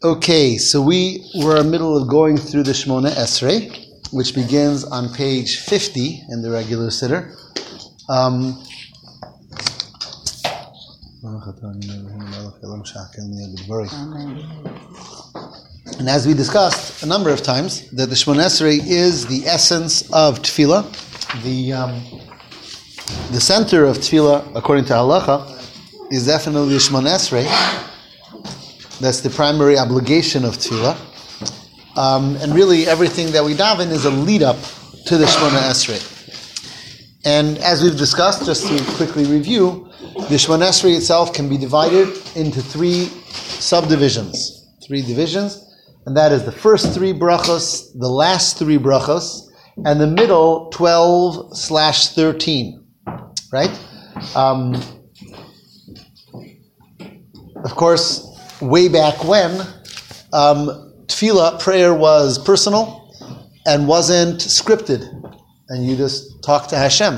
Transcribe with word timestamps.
Okay, 0.00 0.58
so 0.58 0.80
we 0.80 1.28
were 1.42 1.56
in 1.56 1.66
the 1.66 1.70
middle 1.72 2.00
of 2.00 2.06
going 2.06 2.36
through 2.36 2.62
the 2.62 2.70
Shmona 2.70 3.10
Esrei, 3.16 4.12
which 4.12 4.32
begins 4.32 4.84
on 4.84 5.12
page 5.12 5.58
50 5.58 6.22
in 6.30 6.40
the 6.40 6.52
regular 6.52 6.86
siddur. 6.86 7.34
Um, 8.08 8.62
and 15.98 16.08
as 16.08 16.28
we 16.28 16.32
discussed 16.32 17.02
a 17.02 17.06
number 17.06 17.30
of 17.30 17.42
times, 17.42 17.90
that 17.90 18.08
the 18.08 18.14
Shmona 18.14 18.44
Esrei 18.44 18.78
is 18.86 19.26
the 19.26 19.46
essence 19.46 20.02
of 20.12 20.38
Tefillah, 20.42 20.84
the 21.42 21.72
um, 21.72 22.00
the 23.32 23.40
center 23.40 23.84
of 23.84 23.96
Tefillah, 23.98 24.54
according 24.54 24.84
to 24.84 24.92
Halacha, 24.92 26.12
is 26.12 26.26
definitely 26.26 26.74
the 26.74 26.78
Shmona 26.78 27.16
Esrei. 27.16 27.86
That's 29.00 29.20
the 29.20 29.30
primary 29.30 29.78
obligation 29.78 30.44
of 30.44 30.56
Tefillah. 30.56 30.96
Um, 31.96 32.36
and 32.36 32.52
really, 32.52 32.86
everything 32.86 33.30
that 33.32 33.44
we 33.44 33.54
daven 33.54 33.90
is 33.92 34.04
a 34.04 34.10
lead 34.10 34.42
up 34.42 34.56
to 35.06 35.16
the 35.16 35.24
Shmona 35.24 35.60
Esrei. 35.70 36.02
And 37.24 37.58
as 37.58 37.82
we've 37.82 37.96
discussed, 37.96 38.44
just 38.44 38.66
to 38.66 38.96
quickly 38.96 39.24
review, 39.24 39.88
the 40.00 40.36
Shmona 40.36 40.68
Esrei 40.68 40.96
itself 40.96 41.32
can 41.32 41.48
be 41.48 41.56
divided 41.56 42.08
into 42.34 42.60
three 42.60 43.04
subdivisions, 43.04 44.66
three 44.84 45.02
divisions, 45.02 45.64
and 46.06 46.16
that 46.16 46.32
is 46.32 46.44
the 46.44 46.52
first 46.52 46.92
three 46.92 47.12
brachos, 47.12 47.92
the 47.98 48.08
last 48.08 48.58
three 48.58 48.78
brachos, 48.78 49.48
and 49.84 50.00
the 50.00 50.06
middle 50.06 50.70
12 50.70 51.56
slash 51.56 52.08
13, 52.08 52.84
right? 53.52 53.70
Um, 54.34 54.74
of 57.64 57.74
course, 57.76 58.27
way 58.60 58.88
back 58.88 59.24
when, 59.24 59.60
um, 60.32 60.92
tefillah, 61.06 61.60
prayer 61.60 61.94
was 61.94 62.38
personal 62.38 63.14
and 63.66 63.86
wasn't 63.86 64.40
scripted. 64.40 65.02
And 65.68 65.86
you 65.86 65.96
just 65.96 66.42
talked 66.42 66.70
to 66.70 66.76
Hashem. 66.76 67.14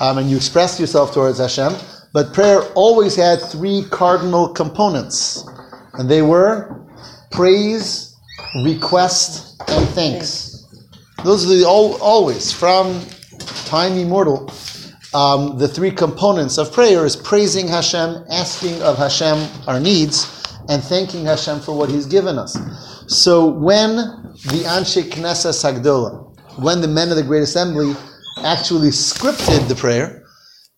Um, 0.00 0.18
and 0.18 0.30
you 0.30 0.36
expressed 0.36 0.78
yourself 0.80 1.12
towards 1.12 1.38
Hashem. 1.38 1.72
But 2.12 2.32
prayer 2.32 2.62
always 2.74 3.14
had 3.16 3.40
three 3.40 3.84
cardinal 3.90 4.48
components. 4.48 5.46
And 5.94 6.08
they 6.10 6.22
were 6.22 6.86
praise, 7.30 8.16
request, 8.64 9.60
and 9.68 9.88
thanks. 9.90 10.64
Those 11.24 11.44
are 11.44 11.54
the 11.54 11.64
all, 11.64 12.00
always, 12.00 12.52
from 12.52 13.04
time 13.66 13.92
immortal, 13.98 14.50
um, 15.14 15.58
the 15.58 15.68
three 15.68 15.90
components 15.90 16.58
of 16.58 16.72
prayer 16.72 17.04
is 17.04 17.16
praising 17.16 17.66
Hashem, 17.66 18.24
asking 18.30 18.80
of 18.82 18.96
Hashem 18.96 19.48
our 19.66 19.80
needs, 19.80 20.37
and 20.68 20.82
thanking 20.82 21.24
Hashem 21.24 21.60
for 21.60 21.76
what 21.76 21.90
He's 21.90 22.06
given 22.06 22.38
us. 22.38 22.56
So 23.08 23.46
when 23.48 23.96
the 23.96 24.64
Anshe 24.66 25.02
Knesset 25.10 25.54
Sagdola, 25.54 26.36
when 26.62 26.80
the 26.80 26.88
men 26.88 27.10
of 27.10 27.16
the 27.16 27.22
Great 27.22 27.42
Assembly 27.42 27.94
actually 28.44 28.90
scripted 28.90 29.66
the 29.68 29.74
prayer, 29.74 30.24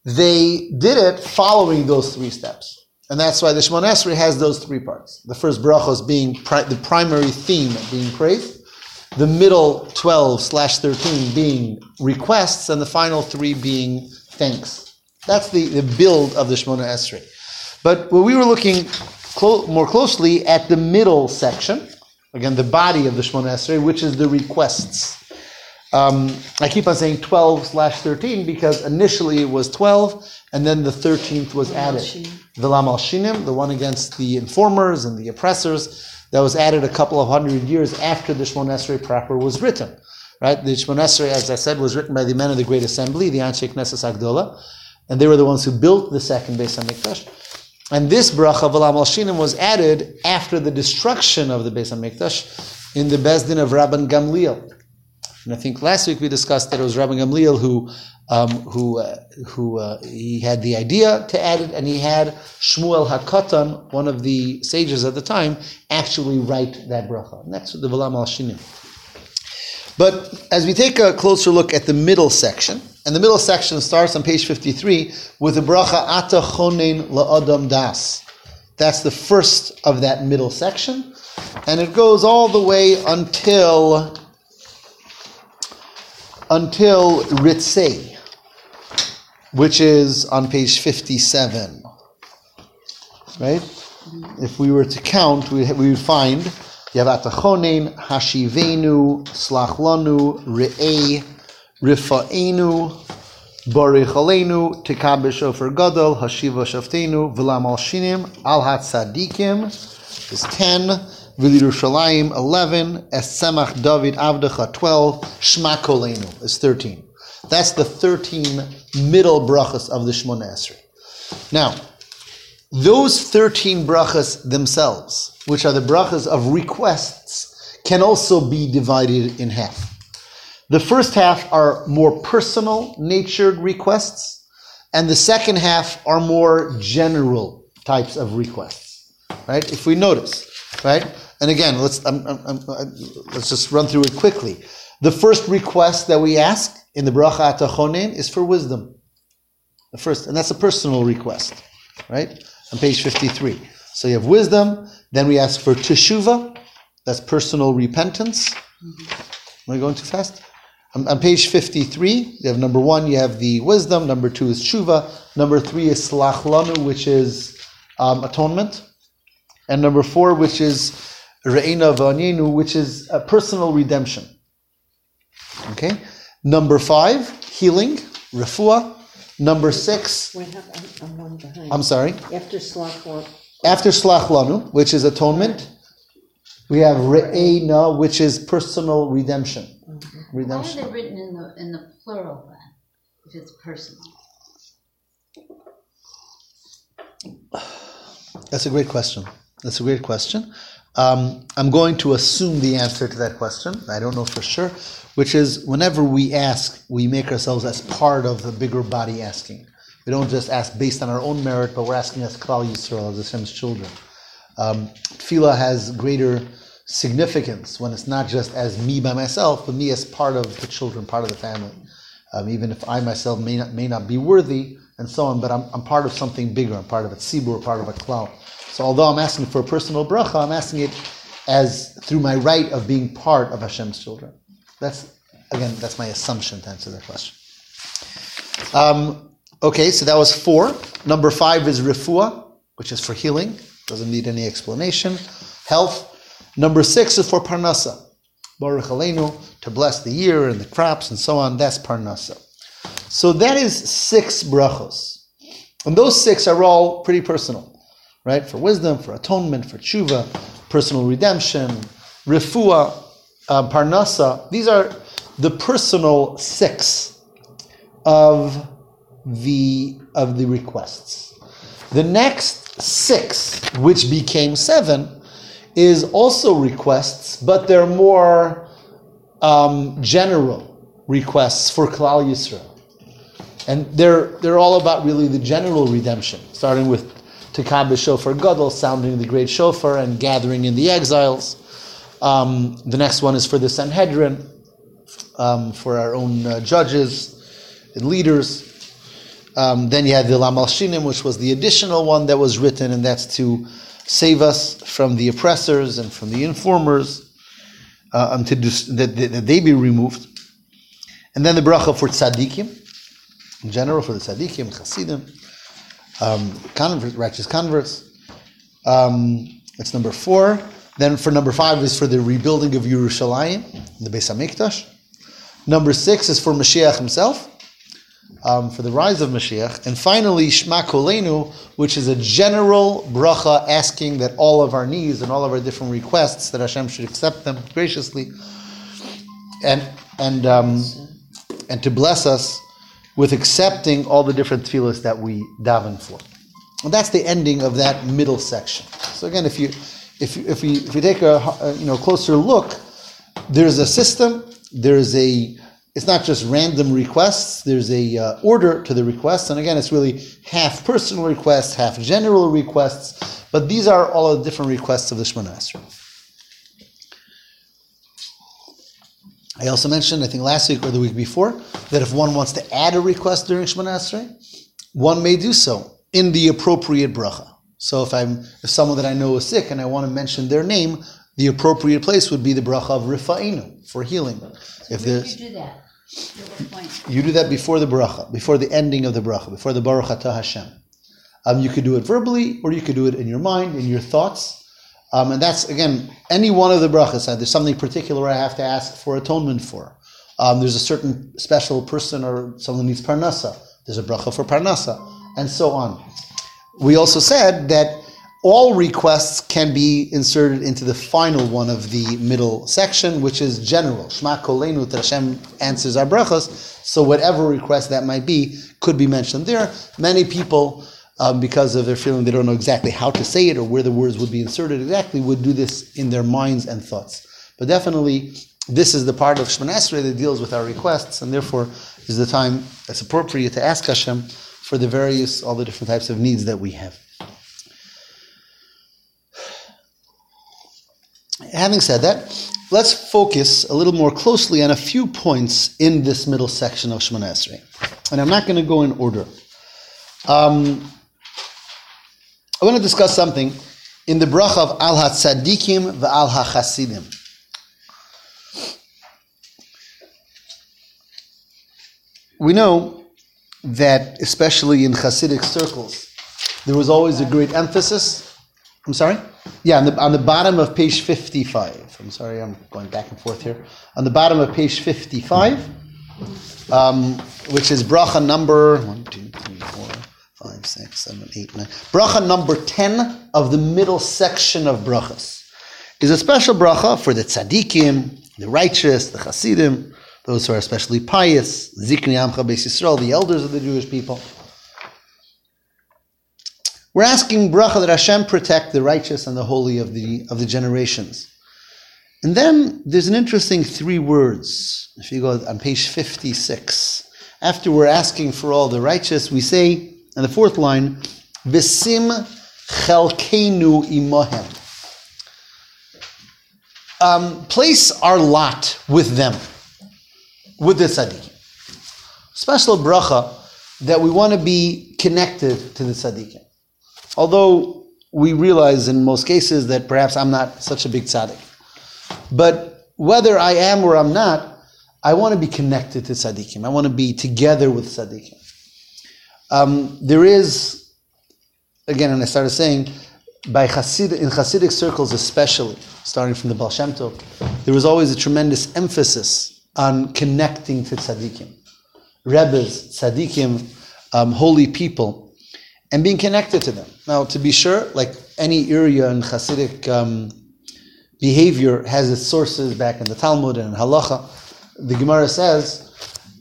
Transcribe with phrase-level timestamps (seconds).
[0.05, 2.77] they did it following those three steps.
[3.11, 5.21] And that's why the Shemon Esrei has those three parts.
[5.27, 8.63] The first brachos being pri- the primary theme being praise,
[9.17, 15.01] the middle 12 slash 13 being requests, and the final three being thanks.
[15.27, 17.27] That's the, the build of the Shemona Esrei.
[17.83, 18.85] But when we were looking
[19.35, 21.89] clo- more closely at the middle section,
[22.35, 25.19] again, the body of the Shemona Esrei, which is the requests.
[25.93, 30.85] Um, I keep on saying 12 slash 13 because initially it was 12 and then
[30.85, 32.03] the 13th was added.
[32.57, 36.89] Vilam al Shinim, the one against the informers and the oppressors, that was added a
[36.89, 39.97] couple of hundred years after the Shemon Esrei proper was written.
[40.41, 40.63] Right?
[40.65, 43.29] The Shemon Esrei, as I said, was written by the men of the Great Assembly,
[43.29, 44.63] the Anshe Knesset Agdola,
[45.09, 47.29] and they were the ones who built the second Beis Hamikdash.
[47.91, 53.09] And this bracha Vilam al was added after the destruction of the Beis Hamikdash in
[53.09, 54.71] the Bezdin of Rabban Gamliel.
[55.45, 57.91] And I think last week we discussed that it was Rabban Gamliel who
[58.29, 59.17] um, who uh,
[59.49, 62.29] who uh, he had the idea to add it, and he had
[62.61, 65.57] Shmuel Hakatan, one of the sages at the time,
[65.91, 67.45] actually write that bracha.
[67.45, 68.57] And that's the Vilam al
[69.99, 73.81] But as we take a closer look at the middle section, and the middle section
[73.81, 78.25] starts on page 53 with the bracha Ata Chonen La'adam Das.
[78.77, 81.15] That's the first of that middle section,
[81.67, 84.17] and it goes all the way until
[86.51, 88.17] until Ritzei,
[89.53, 91.83] which is on page 57.
[93.39, 93.63] Right?
[94.41, 96.43] If we were to count, we, we would find
[96.93, 97.95] you have Hashivenu,
[99.29, 101.23] Slachlanu, Re'ei,
[101.83, 102.91] Rifa'enu,
[103.69, 109.65] Barichalenu, Tekabe Shofer Gadol, Hashiva Shaftenu, Vilam al Shinim, Al Hatzadikim
[110.31, 110.89] is 10,
[111.39, 117.03] Vilirushalayim 11, Esemach David Avdecha 12, Shma Kolenu is 13.
[117.49, 118.63] That's the 13
[119.11, 120.77] middle brachas of the Shmona Esrei.
[121.51, 121.75] Now,
[122.71, 129.49] those 13 brachas themselves, which are the brachas of requests, can also be divided in
[129.49, 130.00] half.
[130.71, 134.47] The first half are more personal natured requests,
[134.95, 138.89] and the second half are more general types of requests.
[139.47, 139.71] Right?
[139.73, 140.47] If we notice,
[140.85, 141.07] right?
[141.41, 142.65] And again, let's um, um, um,
[143.35, 144.63] let's just run through it quickly.
[145.03, 148.95] The first request that we ask in the bracha atachonen is for wisdom.
[149.93, 151.55] The first, and that's a personal request,
[152.09, 152.31] right?
[152.73, 153.61] On page fifty-three.
[153.93, 154.89] So you have wisdom.
[155.11, 156.57] Then we ask for teshuva.
[157.07, 158.55] That's personal repentance.
[158.83, 160.43] Am I going too fast?
[160.95, 164.07] On, on page 53, you have number one, you have the wisdom.
[164.07, 165.09] Number two is tshuva.
[165.37, 167.61] Number three is slachlanu, which is
[167.99, 168.83] um, atonement.
[169.69, 170.91] And number four, which is
[171.47, 174.25] re'ena v'anyenu, which is a personal redemption.
[175.73, 175.93] Okay?
[176.43, 177.97] Number five, healing,
[178.35, 178.97] refuah.
[179.39, 181.73] Number six, Wait, I'm, I'm one behind.
[181.73, 183.27] I'm sorry, After Slachor,
[183.65, 185.69] after slachlanu, which is atonement,
[186.69, 189.67] we have re'ena, which is personal redemption.
[190.33, 192.59] Why are they written in the, in the plural then,
[193.27, 194.03] if it's personal?
[198.51, 199.25] That's a great question.
[199.63, 200.53] That's a great question.
[200.97, 203.75] Um, I'm going to assume the answer to that question.
[203.91, 204.71] I don't know for sure,
[205.15, 209.67] which is whenever we ask, we make ourselves as part of the bigger body asking.
[210.07, 213.11] We don't just ask based on our own merit, but we're asking as Klal Yisrael,
[213.11, 213.89] as Hashem's children.
[214.59, 216.41] Um, tefillah has greater
[216.91, 220.67] significance when it's not just as me by myself, but me as part of the
[220.67, 221.71] children, part of the family.
[222.33, 225.53] Um, even if I myself may not, may not be worthy and so on, but
[225.53, 226.75] I'm, I'm part of something bigger.
[226.75, 228.29] I'm part of a tzibur, part of a klal.
[228.71, 231.01] So although I'm asking for a personal bracha, I'm asking it
[231.47, 234.33] as through my right of being part of Hashem's children.
[234.81, 235.17] That's
[235.53, 237.37] again, that's my assumption to answer that question.
[238.75, 239.31] Um,
[239.63, 240.75] okay, so that was four.
[241.07, 242.47] Number five is refuah,
[242.77, 243.57] which is for healing.
[243.87, 245.19] Doesn't need any explanation.
[245.67, 246.10] Health.
[246.57, 248.07] Number six is for parnasa.
[248.59, 251.57] Baruch Aleinu, to bless the year and the crops and so on.
[251.57, 252.39] That's parnasa.
[253.09, 255.25] So that is six brachos.
[255.87, 257.81] And those six are all pretty personal,
[258.25, 258.45] right?
[258.45, 260.27] For wisdom, for atonement, for tshuva,
[260.69, 261.71] personal redemption,
[262.27, 262.93] refuah,
[263.49, 264.49] uh, parnasa.
[264.51, 264.95] These are
[265.39, 267.21] the personal six
[268.05, 268.69] of
[269.25, 271.39] the of the requests.
[271.93, 275.20] The next six, which became seven,
[275.81, 278.69] is also requests, but they're more
[279.43, 280.67] um, general
[281.09, 282.67] requests for Klal Yisrael.
[283.67, 287.15] And they're, they're all about really the general redemption, starting with
[287.53, 291.57] Tekab Shofar Gadol, sounding the great shofar and gathering in the exiles.
[292.23, 294.47] Um, the next one is for the Sanhedrin,
[295.39, 298.69] um, for our own uh, judges and leaders.
[299.57, 302.93] Um, then you had the Lamal Shinim, which was the additional one that was written,
[302.93, 303.67] and that's to
[304.11, 307.33] save us from the oppressors and from the informers,
[308.13, 310.27] uh, to that, that, they be removed.
[311.37, 312.69] And then the bracha for tzaddikim,
[313.63, 315.25] in general, for the tzaddikim, chassidim,
[316.21, 318.03] um, convert, righteous converts.
[318.85, 319.47] Um,
[319.79, 320.61] that's number four.
[320.99, 323.63] Then for number five is for the rebuilding of Yerushalayim,
[324.01, 324.89] the Beis Hamikdash.
[325.69, 327.49] Number six is for Mashiach himself
[328.45, 329.87] um, for the rise of Mashiach.
[329.87, 335.23] And finally, Shema Kolenu, which is a general bracha asking that all of our needs
[335.23, 338.31] and all of our different requests, that Hashem should accept them graciously
[339.65, 339.83] and,
[340.19, 340.83] and, um,
[341.69, 342.59] and to bless us
[343.17, 346.19] with accepting all the different tefillahs that we daven for.
[346.85, 348.87] And that's the ending of that middle section.
[349.13, 349.69] So again, if you
[350.21, 352.79] if if we if we take a, you know closer look,
[353.51, 355.57] there's a system, there's a
[355.95, 357.63] it's not just random requests.
[357.63, 361.99] There's a uh, order to the requests, and again, it's really half personal requests, half
[361.99, 363.45] general requests.
[363.53, 365.51] But these are all the different requests of the Shemona.
[369.59, 371.61] I also mentioned, I think last week or the week before,
[371.91, 374.37] that if one wants to add a request during Shemona
[374.93, 377.49] one may do so in the appropriate bracha.
[377.79, 380.49] So if I'm if someone that I know is sick and I want to mention
[380.49, 381.05] their name,
[381.41, 384.39] the appropriate place would be the bracha of rifa'inu for healing.
[384.39, 385.69] So if there's do you do that?
[385.69, 387.05] At what point?
[387.09, 390.07] you do that before the bracha, before the ending of the bracha, before the baruch
[390.07, 390.69] atah Hashem.
[391.47, 393.87] Um, you could do it verbally, or you could do it in your mind, in
[393.87, 394.43] your thoughts.
[395.15, 397.27] Um, and that's again any one of the brachas.
[397.27, 399.97] Uh, There's something particular I have to ask for atonement for.
[400.39, 403.57] Um, there's a certain special person or someone needs parnasa.
[403.87, 404.95] There's a bracha for parnasa,
[405.39, 406.05] and so on.
[406.81, 407.89] We also said that
[408.43, 413.59] all requests can be inserted into the final one of the middle section, which is
[413.59, 414.09] general.
[414.09, 416.49] Shema kolenu that Hashem answers our brachas.
[416.83, 419.71] So whatever request that might be could be mentioned there.
[419.99, 420.87] Many people,
[421.19, 423.83] um, because of their feeling they don't know exactly how to say it or where
[423.83, 427.55] the words would be inserted exactly, would do this in their minds and thoughts.
[427.59, 428.33] But definitely,
[428.69, 431.69] this is the part of Shemon Esrei that deals with our requests, and therefore
[432.07, 436.09] is the time that's appropriate to ask Hashem for the various, all the different types
[436.09, 436.99] of needs that we have.
[441.53, 446.27] Having said that, let's focus a little more closely on a few points in this
[446.27, 447.61] middle section of Shemona Esrei.
[448.13, 449.25] And I'm not going to go in order.
[450.29, 450.91] Um,
[452.61, 453.53] I want to discuss something
[454.07, 457.17] in the bracha of Al HaTzadikim v'Al HaChasidim.
[462.39, 463.05] We know
[463.65, 466.07] that, especially in Hasidic circles,
[466.65, 468.30] there was always a great emphasis.
[468.87, 469.19] I'm sorry?
[469.63, 471.99] Yeah, on the, on the bottom of page 55.
[472.01, 473.65] I'm sorry, I'm going back and forth here.
[473.97, 475.69] On the bottom of page 55,
[476.73, 477.19] um,
[477.51, 479.87] which is bracha number 1, 2, 3, 4,
[480.45, 481.67] 5, 6, 7, 8, 9.
[481.67, 485.47] Bracha number 10 of the middle section of brachas
[486.01, 489.95] is a special bracha for the tzaddikim, the righteous, the chassidim,
[490.25, 494.19] those who are especially pious, zikni amcha beis Yisrael, the elders of the Jewish people.
[496.93, 500.47] We're asking bracha that Hashem protect the righteous and the holy of the, of the
[500.47, 501.29] generations.
[502.25, 504.93] And then there's an interesting three words.
[504.97, 507.09] If you go on page 56,
[507.43, 509.73] after we're asking for all the righteous, we say
[510.17, 510.97] in the fourth line,
[511.47, 512.11] Visim
[512.69, 514.57] chelkenu imohem.
[517.01, 519.33] Um, place our lot with them,
[520.59, 521.31] with the tzaddikim.
[522.35, 523.33] Special bracha
[523.83, 526.45] that we want to be connected to the tzaddikim.
[527.17, 531.39] Although we realize in most cases that perhaps I'm not such a big tzaddik.
[532.33, 534.59] But whether I am or I'm not,
[535.03, 536.65] I want to be connected to tzaddikim.
[536.65, 538.35] I want to be together with tzaddikim.
[539.51, 540.93] Um, there is,
[541.89, 542.89] again, and I started saying,
[543.49, 547.19] by Hasid, in Hasidic circles especially, starting from the Baal Shem Tov,
[547.65, 551.53] there was always a tremendous emphasis on connecting to tzaddikim.
[552.25, 553.65] Rebbes, tzaddikim,
[554.13, 555.35] um, holy people,
[555.91, 556.87] and being connected to them.
[557.11, 560.31] Now, to be sure, like any area in Hasidic um,
[561.21, 564.29] behavior has its sources back in the Talmud and Halacha.
[564.77, 565.93] The Gemara says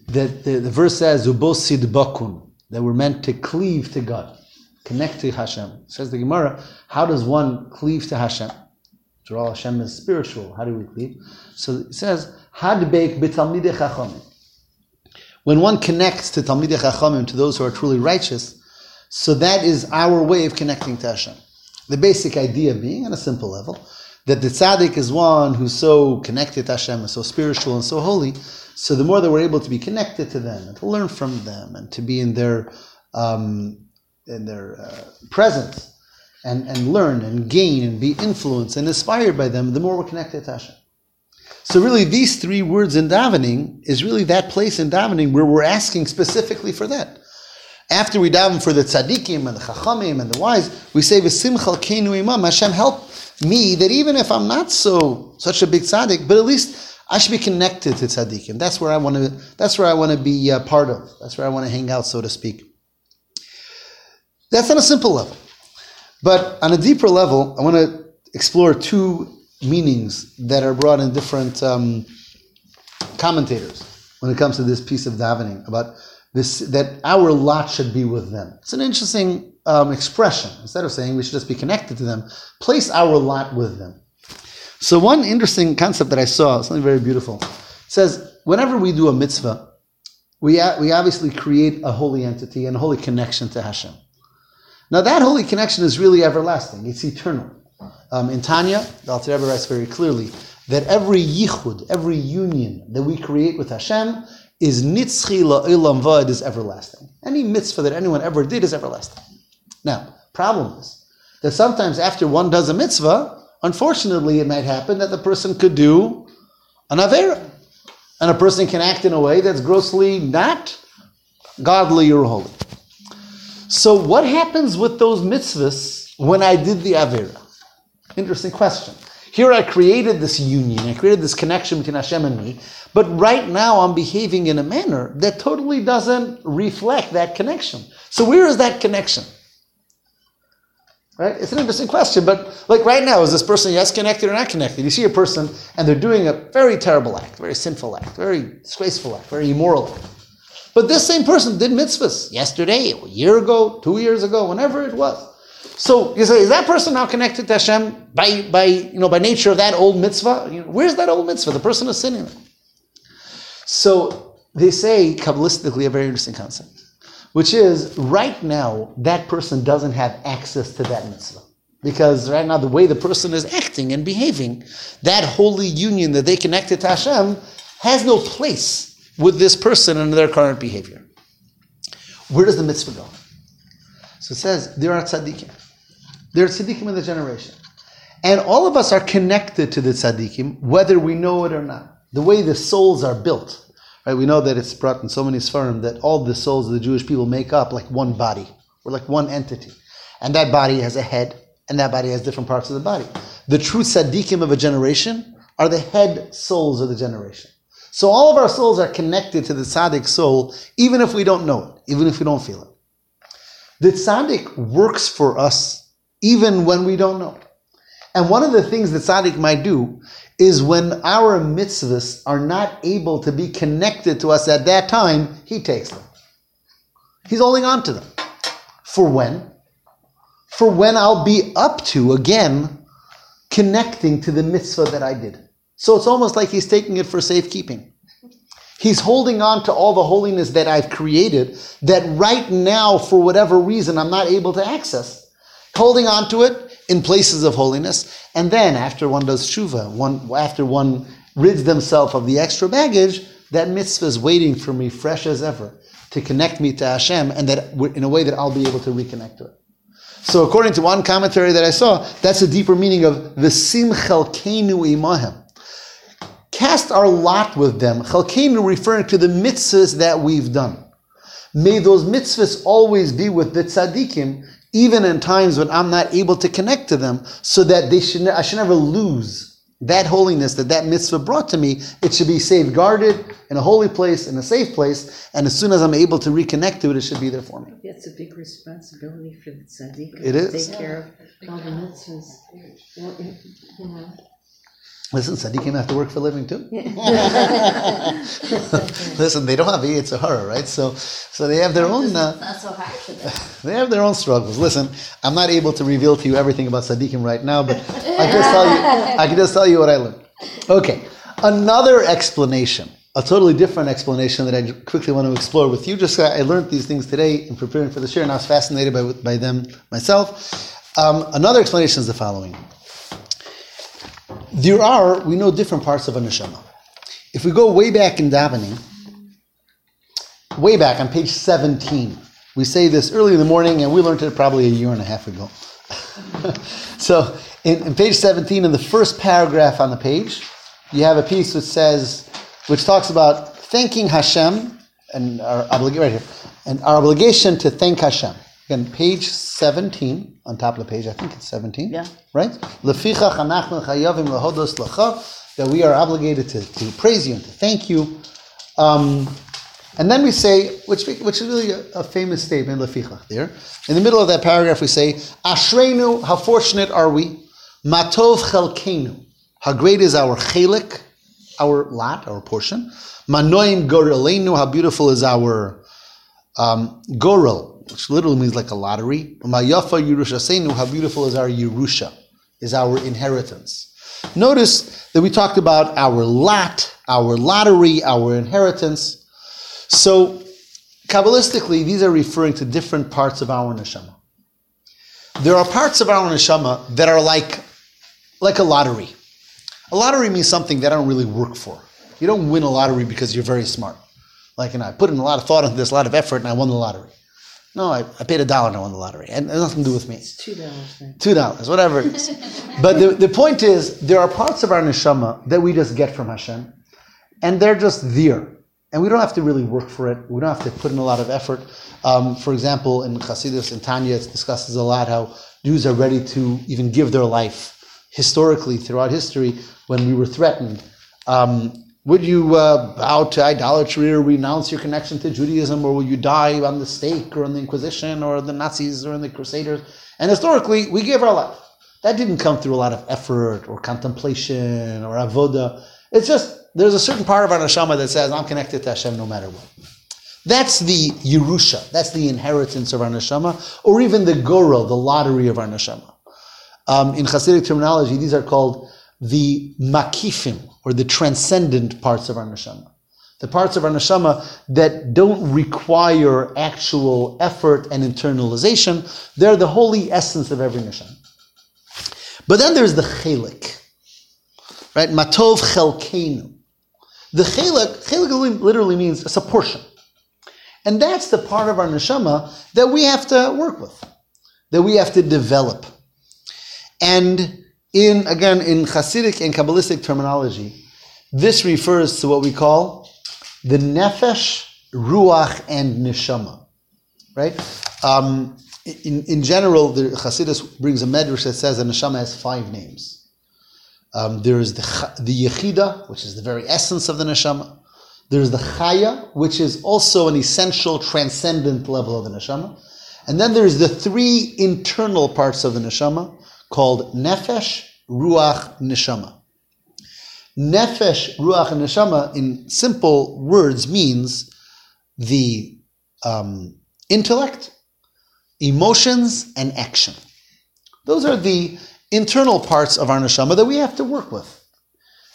[0.10, 4.38] that the, the verse says, Ubosid bakun, that we're meant to cleave to God,
[4.86, 5.86] connect to Hashem.
[5.88, 8.52] Says the Gemara, how does one cleave to Hashem?
[9.24, 10.54] After all, Hashem is spiritual.
[10.54, 11.16] How do we cleave?
[11.56, 14.22] So it says, Hadbeik b'talmidei chachamim.
[15.46, 18.59] When one connects to Talmidei Chachamim, to those who are truly righteous,
[19.10, 21.36] so that is our way of connecting to Hashem.
[21.90, 23.88] The basic idea being, on a simple level,
[24.28, 28.00] that the tzaddik is one who's so connected to Hashem, and so spiritual and so
[28.00, 28.34] holy.
[28.76, 31.44] So the more that we're able to be connected to them and to learn from
[31.44, 32.72] them and to be in their
[33.14, 33.86] um,
[34.28, 35.98] in their uh, presence
[36.46, 40.04] and, and learn and gain and be influenced and inspired by them, the more we're
[40.04, 40.76] connected to Hashem.
[41.64, 45.64] So really, these three words in davening is really that place in davening where we're
[45.64, 47.20] asking specifically for that.
[47.92, 51.78] After we daven for the tzaddikim and the chachamim and the wise, we say, "V'simchal
[51.78, 53.10] kenu imam." Hashem, help
[53.42, 57.18] me that even if I'm not so such a big tzaddik, but at least I
[57.18, 58.60] should be connected to tzaddikim.
[58.60, 59.30] That's where I want to.
[59.58, 61.10] That's where I want to be uh, part of.
[61.20, 62.64] That's where I want to hang out, so to speak.
[64.52, 65.36] That's on a simple level,
[66.22, 71.14] but on a deeper level, I want to explore two meanings that are brought in
[71.14, 72.06] different um,
[73.18, 73.84] commentators
[74.20, 75.96] when it comes to this piece of davening about
[76.34, 78.58] this that our lot should be with them.
[78.62, 80.52] It's an interesting um, expression.
[80.62, 82.24] Instead of saying we should just be connected to them,
[82.62, 84.02] place our lot with them.
[84.80, 87.42] So one interesting concept that I saw, something very beautiful,
[87.88, 89.74] says whenever we do a mitzvah,
[90.42, 93.94] we, we obviously create a holy entity and a holy connection to Hashem.
[94.90, 96.86] Now that holy connection is really everlasting.
[96.86, 97.52] It's eternal.
[98.12, 100.32] Um, in Tanya, the Alter Rebbe writes very clearly
[100.68, 104.24] that every yichud, every union that we create with Hashem
[104.60, 107.10] is nitzchi la'ilam vad is everlasting.
[107.26, 109.24] Any mitzvah that anyone ever did is everlasting.
[109.84, 111.06] Now, problem is
[111.42, 115.76] that sometimes after one does a mitzvah, unfortunately, it might happen that the person could
[115.76, 116.28] do
[116.90, 117.50] an avera,
[118.22, 120.78] and a person can act in a way that's grossly not
[121.64, 122.52] godly or holy.
[123.70, 127.40] So, what happens with those mitzvahs when I did the avera?
[128.18, 128.96] Interesting question.
[129.32, 132.60] Here I created this union, I created this connection between Hashem and me,
[132.94, 137.84] but right now I'm behaving in a manner that totally doesn't reflect that connection.
[138.10, 139.24] So where is that connection?
[141.20, 141.36] Right?
[141.36, 144.48] It's an interesting question, but like right now, is this person yes connected or not
[144.48, 144.84] connected?
[144.84, 148.42] You see a person and they're doing a very terrible act, very sinful act, very
[148.64, 150.08] disgraceful act, very immoral act.
[150.74, 154.94] But this same person did mitzvahs yesterday, a year ago, two years ago, whenever it
[154.94, 155.29] was.
[155.62, 159.20] So you say, is that person now connected to Hashem by, by, you know, by
[159.20, 160.50] nature of that old mitzvah?
[160.52, 161.52] You know, where's that old mitzvah?
[161.52, 162.28] The person is sinning.
[163.66, 166.84] So they say, Kabbalistically, a very interesting concept,
[167.34, 171.42] which is right now, that person doesn't have access to that mitzvah.
[171.82, 174.64] Because right now, the way the person is acting and behaving,
[175.04, 177.38] that holy union that they connected to Hashem
[177.80, 181.06] has no place with this person and their current behavior.
[182.30, 183.06] Where does the mitzvah go?
[184.30, 185.50] So it says, there are tzaddikim.
[186.34, 187.56] There are tzaddikim in the generation.
[188.24, 191.98] And all of us are connected to the tzaddikim, whether we know it or not.
[192.14, 193.66] The way the souls are built.
[194.06, 194.14] Right?
[194.14, 196.80] We know that it's brought in so many sfarim that all the souls of the
[196.80, 198.48] Jewish people make up like one body.
[198.86, 199.72] We're like one entity.
[200.22, 201.34] And that body has a head,
[201.68, 203.08] and that body has different parts of the body.
[203.48, 207.50] The true tzaddikim of a generation are the head souls of the generation.
[207.90, 211.48] So all of our souls are connected to the tzaddik soul, even if we don't
[211.48, 212.69] know it, even if we don't feel it.
[213.80, 217.40] The tzaddik works for us even when we don't know.
[218.16, 220.02] And one of the things that tzaddik might do
[220.38, 225.36] is when our mitzvahs are not able to be connected to us at that time,
[225.46, 226.04] he takes them.
[227.28, 228.06] He's holding on to them.
[228.84, 229.50] For when?
[230.60, 232.86] for when I'll be up to again
[233.50, 235.48] connecting to the mitzvah that I did.
[235.78, 237.89] So it's almost like he's taking it for safekeeping.
[238.80, 243.60] He's holding on to all the holiness that I've created that right now, for whatever
[243.60, 245.30] reason, I'm not able to access.
[245.76, 248.28] Holding on to it in places of holiness.
[248.36, 251.06] And then after one does tshuva, one, after one
[251.36, 255.74] rids themselves of the extra baggage, that mitzvah is waiting for me fresh as ever
[256.12, 258.92] to connect me to Hashem and that in a way that I'll be able to
[258.92, 259.60] reconnect to it.
[260.22, 263.90] So according to one commentary that I saw, that's a deeper meaning of the sim
[263.90, 265.39] chelkenu imahem.
[266.60, 268.02] Cast our lot with them.
[268.02, 270.78] Chelkenu referring to the mitzvahs that we've done.
[271.54, 276.36] May those mitzvahs always be with the tzaddikim, even in times when I'm not able
[276.36, 280.68] to connect to them, so that they should, I should never lose that holiness that
[280.68, 284.44] that mitzvah brought to me, it should be safeguarded in a holy place, in a
[284.44, 287.30] safe place, and as soon as I'm able to reconnect to it, it should be
[287.30, 287.72] there for me.
[287.86, 290.22] That's a big responsibility for the tzaddik.
[290.22, 290.68] It is.
[290.68, 292.30] Take care of all the mitzvahs.
[292.98, 293.16] Well,
[293.80, 294.10] you know.
[295.12, 296.68] Listen, tzaddikim have to work for a living too.
[299.18, 300.68] Listen, they don't have it's a horror, right?
[300.68, 302.16] So, so they have their own.
[302.16, 303.32] Uh, not so hard for them.
[303.64, 304.60] they have their own struggles.
[304.60, 304.88] Listen,
[305.24, 308.34] I'm not able to reveal to you everything about tzaddikim right now, but I can
[308.34, 309.18] just tell you.
[309.18, 310.22] I can just tell you what I learned.
[310.70, 311.02] Okay,
[311.42, 315.98] another explanation, a totally different explanation that I quickly want to explore with you.
[315.98, 318.94] Just I learned these things today in preparing for the share, and I was fascinated
[318.94, 321.00] by by them myself.
[321.00, 322.56] Um, another explanation is the following.
[324.54, 326.60] There are, we know different parts of a neshama.
[327.34, 328.80] If we go way back in davening,
[330.58, 332.18] way back on page 17,
[332.56, 335.02] we say this early in the morning, and we learned it probably a year and
[335.02, 335.50] a half ago.
[336.98, 340.44] so, in, in page 17, in the first paragraph on the page,
[340.92, 342.28] you have a piece which says,
[342.68, 344.80] which talks about thanking Hashem,
[345.14, 346.24] and our obligation right here,
[346.66, 348.34] and our obligation to thank Hashem.
[348.70, 351.92] Again, page 17, on top of the page, I think it's 17.
[351.92, 352.06] Yeah.
[352.36, 352.52] Right?
[352.84, 357.50] Lefichach anachnu chayavim lehodos lacha, that we are obligated to, to praise you and to
[357.50, 358.22] thank you.
[358.78, 359.28] Um,
[359.98, 363.50] and then we say, which, which is really a, a famous statement, lefichach there.
[363.88, 367.40] In the middle of that paragraph, we say, Ashreinu, how fortunate are we?
[367.84, 369.26] Matov chelkenu,
[369.62, 371.02] how great is our chelik,
[371.60, 372.92] our lot, our portion.
[373.28, 375.84] Manoim gorelenu, how beautiful is our
[376.60, 379.38] um, gorel, which literally means like a lottery.
[379.42, 382.14] Mayafa Yerushasenu, how beautiful is our Yerusha,
[382.62, 383.94] is our inheritance.
[384.36, 389.26] Notice that we talked about our lot, our lottery, our inheritance.
[389.88, 390.44] So,
[391.10, 394.14] Kabbalistically, these are referring to different parts of our neshama.
[395.42, 397.62] There are parts of our neshama that are like,
[398.42, 399.10] like a lottery.
[399.92, 401.82] A lottery means something that I don't really work for.
[402.20, 403.96] You don't win a lottery because you're very smart.
[404.56, 406.38] Like, know, I put in a lot of thought into this, a lot of effort,
[406.38, 407.10] and I won the lottery.
[407.80, 409.28] No, I, I paid a dollar and I won the lottery.
[409.30, 410.16] And it has nothing to do with me.
[410.16, 411.02] It's two dollars.
[411.18, 412.66] Two dollars, whatever it is.
[412.82, 416.14] but the, the point is, there are parts of our neshama that we just get
[416.14, 416.74] from Hashem,
[417.42, 418.46] and they're just there.
[418.92, 420.18] And we don't have to really work for it.
[420.30, 421.62] We don't have to put in a lot of effort.
[422.04, 426.22] Um, for example, in Chassidus and Tanya, it discusses a lot how Jews are ready
[426.36, 427.60] to even give their life.
[428.12, 429.54] Historically, throughout history,
[429.88, 430.84] when we were threatened,
[431.28, 431.72] um,
[432.06, 436.18] would you uh, bow to idolatry or renounce your connection to Judaism, or will you
[436.18, 439.82] die on the stake or in the Inquisition or the Nazis or in the Crusaders?
[440.18, 441.58] And historically, we gave our life.
[442.04, 445.84] That didn't come through a lot of effort or contemplation or avoda.
[446.12, 449.18] It's just there's a certain part of our neshama that says I'm connected to Hashem
[449.18, 449.68] no matter what.
[450.46, 451.92] That's the Yerusha.
[451.92, 456.14] That's the inheritance of our neshama, or even the gorel, the lottery of our neshama.
[456.88, 458.90] Um, in Hasidic terminology, these are called
[459.22, 462.90] the makifim, or the transcendent parts of our neshama.
[463.40, 469.06] The parts of our neshama that don't require actual effort and internalization,
[469.36, 471.16] they're the holy essence of every neshama.
[472.48, 473.82] But then there's the chelik,
[474.96, 475.10] right?
[475.10, 476.54] Matov chelkenu.
[477.32, 479.82] The chelik, chelik literally means it's a portion.
[480.86, 484.04] And that's the part of our neshama that we have to work with,
[484.72, 485.86] that we have to develop.
[487.02, 490.86] And in, again, in Hasidic and Kabbalistic terminology,
[491.32, 493.10] this refers to what we call
[493.64, 496.66] the nefesh, ruach, and neshama.
[497.36, 497.54] Right?
[498.04, 502.72] Um, in, in general, the Hasidus brings a medrash that says the neshama has five
[502.72, 503.28] names.
[504.14, 504.82] Um, there is the,
[505.22, 507.78] the yechida, which is the very essence of the neshama.
[508.30, 512.80] There's the chaya, which is also an essential, transcendent level of the neshama.
[513.28, 516.36] And then there's the three internal parts of the neshama
[516.70, 519.42] called nefesh, ruach, neshama.
[520.58, 524.50] Nefesh, ruach, and neshama, in simple words, means
[525.18, 525.78] the
[526.24, 526.80] um,
[527.10, 527.72] intellect,
[528.60, 530.14] emotions, and action.
[531.06, 531.78] Those are the
[532.12, 534.56] internal parts of our neshama that we have to work with.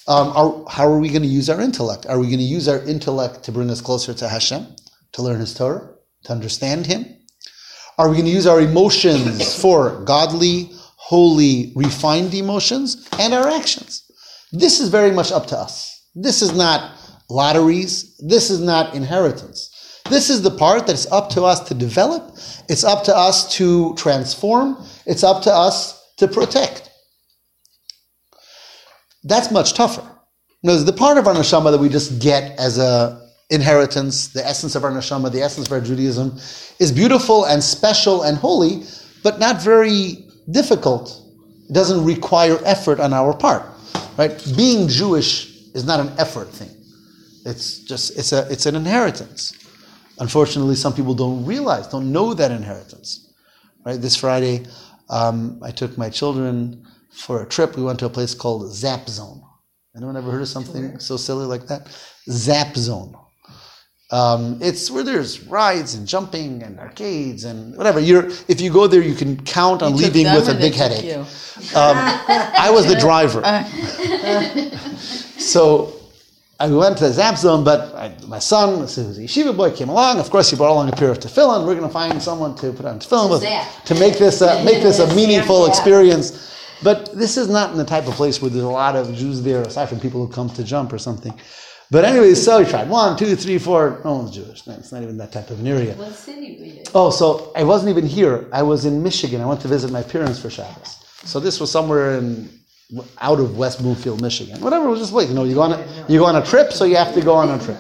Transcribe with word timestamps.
Um, 0.06 0.66
how 0.68 0.86
are 0.86 0.98
we 0.98 1.08
going 1.08 1.22
to 1.22 1.28
use 1.28 1.48
our 1.48 1.60
intellect? 1.60 2.04
Are 2.06 2.18
we 2.18 2.26
going 2.26 2.38
to 2.38 2.44
use 2.44 2.68
our 2.68 2.84
intellect 2.84 3.44
to 3.44 3.52
bring 3.52 3.70
us 3.70 3.80
closer 3.80 4.12
to 4.12 4.28
Hashem, 4.28 4.66
to 5.12 5.22
learn 5.22 5.40
His 5.40 5.54
Torah, 5.54 5.94
to 6.24 6.32
understand 6.32 6.86
Him? 6.86 7.06
Are 7.96 8.08
we 8.08 8.16
going 8.16 8.26
to 8.26 8.32
use 8.32 8.46
our 8.46 8.60
emotions 8.60 9.58
for 9.58 10.02
godly, 10.04 10.73
holy, 11.04 11.72
refined 11.76 12.32
emotions 12.34 13.08
and 13.18 13.34
our 13.34 13.48
actions? 13.48 14.02
This 14.52 14.80
is 14.80 14.88
very 14.88 15.10
much 15.10 15.30
up 15.32 15.46
to 15.48 15.58
us. 15.58 16.08
This 16.14 16.40
is 16.40 16.54
not 16.54 16.98
lotteries. 17.28 18.16
This 18.18 18.50
is 18.50 18.60
not 18.60 18.94
inheritance. 18.94 19.70
This 20.08 20.30
is 20.30 20.42
the 20.42 20.50
part 20.50 20.86
that's 20.86 21.10
up 21.10 21.30
to 21.30 21.42
us 21.42 21.60
to 21.68 21.74
develop. 21.74 22.36
It's 22.68 22.84
up 22.84 23.04
to 23.04 23.16
us 23.16 23.54
to 23.56 23.94
transform. 23.96 24.76
It's 25.06 25.24
up 25.24 25.42
to 25.44 25.52
us 25.52 26.00
to 26.16 26.28
protect. 26.28 26.90
That's 29.24 29.50
much 29.50 29.74
tougher. 29.74 30.08
Because 30.62 30.84
the 30.84 30.92
part 30.92 31.18
of 31.18 31.26
our 31.26 31.34
neshama 31.34 31.70
that 31.72 31.80
we 31.80 31.88
just 31.88 32.20
get 32.20 32.58
as 32.58 32.78
a 32.78 33.22
inheritance, 33.50 34.28
the 34.28 34.46
essence 34.46 34.74
of 34.74 34.84
our 34.84 34.90
neshama, 34.90 35.30
the 35.30 35.42
essence 35.42 35.66
of 35.66 35.72
our 35.72 35.80
Judaism, 35.80 36.38
is 36.78 36.90
beautiful 36.92 37.44
and 37.44 37.62
special 37.62 38.22
and 38.22 38.38
holy, 38.38 38.84
but 39.22 39.38
not 39.38 39.60
very 39.60 40.23
difficult. 40.50 41.22
It 41.68 41.72
doesn't 41.72 42.04
require 42.04 42.58
effort 42.64 43.00
on 43.00 43.12
our 43.12 43.34
part. 43.34 43.64
Right? 44.16 44.32
Being 44.56 44.88
Jewish 44.88 45.54
is 45.74 45.84
not 45.84 46.00
an 46.00 46.12
effort 46.18 46.48
thing. 46.48 46.70
It's 47.44 47.78
just 47.80 48.16
it's 48.18 48.32
a 48.32 48.50
it's 48.50 48.66
an 48.66 48.76
inheritance. 48.76 49.52
Unfortunately, 50.20 50.76
some 50.76 50.94
people 50.94 51.14
don't 51.14 51.44
realize, 51.44 51.88
don't 51.88 52.12
know 52.12 52.34
that 52.34 52.50
inheritance. 52.50 53.32
Right? 53.84 54.00
This 54.00 54.16
Friday, 54.16 54.64
um, 55.10 55.60
I 55.62 55.70
took 55.70 55.98
my 55.98 56.08
children 56.08 56.86
for 57.10 57.42
a 57.42 57.46
trip. 57.46 57.76
We 57.76 57.82
went 57.82 57.98
to 57.98 58.06
a 58.06 58.10
place 58.10 58.34
called 58.34 58.72
Zap 58.72 59.08
Zone. 59.08 59.42
Anyone 59.96 60.16
ever 60.16 60.30
heard 60.30 60.42
of 60.42 60.48
something 60.48 60.98
so 60.98 61.16
silly 61.16 61.46
like 61.46 61.66
that? 61.66 61.88
Zap 62.28 62.74
Zone. 62.76 63.14
Um, 64.14 64.58
it's 64.62 64.92
where 64.92 65.02
there's 65.02 65.42
rides 65.42 65.96
and 65.96 66.06
jumping 66.06 66.62
and 66.62 66.78
arcades 66.78 67.42
and 67.42 67.76
whatever. 67.76 67.98
You're, 67.98 68.26
if 68.46 68.60
you 68.60 68.70
go 68.72 68.86
there, 68.86 69.02
you 69.02 69.16
can 69.16 69.44
count 69.44 69.82
on 69.82 69.90
You 69.90 70.04
leaving 70.04 70.32
with 70.32 70.48
a 70.48 70.54
big 70.54 70.72
headache. 70.72 71.16
Um, 71.16 71.96
I 71.96 72.70
was 72.70 72.86
the 72.86 72.94
driver. 72.94 73.42
so 75.36 76.00
I 76.60 76.68
went 76.68 76.98
to 76.98 77.08
the 77.08 77.12
Zap 77.12 77.36
Zone, 77.36 77.64
but 77.64 77.92
I, 77.96 78.14
my 78.28 78.38
son, 78.38 78.78
who's 78.78 78.96
a 78.98 79.22
yeshiva 79.22 79.56
boy, 79.56 79.72
came 79.72 79.88
along. 79.88 80.20
Of 80.20 80.30
course, 80.30 80.48
he 80.48 80.56
brought 80.56 80.70
along 80.70 80.90
a 80.90 80.92
pair 80.92 81.10
of 81.10 81.18
tefillin. 81.18 81.66
We're 81.66 81.74
going 81.74 81.88
to 81.88 81.92
find 81.92 82.22
someone 82.22 82.54
to 82.58 82.72
put 82.72 82.86
on 82.86 83.00
tefillin 83.00 83.30
with 83.30 83.84
to 83.86 83.94
make 83.96 84.16
this 84.16 84.40
uh, 84.40 84.62
make 84.62 84.80
this 84.80 85.00
a 85.00 85.12
meaningful 85.16 85.66
experience. 85.66 86.54
But 86.84 87.12
this 87.18 87.36
is 87.36 87.48
not 87.48 87.72
in 87.72 87.78
the 87.78 87.84
type 87.84 88.06
of 88.06 88.14
place 88.14 88.40
where 88.40 88.50
there's 88.52 88.62
a 88.62 88.68
lot 88.68 88.94
of 88.94 89.12
Jews 89.12 89.42
there, 89.42 89.62
aside 89.62 89.88
from 89.88 89.98
people 89.98 90.24
who 90.24 90.32
come 90.32 90.50
to 90.50 90.62
jump 90.62 90.92
or 90.92 90.98
something. 90.98 91.34
But 91.90 92.04
anyway, 92.04 92.34
so 92.34 92.62
he 92.64 92.68
tried 92.70 92.88
one, 92.88 93.16
two, 93.16 93.36
three, 93.36 93.58
four. 93.58 94.00
No 94.04 94.16
one's 94.16 94.34
Jewish. 94.34 94.66
No, 94.66 94.74
It's 94.74 94.90
not 94.90 95.02
even 95.02 95.16
that 95.18 95.32
type 95.32 95.50
of 95.50 95.60
an 95.60 95.66
area. 95.66 95.94
What 95.94 96.12
city 96.14 96.56
were 96.58 96.66
you? 96.66 96.82
Oh, 96.94 97.10
so 97.10 97.52
I 97.54 97.62
wasn't 97.62 97.90
even 97.90 98.06
here. 98.06 98.48
I 98.52 98.62
was 98.62 98.84
in 98.84 99.02
Michigan. 99.02 99.40
I 99.40 99.46
went 99.46 99.60
to 99.60 99.68
visit 99.68 99.90
my 99.92 100.02
parents 100.02 100.40
for 100.40 100.50
Shabbos. 100.50 100.96
So 101.24 101.40
this 101.40 101.60
was 101.60 101.70
somewhere 101.70 102.18
in 102.18 102.48
out 103.20 103.40
of 103.40 103.56
West 103.56 103.80
Bloomfield, 103.80 104.20
Michigan. 104.20 104.60
Whatever, 104.60 104.86
it 104.86 104.90
was 104.90 105.00
just 105.00 105.12
like 105.12 105.28
you 105.28 105.34
know, 105.34 105.44
you 105.44 105.54
go 105.54 105.62
on 105.62 105.72
a, 105.72 106.04
you 106.08 106.18
go 106.18 106.26
on 106.26 106.36
a 106.36 106.44
trip, 106.44 106.72
so 106.72 106.84
you 106.84 106.96
have 106.96 107.14
to 107.14 107.20
go 107.22 107.34
on 107.34 107.48
a 107.50 107.62
trip. 107.62 107.78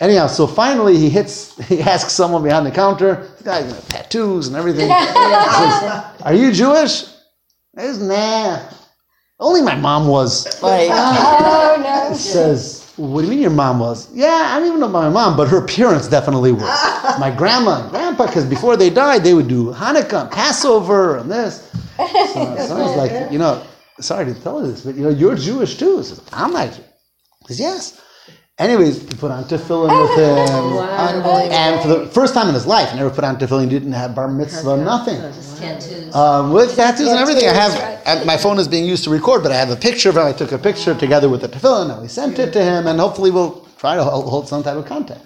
Anyhow, 0.00 0.26
so 0.28 0.46
finally 0.46 0.96
he 0.96 1.08
hits. 1.08 1.56
He 1.68 1.80
asks 1.80 2.12
someone 2.12 2.42
behind 2.42 2.66
the 2.66 2.70
counter. 2.70 3.28
The 3.38 3.44
guy's 3.44 3.72
got 3.72 3.82
tattoos 3.88 4.46
and 4.48 4.56
everything. 4.56 4.88
He 4.88 4.94
says, 4.94 6.04
"Are 6.22 6.34
you 6.34 6.52
Jewish?" 6.52 7.04
I 7.76 7.82
says, 7.82 8.00
"Nah." 8.02 8.60
Only 9.40 9.62
my 9.62 9.76
mom 9.76 10.08
was. 10.08 10.60
Like, 10.62 10.88
Oh, 10.92 12.08
no. 12.10 12.16
Says, 12.16 12.77
"What 12.98 13.20
do 13.22 13.26
you 13.26 13.30
mean 13.30 13.40
your 13.40 13.50
mom 13.50 13.78
was?" 13.78 14.08
Yeah, 14.12 14.50
I 14.50 14.58
don't 14.58 14.68
even 14.68 14.80
know 14.80 14.88
about 14.88 15.04
my 15.04 15.08
mom, 15.10 15.36
but 15.36 15.48
her 15.48 15.62
parents 15.66 16.08
definitely 16.08 16.52
were. 16.52 16.60
my 17.18 17.32
grandma 17.36 17.82
and 17.82 17.90
grandpa, 17.90 18.26
because 18.26 18.44
before 18.44 18.76
they 18.76 18.90
died, 18.90 19.24
they 19.24 19.34
would 19.34 19.48
do 19.48 19.72
Hanukkah, 19.72 20.30
Passover, 20.30 21.16
and 21.18 21.30
this. 21.30 21.70
So, 21.96 22.06
so 22.06 22.76
I 22.76 22.82
was 22.82 22.96
like, 22.96 23.32
you 23.32 23.38
know, 23.38 23.62
sorry 24.00 24.26
to 24.26 24.34
tell 24.34 24.60
you 24.60 24.72
this, 24.72 24.82
but 24.82 24.94
you 24.94 25.02
know, 25.02 25.10
you're 25.10 25.34
Jewish 25.34 25.76
too. 25.78 26.02
Says, 26.02 26.20
I'm 26.32 26.52
not 26.52 26.68
Jewish. 26.68 26.86
He 27.48 27.54
says, 27.54 27.60
yes. 27.60 28.00
Anyways, 28.58 29.02
he 29.02 29.14
put 29.16 29.30
on 29.30 29.44
tefillin 29.44 29.88
with 30.02 30.18
him. 30.18 30.76
unbelievable. 30.78 31.52
And 31.54 31.80
for 31.80 31.88
the 31.88 32.06
first 32.06 32.34
time 32.34 32.48
in 32.48 32.54
his 32.54 32.66
life, 32.66 32.92
never 32.96 33.08
put 33.08 33.22
on 33.22 33.36
tefillin, 33.38 33.68
didn't 33.70 33.92
have 33.92 34.16
bar 34.16 34.26
mitzvah, 34.26 34.76
nothing. 34.78 35.20
Just 35.20 35.58
tattoos. 35.58 36.12
Um, 36.14 36.52
with 36.52 36.74
tattoos 36.74 37.06
and 37.08 37.18
everything. 37.20 37.48
I 37.48 37.52
have, 37.52 38.26
my 38.26 38.36
phone 38.36 38.58
is 38.58 38.66
being 38.66 38.84
used 38.84 39.04
to 39.04 39.10
record, 39.10 39.44
but 39.44 39.52
I 39.52 39.56
have 39.56 39.70
a 39.70 39.76
picture 39.76 40.08
of 40.08 40.16
him. 40.16 40.24
I 40.26 40.32
took 40.32 40.50
a 40.50 40.58
picture 40.58 40.92
together 40.94 41.28
with 41.28 41.42
the 41.42 41.48
tefillin, 41.48 41.92
and 41.92 42.02
we 42.02 42.08
sent 42.08 42.40
it 42.40 42.52
to 42.52 42.62
him, 42.62 42.88
and 42.88 42.98
hopefully 42.98 43.30
we'll 43.30 43.64
try 43.78 43.94
to 43.94 44.02
hold 44.02 44.24
hold 44.26 44.48
some 44.48 44.64
type 44.64 44.76
of 44.76 44.86
contact. 44.86 45.20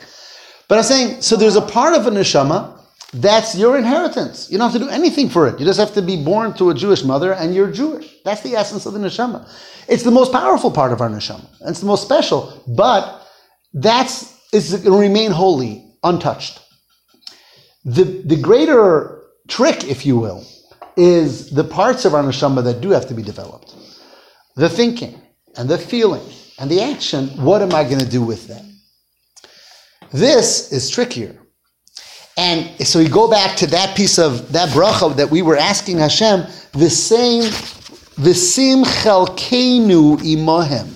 But 0.69 0.77
I'm 0.79 0.85
saying, 0.85 1.23
so 1.23 1.37
there's 1.37 1.57
a 1.57 1.63
part 1.63 1.95
of 1.95 2.07
a 2.07 2.11
neshama 2.11 2.79
that's 3.13 3.55
your 3.55 3.77
inheritance. 3.77 4.51
You 4.51 4.57
don't 4.59 4.71
have 4.71 4.81
to 4.81 4.87
do 4.87 4.91
anything 4.91 5.29
for 5.29 5.47
it. 5.47 5.61
You 5.61 5.67
just 5.67 5.79
have 5.79 5.93
to 5.95 6.03
be 6.03 6.23
born 6.23 6.55
to 6.55 6.71
a 6.71 6.75
Jewish 6.75 7.05
mother, 7.05 7.35
and 7.35 7.55
you're 7.55 7.71
Jewish. 7.71 8.23
That's 8.25 8.41
the 8.43 8.55
essence 8.55 8.87
of 8.87 8.95
the 8.95 8.99
neshama. 8.99 9.47
It's 9.87 10.03
the 10.03 10.11
most 10.11 10.33
powerful 10.33 10.71
part 10.71 10.93
of 10.93 11.01
our 11.01 11.11
neshama. 11.11 11.47
It's 11.63 11.81
the 11.81 11.87
most 11.87 12.03
special, 12.05 12.63
but 12.67 13.27
that's 13.75 14.41
it's 14.53 14.71
going 14.71 14.85
to 14.85 14.99
remain 14.99 15.31
holy, 15.31 15.85
untouched. 16.03 16.61
The, 17.85 18.05
the 18.05 18.37
greater 18.37 19.23
trick, 19.49 19.85
if 19.85 20.07
you 20.07 20.17
will, 20.17 20.47
is 20.97 21.51
the 21.51 21.65
parts 21.65 22.05
of 22.05 22.15
our 22.15 22.23
neshama 22.23 22.65
that 22.65 22.81
do 22.81 22.91
have 22.91 23.09
to 23.09 23.15
be 23.15 23.23
developed. 23.23 23.75
The 24.57 24.69
thinking 24.69 25.21
and 25.57 25.69
the 25.69 25.79
feeling 25.79 26.23
and 26.59 26.71
the 26.71 26.81
action, 26.81 27.29
what 27.43 27.61
am 27.63 27.75
I 27.75 27.85
going 27.85 27.99
to 27.99 28.09
do 28.09 28.23
with 28.23 28.49
that? 28.49 28.65
This 30.13 30.73
is 30.73 30.91
trickier. 30.91 31.42
And 32.37 32.87
so 32.87 32.99
we 32.99 33.09
go 33.09 33.29
back 33.31 33.57
to 33.59 33.67
that 33.69 33.97
piece 33.97 34.19
of 34.19 34.53
that 34.53 34.71
bracha 34.71 35.15
that 35.17 35.31
we 35.31 35.43
were 35.43 35.57
asking 35.57 35.99
Hashem, 35.99 36.47
the 36.73 36.89
same, 36.89 37.43
v'sim 37.43 38.85
chelkeinu 38.85 40.19
imohem. 40.19 40.89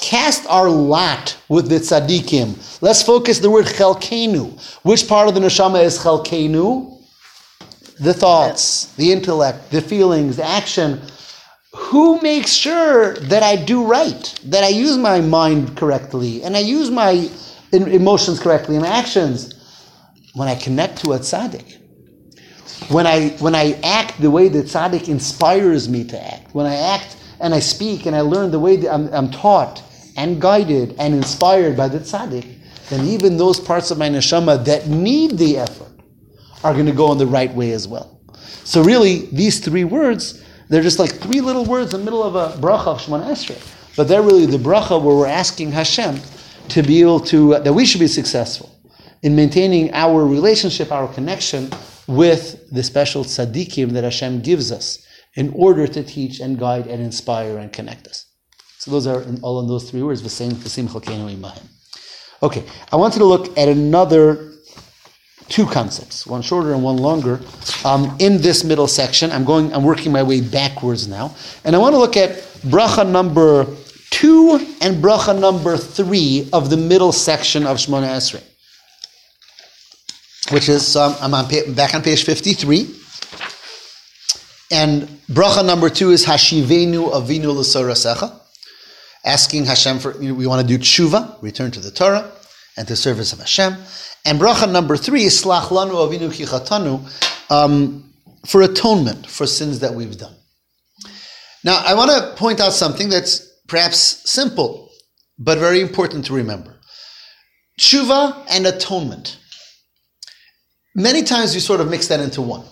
Cast 0.00 0.46
our 0.46 0.70
lot 0.70 1.36
with 1.48 1.68
the 1.68 1.76
tzaddikim. 1.76 2.80
Let's 2.80 3.02
focus 3.02 3.38
the 3.38 3.50
word 3.50 3.66
chelkeinu. 3.66 4.58
Which 4.82 5.06
part 5.08 5.28
of 5.28 5.34
the 5.34 5.40
neshama 5.40 5.82
is 5.82 5.98
chelkeinu? 5.98 7.02
The 8.00 8.14
thoughts, 8.14 8.94
the 8.94 9.12
intellect, 9.12 9.70
the 9.70 9.82
feelings, 9.82 10.36
the 10.36 10.44
action. 10.44 11.00
Who 11.74 12.20
makes 12.22 12.52
sure 12.52 13.14
that 13.14 13.42
I 13.42 13.56
do 13.56 13.84
right, 13.84 14.40
that 14.44 14.64
I 14.64 14.68
use 14.68 14.96
my 14.96 15.20
mind 15.20 15.76
correctly, 15.76 16.42
and 16.42 16.56
I 16.56 16.60
use 16.60 16.90
my 16.90 17.28
emotions 17.72 18.38
correctly, 18.40 18.76
and 18.76 18.86
actions? 18.86 19.55
When 20.36 20.48
I 20.48 20.54
connect 20.54 21.02
to 21.02 21.14
a 21.14 21.18
tzaddik, 21.18 21.78
when 22.90 23.06
I 23.06 23.30
when 23.38 23.54
I 23.54 23.72
act 23.82 24.20
the 24.20 24.30
way 24.30 24.48
the 24.48 24.64
tzaddik 24.64 25.08
inspires 25.08 25.88
me 25.88 26.04
to 26.04 26.34
act, 26.34 26.54
when 26.54 26.66
I 26.66 26.74
act 26.74 27.16
and 27.40 27.54
I 27.54 27.58
speak 27.58 28.04
and 28.04 28.14
I 28.14 28.20
learn 28.20 28.50
the 28.50 28.58
way 28.58 28.76
that 28.76 28.92
I'm, 28.92 29.08
I'm 29.14 29.30
taught 29.30 29.82
and 30.14 30.38
guided 30.38 30.94
and 30.98 31.14
inspired 31.14 31.74
by 31.74 31.88
the 31.88 32.00
tzaddik, 32.00 32.44
then 32.90 33.06
even 33.06 33.38
those 33.38 33.58
parts 33.58 33.90
of 33.90 33.96
my 33.96 34.10
neshama 34.10 34.62
that 34.66 34.88
need 34.88 35.38
the 35.38 35.56
effort 35.56 35.90
are 36.62 36.74
going 36.74 36.84
to 36.84 36.92
go 36.92 37.10
in 37.12 37.16
the 37.16 37.26
right 37.26 37.54
way 37.54 37.70
as 37.72 37.88
well. 37.88 38.20
So 38.62 38.84
really, 38.84 39.30
these 39.32 39.60
three 39.60 39.84
words, 39.84 40.44
they're 40.68 40.82
just 40.82 40.98
like 40.98 41.12
three 41.12 41.40
little 41.40 41.64
words 41.64 41.94
in 41.94 42.00
the 42.00 42.04
middle 42.04 42.22
of 42.22 42.34
a 42.34 42.60
bracha 42.60 42.88
of 42.88 43.00
Shemona 43.00 43.30
Esrei. 43.30 43.96
But 43.96 44.06
they're 44.06 44.20
really 44.20 44.44
the 44.44 44.58
bracha 44.58 45.02
where 45.02 45.16
we're 45.16 45.28
asking 45.28 45.72
Hashem 45.72 46.20
to 46.68 46.82
be 46.82 47.00
able 47.00 47.20
to, 47.20 47.58
that 47.60 47.72
we 47.72 47.86
should 47.86 48.00
be 48.00 48.06
successful 48.06 48.75
in 49.26 49.34
maintaining 49.34 49.92
our 49.92 50.24
relationship, 50.24 50.92
our 50.92 51.12
connection 51.12 51.68
with 52.06 52.70
the 52.70 52.80
special 52.80 53.24
tzaddikim 53.24 53.90
that 53.90 54.04
Hashem 54.04 54.40
gives 54.40 54.70
us 54.70 55.04
in 55.34 55.52
order 55.56 55.88
to 55.88 56.04
teach 56.04 56.38
and 56.38 56.56
guide 56.56 56.86
and 56.86 57.02
inspire 57.02 57.58
and 57.58 57.72
connect 57.72 58.06
us. 58.06 58.26
So 58.78 58.92
those 58.92 59.08
are 59.08 59.22
in, 59.22 59.40
all 59.42 59.58
in 59.58 59.66
those 59.66 59.90
three 59.90 60.04
words, 60.04 60.22
v'seim 60.22 60.52
v'seim 60.52 60.86
chalkeinu 60.86 61.36
imahim. 61.36 61.66
Okay, 62.40 62.62
I 62.92 62.94
wanted 62.94 63.18
to 63.18 63.24
look 63.24 63.58
at 63.58 63.68
another 63.68 64.52
two 65.48 65.66
concepts, 65.66 66.24
one 66.24 66.42
shorter 66.42 66.72
and 66.72 66.84
one 66.84 66.98
longer, 66.98 67.40
um, 67.84 68.16
in 68.20 68.40
this 68.40 68.62
middle 68.62 68.86
section. 68.86 69.32
I'm 69.32 69.44
going, 69.44 69.74
I'm 69.74 69.82
working 69.82 70.12
my 70.12 70.22
way 70.22 70.40
backwards 70.40 71.08
now, 71.08 71.34
and 71.64 71.74
I 71.74 71.80
want 71.80 71.94
to 71.94 71.98
look 71.98 72.16
at 72.16 72.30
bracha 72.62 73.04
number 73.10 73.66
two 74.10 74.64
and 74.80 75.02
bracha 75.02 75.36
number 75.36 75.76
three 75.76 76.48
of 76.52 76.70
the 76.70 76.76
middle 76.76 77.10
section 77.10 77.66
of 77.66 77.78
Shemona 77.78 78.06
Esrei 78.06 78.44
which 80.50 80.68
is 80.68 80.86
so 80.86 81.16
I'm, 81.20 81.34
on 81.34 81.48
back 81.74 81.94
on 81.94 82.02
page 82.02 82.24
53 82.24 82.94
and 84.72 85.02
bracha 85.30 85.64
number 85.64 85.88
two 85.88 86.10
is 86.10 86.24
hashivenu 86.24 87.12
avinu 87.12 87.54
l'sorasecha 87.54 88.40
asking 89.24 89.64
Hashem 89.64 89.98
for 89.98 90.12
we 90.18 90.46
want 90.46 90.66
to 90.66 90.66
do 90.66 90.78
tshuva 90.78 91.40
return 91.42 91.70
to 91.72 91.80
the 91.80 91.90
Torah 91.90 92.30
and 92.76 92.86
to 92.88 92.96
service 92.96 93.32
of 93.32 93.40
Hashem 93.40 93.76
and 94.24 94.40
bracha 94.40 94.70
number 94.70 94.96
three 94.96 95.24
is 95.24 95.42
slach 95.42 95.68
lanu 95.68 95.94
avinu 95.94 96.30
kichatanu 96.30 97.00
um, 97.50 98.12
for 98.46 98.62
atonement 98.62 99.26
for 99.26 99.46
sins 99.46 99.80
that 99.80 99.94
we've 99.94 100.16
done. 100.16 100.34
Now, 101.64 101.82
I 101.84 101.94
want 101.94 102.10
to 102.10 102.34
point 102.36 102.60
out 102.60 102.72
something 102.72 103.08
that's 103.08 103.40
perhaps 103.66 103.98
simple, 104.30 104.90
but 105.38 105.58
very 105.58 105.80
important 105.80 106.26
to 106.26 106.32
remember. 106.32 106.76
Tshuva 107.80 108.46
and 108.50 108.66
atonement. 108.66 109.38
Many 110.96 111.22
times 111.22 111.52
we 111.52 111.60
sort 111.60 111.80
of 111.80 111.90
mix 111.90 112.08
that 112.08 112.20
into 112.20 112.40
one. 112.40 112.64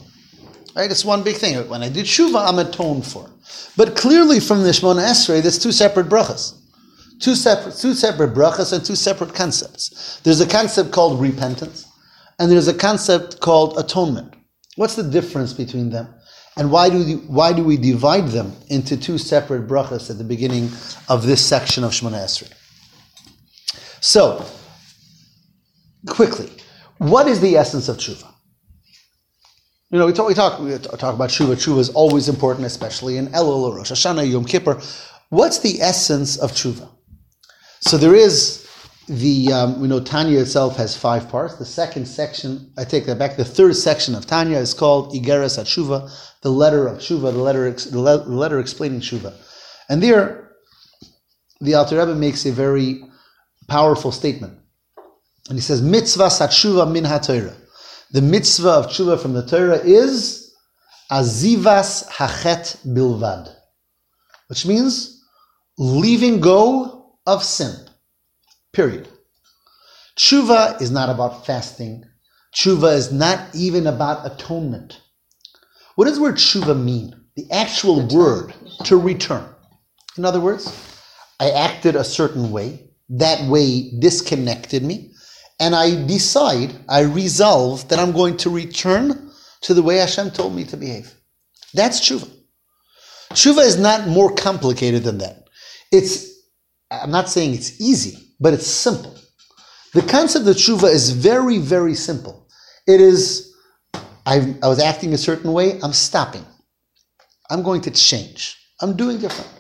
Right? 0.74 0.90
It's 0.90 1.04
one 1.04 1.22
big 1.22 1.36
thing. 1.36 1.56
When 1.68 1.82
I 1.82 1.90
did 1.90 2.06
tshuva, 2.06 2.48
I'm 2.48 2.58
atoned 2.58 3.06
for. 3.06 3.30
But 3.76 3.96
clearly 3.96 4.40
from 4.40 4.62
the 4.62 4.70
Shemona 4.70 5.04
Esrei, 5.04 5.42
there's 5.42 5.58
two 5.58 5.72
separate 5.72 6.08
brachas. 6.08 6.58
Two 7.20 7.34
separate, 7.34 7.76
two 7.76 7.92
separate 7.92 8.34
brachas 8.34 8.72
and 8.72 8.84
two 8.84 8.96
separate 8.96 9.34
concepts. 9.34 10.20
There's 10.24 10.40
a 10.40 10.48
concept 10.48 10.90
called 10.90 11.20
repentance, 11.20 11.86
and 12.38 12.50
there's 12.50 12.66
a 12.66 12.74
concept 12.74 13.40
called 13.40 13.78
atonement. 13.78 14.34
What's 14.76 14.96
the 14.96 15.02
difference 15.02 15.52
between 15.52 15.90
them? 15.90 16.08
And 16.56 16.72
why 16.72 16.88
do, 16.88 17.04
the, 17.04 17.14
why 17.26 17.52
do 17.52 17.62
we 17.62 17.76
divide 17.76 18.28
them 18.28 18.52
into 18.68 18.96
two 18.96 19.18
separate 19.18 19.68
brachas 19.68 20.10
at 20.10 20.16
the 20.16 20.24
beginning 20.24 20.70
of 21.08 21.26
this 21.26 21.44
section 21.44 21.84
of 21.84 21.92
Shemona 21.92 22.24
Esrei? 22.24 22.52
So, 24.00 24.44
quickly, 26.08 26.50
what 27.04 27.28
is 27.28 27.40
the 27.40 27.56
essence 27.56 27.88
of 27.88 27.98
tshuva? 27.98 28.32
You 29.90 29.98
know, 29.98 30.06
we 30.06 30.12
talk, 30.12 30.26
we 30.26 30.34
talk, 30.34 30.58
we 30.58 30.76
talk 30.78 31.14
about 31.14 31.30
tshuva. 31.30 31.54
Tshuva 31.54 31.78
is 31.78 31.90
always 31.90 32.28
important, 32.28 32.66
especially 32.66 33.18
in 33.18 33.28
Elul 33.28 33.76
Rosh 33.76 33.92
Hashanah, 33.92 34.30
Yom 34.30 34.44
Kippur. 34.44 34.80
What's 35.28 35.58
the 35.58 35.80
essence 35.82 36.36
of 36.38 36.52
tshuva? 36.52 36.88
So 37.80 37.98
there 37.98 38.14
is 38.14 38.66
the, 39.06 39.52
um, 39.52 39.80
we 39.80 39.88
know 39.88 40.00
Tanya 40.00 40.40
itself 40.40 40.76
has 40.78 40.96
five 40.96 41.28
parts. 41.28 41.56
The 41.56 41.66
second 41.66 42.06
section, 42.06 42.72
I 42.78 42.84
take 42.84 43.04
that 43.04 43.18
back, 43.18 43.36
the 43.36 43.44
third 43.44 43.76
section 43.76 44.14
of 44.14 44.26
Tanya 44.26 44.56
is 44.56 44.72
called 44.72 45.12
Igeres 45.12 45.58
HaTshuva, 45.58 46.10
the 46.40 46.50
letter 46.50 46.88
of 46.88 46.98
tshuva, 46.98 47.32
the 47.32 47.38
letter, 47.38 47.70
the 47.70 48.00
letter 48.00 48.58
explaining 48.58 49.00
tshuva. 49.00 49.34
And 49.90 50.02
there, 50.02 50.52
the 51.60 51.74
Alter 51.74 51.98
Rebbe 51.98 52.14
makes 52.14 52.46
a 52.46 52.52
very 52.52 53.02
powerful 53.68 54.10
statement. 54.10 54.58
And 55.48 55.58
he 55.58 55.62
says, 55.62 55.82
Mitzvah 55.82 56.28
Satshuva 56.28 56.90
min 56.90 57.04
ha-Torah. 57.04 57.56
The 58.12 58.22
mitzvah 58.22 58.70
of 58.70 58.86
tshuva 58.86 59.20
from 59.20 59.32
the 59.32 59.44
Torah 59.44 59.78
is 59.78 60.54
azivas 61.10 62.08
hachet 62.08 62.76
bilvad, 62.86 63.52
which 64.46 64.64
means 64.64 65.20
leaving 65.78 66.40
go 66.40 67.16
of 67.26 67.42
sin. 67.42 67.74
Period. 68.72 69.08
Tshuva 70.16 70.80
is 70.80 70.92
not 70.92 71.10
about 71.10 71.44
fasting. 71.44 72.04
Tshuva 72.54 72.94
is 72.94 73.10
not 73.12 73.52
even 73.52 73.88
about 73.88 74.24
atonement. 74.24 75.00
What 75.96 76.04
does 76.04 76.16
the 76.16 76.22
word 76.22 76.36
tshuva 76.36 76.80
mean? 76.80 77.20
The 77.34 77.50
actual 77.50 78.02
return. 78.02 78.16
word 78.16 78.54
to 78.84 78.96
return. 78.96 79.44
In 80.16 80.24
other 80.24 80.40
words, 80.40 80.72
I 81.40 81.50
acted 81.50 81.96
a 81.96 82.04
certain 82.04 82.52
way. 82.52 82.90
That 83.08 83.48
way 83.48 83.90
disconnected 83.98 84.84
me 84.84 85.13
and 85.60 85.74
I 85.74 86.06
decide, 86.06 86.74
I 86.88 87.00
resolve 87.00 87.88
that 87.88 87.98
I'm 87.98 88.12
going 88.12 88.36
to 88.38 88.50
return 88.50 89.30
to 89.62 89.74
the 89.74 89.82
way 89.82 89.96
Hashem 89.96 90.32
told 90.32 90.54
me 90.54 90.64
to 90.64 90.76
behave. 90.76 91.14
That's 91.72 92.00
tshuva. 92.00 92.30
Tshuva 93.30 93.64
is 93.64 93.78
not 93.78 94.06
more 94.06 94.34
complicated 94.34 95.04
than 95.04 95.18
that. 95.18 95.48
It's, 95.90 96.30
I'm 96.90 97.10
not 97.10 97.28
saying 97.28 97.54
it's 97.54 97.80
easy, 97.80 98.34
but 98.40 98.52
it's 98.52 98.66
simple. 98.66 99.16
The 99.92 100.02
concept 100.02 100.46
of 100.46 100.56
tshuva 100.56 100.90
is 100.90 101.10
very, 101.10 101.58
very 101.58 101.94
simple. 101.94 102.48
It 102.86 103.00
is, 103.00 103.54
I, 104.26 104.54
I 104.62 104.68
was 104.68 104.80
acting 104.80 105.14
a 105.14 105.18
certain 105.18 105.52
way, 105.52 105.80
I'm 105.82 105.92
stopping. 105.92 106.44
I'm 107.50 107.62
going 107.62 107.80
to 107.82 107.90
change. 107.90 108.56
I'm 108.80 108.96
doing 108.96 109.18
different. 109.18 109.50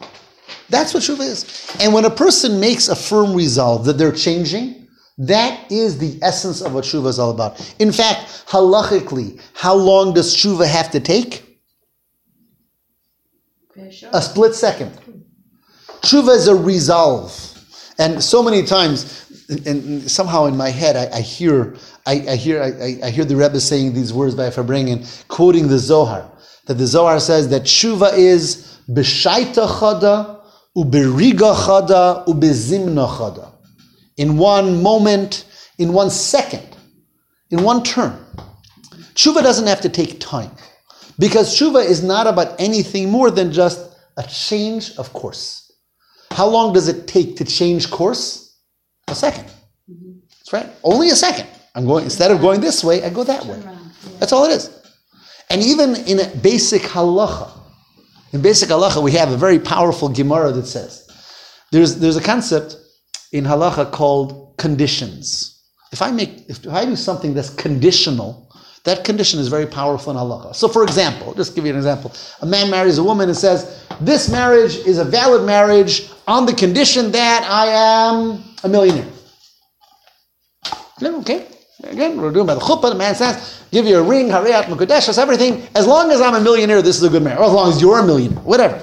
That's 0.68 0.92
what 0.92 1.02
tshuva 1.02 1.20
is. 1.20 1.76
And 1.80 1.92
when 1.92 2.04
a 2.04 2.10
person 2.10 2.58
makes 2.58 2.88
a 2.88 2.96
firm 2.96 3.34
resolve 3.34 3.84
that 3.86 3.98
they're 3.98 4.12
changing, 4.12 4.83
that 5.18 5.70
is 5.70 5.98
the 5.98 6.18
essence 6.22 6.60
of 6.60 6.74
what 6.74 6.84
tshuva 6.84 7.06
is 7.06 7.18
all 7.18 7.30
about. 7.30 7.74
In 7.78 7.92
fact, 7.92 8.46
halachically, 8.48 9.40
how 9.54 9.74
long 9.74 10.12
does 10.12 10.34
tshuva 10.34 10.66
have 10.66 10.90
to 10.90 11.00
take? 11.00 11.60
A 14.12 14.22
split 14.22 14.54
second. 14.54 14.92
Tshuva 16.00 16.36
is 16.36 16.48
a 16.48 16.54
resolve. 16.54 17.32
And 17.98 18.22
so 18.22 18.42
many 18.42 18.64
times, 18.64 19.46
and 19.66 20.10
somehow 20.10 20.46
in 20.46 20.56
my 20.56 20.70
head, 20.70 20.96
I, 20.96 21.18
I 21.18 21.20
hear, 21.20 21.76
I, 22.06 22.24
I 22.30 22.36
hear, 22.36 22.62
I, 22.62 22.98
I, 23.04 23.10
hear 23.10 23.24
the 23.24 23.36
Rebbe 23.36 23.60
saying 23.60 23.94
these 23.94 24.12
words 24.12 24.34
by 24.34 24.50
Farbrengen, 24.50 25.06
quoting 25.28 25.68
the 25.68 25.78
Zohar, 25.78 26.28
that 26.66 26.74
the 26.74 26.86
Zohar 26.86 27.20
says 27.20 27.48
that 27.50 27.62
tshuva 27.62 28.16
is 28.16 28.80
b'shaita 28.88 29.68
chada, 29.68 30.40
uberiga 30.76 31.54
chada, 31.54 32.26
ubezimna 32.26 33.08
chada 33.08 33.53
in 34.16 34.36
one 34.36 34.82
moment, 34.82 35.46
in 35.78 35.92
one 35.92 36.10
second, 36.10 36.66
in 37.50 37.62
one 37.62 37.82
turn. 37.82 38.18
Tshuva 39.14 39.42
doesn't 39.42 39.66
have 39.66 39.80
to 39.82 39.88
take 39.88 40.20
time 40.20 40.50
because 41.18 41.56
tshuva 41.58 41.84
is 41.84 42.02
not 42.02 42.26
about 42.26 42.60
anything 42.60 43.10
more 43.10 43.30
than 43.30 43.52
just 43.52 43.96
a 44.16 44.22
change 44.24 44.96
of 44.96 45.12
course. 45.12 45.72
How 46.30 46.46
long 46.46 46.72
does 46.72 46.88
it 46.88 47.06
take 47.06 47.36
to 47.36 47.44
change 47.44 47.90
course? 47.90 48.58
A 49.08 49.12
2nd 49.12 49.48
That's 50.38 50.52
right. 50.52 50.68
Only 50.82 51.10
a 51.10 51.16
second. 51.16 51.46
I'm 51.74 51.86
going 51.86 52.04
instead 52.04 52.30
of 52.30 52.40
going 52.40 52.60
this 52.60 52.82
way, 52.82 53.04
I 53.04 53.10
go 53.10 53.24
that 53.24 53.44
way. 53.44 53.60
That's 54.18 54.32
all 54.32 54.44
it 54.44 54.52
is. 54.52 54.70
And 55.50 55.62
even 55.62 55.94
in 56.06 56.20
a 56.20 56.28
basic 56.36 56.82
halacha, 56.82 57.50
in 58.32 58.40
basic 58.40 58.68
halacha, 58.68 59.02
we 59.02 59.12
have 59.12 59.30
a 59.30 59.36
very 59.36 59.58
powerful 59.58 60.08
Gemara 60.08 60.52
that 60.52 60.66
says 60.66 61.08
there's 61.70 61.96
there's 61.96 62.16
a 62.16 62.22
concept 62.22 62.76
in 63.34 63.44
halacha 63.44 63.90
called 63.90 64.54
conditions. 64.58 65.60
If 65.92 66.00
I 66.00 66.12
make, 66.12 66.48
if 66.48 66.66
I 66.68 66.84
do 66.84 66.94
something 66.94 67.34
that's 67.34 67.50
conditional, 67.50 68.48
that 68.84 69.04
condition 69.04 69.40
is 69.40 69.48
very 69.48 69.66
powerful 69.66 70.12
in 70.12 70.16
halacha. 70.16 70.54
So, 70.54 70.68
for 70.68 70.84
example, 70.84 71.34
just 71.34 71.54
give 71.56 71.64
you 71.64 71.72
an 71.72 71.76
example. 71.76 72.12
A 72.42 72.46
man 72.46 72.70
marries 72.70 72.96
a 72.98 73.04
woman 73.04 73.28
and 73.28 73.36
says, 73.36 73.80
"This 74.00 74.28
marriage 74.28 74.76
is 74.76 74.98
a 74.98 75.04
valid 75.04 75.42
marriage 75.42 76.08
on 76.28 76.46
the 76.46 76.52
condition 76.52 77.10
that 77.10 77.44
I 77.50 77.66
am 77.66 78.44
a 78.62 78.68
millionaire." 78.68 79.10
Okay. 81.02 81.46
Again, 81.82 82.20
we're 82.20 82.30
doing 82.30 82.46
by 82.46 82.54
the 82.54 82.60
chuppah. 82.60 82.90
The 82.90 82.94
man 82.94 83.16
says, 83.16 83.34
"Give 83.72 83.84
you 83.84 83.98
a 83.98 84.02
ring, 84.02 84.28
hariyat, 84.28 84.66
mukadeshas, 84.66 85.18
everything. 85.18 85.66
As 85.74 85.88
long 85.88 86.12
as 86.12 86.20
I'm 86.20 86.34
a 86.34 86.40
millionaire, 86.40 86.82
this 86.82 86.96
is 86.96 87.02
a 87.02 87.08
good 87.08 87.24
marriage. 87.24 87.40
Or 87.40 87.46
as 87.46 87.52
long 87.52 87.72
as 87.72 87.80
you're 87.82 87.98
a 87.98 88.06
millionaire, 88.06 88.44
whatever." 88.44 88.78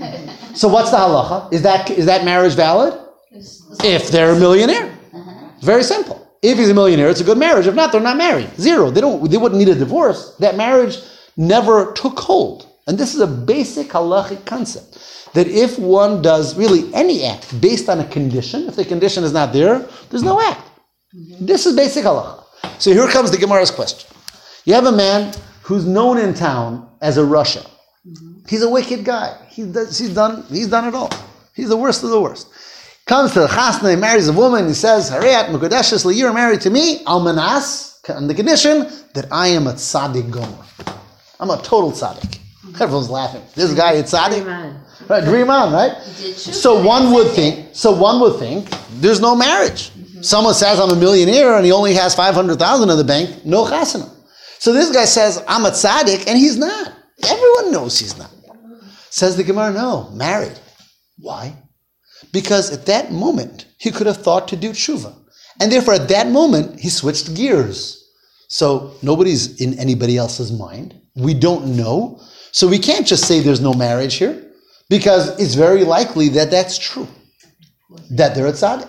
so, 0.54 0.66
what's 0.66 0.90
the 0.90 0.96
halacha? 0.96 1.52
Is 1.52 1.62
that 1.62 1.88
is 1.90 2.06
that 2.06 2.24
marriage 2.24 2.54
valid? 2.54 3.05
If 3.84 4.08
they're 4.10 4.32
a 4.32 4.38
millionaire. 4.38 4.96
Uh-huh. 5.12 5.50
Very 5.60 5.82
simple. 5.82 6.26
If 6.42 6.58
he's 6.58 6.68
a 6.68 6.74
millionaire, 6.74 7.08
it's 7.08 7.20
a 7.20 7.24
good 7.24 7.38
marriage. 7.38 7.66
If 7.66 7.74
not, 7.74 7.92
they're 7.92 8.00
not 8.00 8.16
married. 8.16 8.50
Zero. 8.56 8.90
They 8.90 9.00
don't 9.00 9.30
they 9.30 9.36
wouldn't 9.36 9.58
need 9.58 9.68
a 9.68 9.74
divorce. 9.74 10.36
That 10.38 10.56
marriage 10.56 10.98
never 11.36 11.92
took 11.92 12.18
hold. 12.18 12.66
And 12.86 12.96
this 12.96 13.14
is 13.14 13.20
a 13.20 13.26
basic 13.26 13.88
halachic 13.88 14.44
concept. 14.44 14.98
That 15.34 15.48
if 15.48 15.78
one 15.78 16.22
does 16.22 16.56
really 16.56 16.92
any 16.94 17.24
act 17.24 17.60
based 17.60 17.88
on 17.88 18.00
a 18.00 18.06
condition, 18.06 18.68
if 18.68 18.76
the 18.76 18.84
condition 18.84 19.24
is 19.24 19.32
not 19.32 19.52
there, 19.52 19.80
there's 20.10 20.22
no 20.22 20.40
act. 20.40 20.66
Mm-hmm. 21.14 21.46
This 21.46 21.66
is 21.66 21.74
basic 21.74 22.04
halacha. 22.04 22.44
So 22.78 22.92
here 22.92 23.08
comes 23.08 23.30
the 23.30 23.38
Gemara's 23.38 23.70
question. 23.70 24.08
You 24.64 24.74
have 24.74 24.86
a 24.86 24.92
man 24.92 25.34
who's 25.62 25.84
known 25.84 26.18
in 26.18 26.32
town 26.32 26.88
as 27.02 27.18
a 27.18 27.22
rasha. 27.22 27.68
Mm-hmm. 28.06 28.46
He's 28.48 28.62
a 28.62 28.70
wicked 28.70 29.04
guy. 29.04 29.36
He 29.48 29.64
does, 29.64 29.98
he's 29.98 30.14
done 30.14 30.44
he's 30.48 30.68
done 30.68 30.86
it 30.86 30.94
all. 30.94 31.10
He's 31.54 31.70
the 31.70 31.76
worst 31.76 32.04
of 32.04 32.10
the 32.10 32.20
worst. 32.20 32.48
Comes 33.06 33.34
to 33.34 33.40
the 33.40 33.46
chasna, 33.46 33.90
he 33.90 33.96
marries 33.96 34.26
a 34.26 34.32
woman, 34.32 34.66
he 34.66 34.74
says, 34.74 35.08
Hariyat 35.08 35.46
Mukadeshis, 35.50 36.12
you're 36.16 36.32
married 36.32 36.60
to 36.62 36.70
me, 36.70 37.04
almanas, 37.04 38.00
on 38.10 38.26
the 38.26 38.34
condition 38.34 38.90
that 39.14 39.26
I 39.30 39.46
am 39.46 39.68
a 39.68 39.74
tzaddik 39.74 40.28
gomer. 40.28 40.64
I'm 41.38 41.50
a 41.50 41.56
total 41.62 41.92
tzaddik. 41.92 42.40
Everyone's 42.80 43.08
laughing. 43.08 43.42
This 43.54 43.72
guy 43.74 43.92
is 43.92 44.12
tzaddik. 44.12 45.08
Right, 45.08 45.24
dream 45.24 45.50
on, 45.50 45.72
right? 45.72 45.96
So 46.02 46.84
one 46.84 47.12
would 47.12 47.30
think, 47.30 47.76
so 47.76 47.96
one 47.96 48.20
would 48.20 48.40
think, 48.40 48.68
there's 48.94 49.20
no 49.20 49.36
marriage. 49.36 49.90
Mm-hmm. 49.90 50.22
Someone 50.22 50.54
says 50.54 50.80
I'm 50.80 50.90
a 50.90 50.96
millionaire 50.96 51.54
and 51.54 51.64
he 51.64 51.70
only 51.70 51.94
has 51.94 52.12
500,000 52.16 52.90
in 52.90 52.96
the 52.96 53.04
bank, 53.04 53.44
no 53.46 53.66
chasana. 53.66 54.10
So 54.58 54.72
this 54.72 54.90
guy 54.90 55.04
says, 55.04 55.44
I'm 55.46 55.64
a 55.64 55.70
tzaddik, 55.70 56.26
and 56.26 56.36
he's 56.36 56.56
not. 56.56 56.92
Everyone 57.24 57.70
knows 57.70 58.00
he's 58.00 58.18
not. 58.18 58.30
Says 59.10 59.36
the 59.36 59.44
Gemara, 59.44 59.72
no, 59.72 60.10
married. 60.10 60.58
Why? 61.18 61.54
Because 62.32 62.70
at 62.72 62.86
that 62.86 63.12
moment, 63.12 63.66
he 63.78 63.90
could 63.90 64.06
have 64.06 64.22
thought 64.22 64.48
to 64.48 64.56
do 64.56 64.70
tshuva. 64.70 65.14
And 65.60 65.72
therefore, 65.72 65.94
at 65.94 66.08
that 66.08 66.28
moment, 66.28 66.80
he 66.80 66.88
switched 66.90 67.34
gears. 67.34 68.02
So 68.48 68.92
nobody's 69.02 69.60
in 69.60 69.78
anybody 69.78 70.16
else's 70.16 70.52
mind. 70.52 70.94
We 71.16 71.34
don't 71.34 71.76
know. 71.76 72.20
So 72.52 72.68
we 72.68 72.78
can't 72.78 73.06
just 73.06 73.24
say 73.26 73.40
there's 73.40 73.60
no 73.60 73.72
marriage 73.72 74.14
here, 74.14 74.50
because 74.88 75.38
it's 75.40 75.54
very 75.54 75.84
likely 75.84 76.28
that 76.30 76.50
that's 76.50 76.78
true. 76.78 77.08
That 78.10 78.34
they're 78.34 78.46
a 78.46 78.52
tzaddik. 78.52 78.88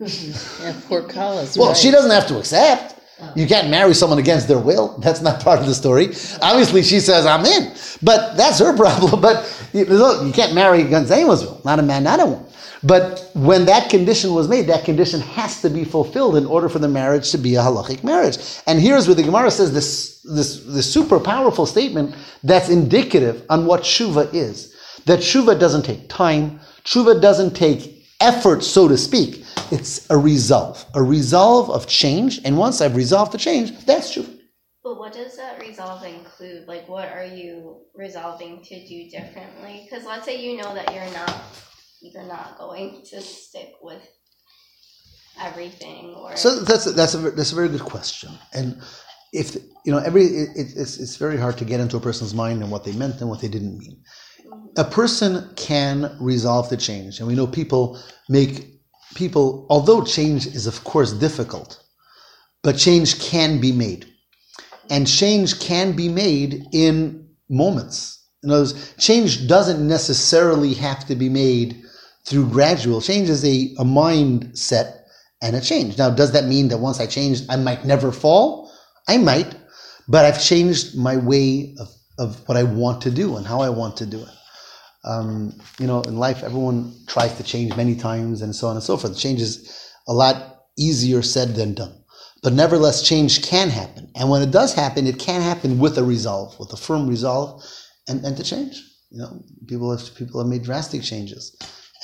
yeah, 0.62 0.74
poor 0.88 1.02
Kala's 1.02 1.56
Well, 1.56 1.68
right. 1.68 1.76
she 1.76 1.90
doesn't 1.90 2.10
have 2.10 2.26
to 2.28 2.38
accept. 2.38 2.96
Oh. 3.20 3.32
You 3.36 3.46
can't 3.46 3.70
marry 3.70 3.94
someone 3.94 4.18
against 4.18 4.48
their 4.48 4.58
will. 4.58 4.98
That's 4.98 5.20
not 5.20 5.40
part 5.40 5.60
of 5.60 5.66
the 5.66 5.74
story. 5.74 6.06
Obviously, 6.42 6.82
she 6.82 6.98
says, 6.98 7.26
I'm 7.26 7.44
in. 7.44 7.72
But 8.02 8.36
that's 8.36 8.58
her 8.58 8.76
problem. 8.84 9.20
But 9.20 9.46
you, 9.72 9.84
look, 9.84 10.26
you 10.26 10.32
can't 10.32 10.54
marry 10.54 10.82
against 10.82 11.12
anyone's 11.12 11.42
will, 11.42 11.60
not 11.64 11.78
a 11.78 11.82
man, 11.82 12.02
not 12.04 12.20
a 12.20 12.26
woman. 12.26 12.46
But 12.84 13.30
when 13.34 13.64
that 13.64 13.88
condition 13.88 14.34
was 14.34 14.46
made, 14.46 14.66
that 14.66 14.84
condition 14.84 15.20
has 15.20 15.62
to 15.62 15.70
be 15.70 15.84
fulfilled 15.84 16.36
in 16.36 16.44
order 16.44 16.68
for 16.68 16.78
the 16.78 16.88
marriage 16.88 17.30
to 17.30 17.38
be 17.38 17.54
a 17.54 17.60
halachic 17.60 18.04
marriage. 18.04 18.36
And 18.66 18.78
here's 18.78 19.06
where 19.06 19.14
the 19.14 19.22
Gemara 19.22 19.50
says 19.50 19.72
this, 19.72 20.20
this, 20.22 20.62
this 20.66 20.92
super 20.92 21.18
powerful 21.18 21.64
statement 21.64 22.14
that's 22.42 22.68
indicative 22.68 23.44
on 23.48 23.64
what 23.64 23.82
shuva 23.82 24.32
is. 24.34 24.74
That 25.06 25.20
shuva 25.20 25.58
doesn't 25.58 25.84
take 25.84 26.08
time, 26.10 26.60
shuva 26.84 27.22
doesn't 27.22 27.54
take 27.54 28.04
effort, 28.20 28.62
so 28.62 28.86
to 28.86 28.98
speak. 28.98 29.44
It's 29.70 30.08
a 30.10 30.18
resolve, 30.18 30.84
a 30.94 31.02
resolve 31.02 31.70
of 31.70 31.86
change. 31.86 32.40
And 32.44 32.58
once 32.58 32.82
I've 32.82 32.96
resolved 32.96 33.32
to 33.32 33.38
change, 33.38 33.72
that's 33.86 34.14
shuva. 34.14 34.38
But 34.82 34.98
what 34.98 35.14
does 35.14 35.38
that 35.38 35.58
resolve 35.58 36.04
include? 36.04 36.68
Like, 36.68 36.86
what 36.86 37.08
are 37.08 37.24
you 37.24 37.80
resolving 37.94 38.62
to 38.62 38.86
do 38.86 39.08
differently? 39.08 39.88
Because 39.88 40.04
let's 40.04 40.26
say 40.26 40.38
you 40.44 40.58
know 40.58 40.74
that 40.74 40.92
you're 40.92 41.10
not 41.14 41.34
you're 42.04 42.24
not 42.24 42.58
going 42.58 43.02
to 43.10 43.20
stick 43.22 43.74
with 43.82 44.02
everything 45.40 46.14
or 46.16 46.36
so 46.36 46.60
that's 46.60 46.86
a, 46.86 46.92
that's 46.92 47.14
a 47.14 47.18
that's 47.32 47.52
a 47.52 47.54
very 47.54 47.68
good 47.68 47.82
question. 47.82 48.30
And 48.52 48.80
if 49.32 49.56
you 49.84 49.92
know 49.92 49.98
every 49.98 50.24
it, 50.24 50.50
it's 50.56 50.98
it's 50.98 51.16
very 51.16 51.36
hard 51.38 51.58
to 51.58 51.64
get 51.64 51.80
into 51.80 51.96
a 51.96 52.00
person's 52.00 52.34
mind 52.34 52.62
and 52.62 52.70
what 52.70 52.84
they 52.84 52.92
meant 52.92 53.20
and 53.20 53.30
what 53.30 53.40
they 53.40 53.48
didn't 53.48 53.78
mean. 53.78 54.02
Mm-hmm. 54.46 54.80
a 54.80 54.84
person 54.84 55.50
can 55.56 56.16
resolve 56.20 56.68
the 56.70 56.76
change. 56.76 57.18
And 57.18 57.28
we 57.28 57.34
know 57.34 57.46
people 57.46 57.98
make 58.28 58.70
people 59.14 59.66
although 59.70 60.04
change 60.04 60.46
is 60.46 60.66
of 60.66 60.84
course 60.84 61.12
difficult 61.12 61.82
but 62.62 62.78
change 62.78 63.20
can 63.20 63.60
be 63.60 63.72
made. 63.72 64.06
And 64.90 65.06
change 65.06 65.60
can 65.60 65.92
be 65.96 66.08
made 66.08 66.66
in 66.72 67.28
moments. 67.48 68.26
In 68.42 68.50
other 68.50 68.62
words 68.62 68.94
change 68.98 69.48
doesn't 69.48 69.86
necessarily 69.86 70.74
have 70.74 71.06
to 71.06 71.16
be 71.16 71.28
made 71.28 71.83
through 72.26 72.48
gradual 72.48 73.00
change 73.00 73.28
is 73.28 73.44
a, 73.44 73.74
a 73.78 73.84
mindset 73.84 75.00
and 75.42 75.54
a 75.54 75.60
change. 75.60 75.98
Now, 75.98 76.10
does 76.10 76.32
that 76.32 76.44
mean 76.44 76.68
that 76.68 76.78
once 76.78 77.00
I 77.00 77.06
change, 77.06 77.42
I 77.48 77.56
might 77.56 77.84
never 77.84 78.10
fall? 78.10 78.72
I 79.08 79.18
might, 79.18 79.54
but 80.08 80.24
I've 80.24 80.42
changed 80.42 80.96
my 80.96 81.16
way 81.16 81.76
of, 81.78 81.88
of 82.18 82.48
what 82.48 82.56
I 82.56 82.62
want 82.62 83.02
to 83.02 83.10
do 83.10 83.36
and 83.36 83.46
how 83.46 83.60
I 83.60 83.68
want 83.68 83.96
to 83.98 84.06
do 84.06 84.20
it. 84.20 84.28
Um, 85.04 85.54
you 85.78 85.86
know, 85.86 86.00
in 86.02 86.16
life, 86.16 86.42
everyone 86.42 86.94
tries 87.06 87.36
to 87.36 87.42
change 87.42 87.76
many 87.76 87.94
times 87.94 88.40
and 88.40 88.56
so 88.56 88.68
on 88.68 88.76
and 88.76 88.82
so 88.82 88.96
forth. 88.96 89.18
Change 89.18 89.42
is 89.42 89.90
a 90.08 90.14
lot 90.14 90.62
easier 90.78 91.20
said 91.20 91.54
than 91.54 91.74
done. 91.74 91.94
But 92.42 92.54
nevertheless, 92.54 93.06
change 93.06 93.42
can 93.42 93.68
happen. 93.68 94.10
And 94.14 94.30
when 94.30 94.40
it 94.40 94.50
does 94.50 94.72
happen, 94.72 95.06
it 95.06 95.18
can 95.18 95.42
happen 95.42 95.78
with 95.78 95.98
a 95.98 96.04
resolve, 96.04 96.58
with 96.58 96.72
a 96.72 96.76
firm 96.76 97.06
resolve, 97.06 97.62
and, 98.08 98.24
and 98.24 98.34
to 98.36 98.44
change. 98.44 98.82
You 99.10 99.18
know, 99.18 99.42
people 99.66 99.94
have, 99.94 100.14
people 100.14 100.40
have 100.40 100.48
made 100.48 100.62
drastic 100.62 101.02
changes 101.02 101.54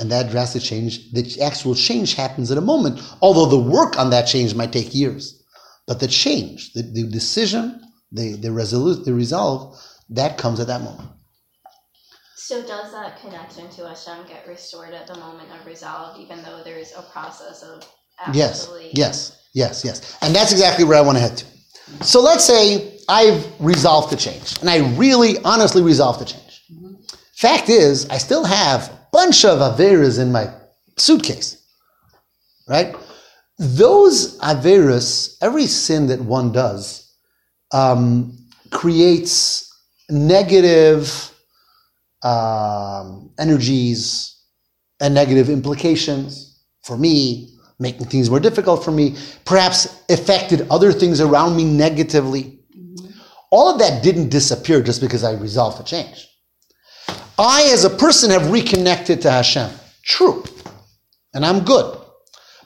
and 0.01 0.11
that 0.11 0.31
drastic 0.31 0.63
change, 0.63 1.13
the 1.13 1.41
actual 1.43 1.75
change 1.75 2.15
happens 2.15 2.51
in 2.51 2.57
a 2.57 2.63
moment, 2.63 3.01
although 3.21 3.47
the 3.47 3.71
work 3.71 3.99
on 3.99 4.11
that 4.11 4.23
change 4.23 4.55
might 4.55 4.73
take 4.73 4.95
years. 4.95 5.45
But 5.87 6.01
the 6.01 6.09
change, 6.09 6.73
the, 6.73 6.83
the 6.83 7.03
decision, 7.05 7.81
the, 8.11 8.35
the, 8.35 8.51
resolute, 8.51 9.05
the 9.05 9.13
resolve, 9.13 9.79
that 10.09 10.39
comes 10.39 10.59
at 10.59 10.69
that 10.69 10.81
moment. 10.81 11.11
So 12.35 12.63
does 12.63 12.93
that 12.93 13.21
connection 13.21 13.69
to 13.71 13.89
Hashem 13.89 14.27
get 14.27 14.47
restored 14.49 14.95
at 14.95 15.07
the 15.07 15.19
moment 15.19 15.51
of 15.53 15.67
resolve, 15.67 16.19
even 16.19 16.43
though 16.43 16.63
there's 16.65 16.93
a 16.97 17.03
process 17.03 17.63
of 17.63 17.87
actually... 18.19 18.91
Yes, 18.93 19.49
yes, 19.53 19.83
yes, 19.83 19.85
yes. 19.85 20.19
And 20.23 20.35
that's 20.35 20.51
exactly 20.51 20.85
where 20.85 20.97
I 20.97 21.03
want 21.03 21.19
to 21.19 21.23
head 21.23 21.37
to. 21.37 21.47
So 22.05 22.23
let's 22.23 22.45
say 22.45 22.99
I've 23.09 23.47
resolved 23.61 24.11
to 24.11 24.17
change, 24.17 24.59
and 24.61 24.71
I 24.71 24.97
really, 24.97 25.37
honestly 25.45 25.83
resolved 25.83 26.27
to 26.27 26.35
change. 26.35 26.63
Mm-hmm. 26.73 26.95
Fact 27.37 27.69
is, 27.69 28.09
I 28.09 28.19
still 28.19 28.45
have 28.45 29.00
bunch 29.13 29.45
of 29.45 29.59
Averas 29.59 30.21
in 30.21 30.33
my 30.33 30.53
suitcase. 30.97 31.63
Right? 32.69 32.95
Those 33.59 34.39
Averas, 34.39 35.37
every 35.43 35.67
sin 35.67 36.07
that 36.07 36.21
one 36.21 36.53
does, 36.53 37.13
um, 37.73 38.37
creates 38.71 39.67
negative 40.09 41.33
um, 42.23 43.31
energies 43.39 44.37
and 45.01 45.15
negative 45.15 45.49
implications 45.49 46.63
for 46.83 46.97
me, 46.97 47.49
making 47.79 48.07
things 48.07 48.31
more 48.31 48.41
difficult 48.41 48.85
for 48.85 48.91
me, 48.91 49.17
perhaps 49.45 50.03
affected 50.11 50.67
other 50.71 50.93
things 50.93 51.21
around 51.21 51.57
me 51.57 51.65
negatively. 51.65 52.61
Mm-hmm. 52.77 53.11
All 53.51 53.69
of 53.69 53.79
that 53.79 54.03
didn't 54.03 54.29
disappear 54.29 54.83
just 54.83 55.01
because 55.01 55.25
I 55.25 55.33
resolved 55.33 55.79
to 55.79 55.85
change. 55.85 56.30
I, 57.41 57.71
as 57.73 57.85
a 57.85 57.91
person, 57.91 58.31
have 58.31 58.51
reconnected 58.51 59.23
to 59.23 59.31
Hashem. 59.31 59.71
True. 60.05 60.45
And 61.33 61.45
I'm 61.45 61.65
good. 61.65 61.99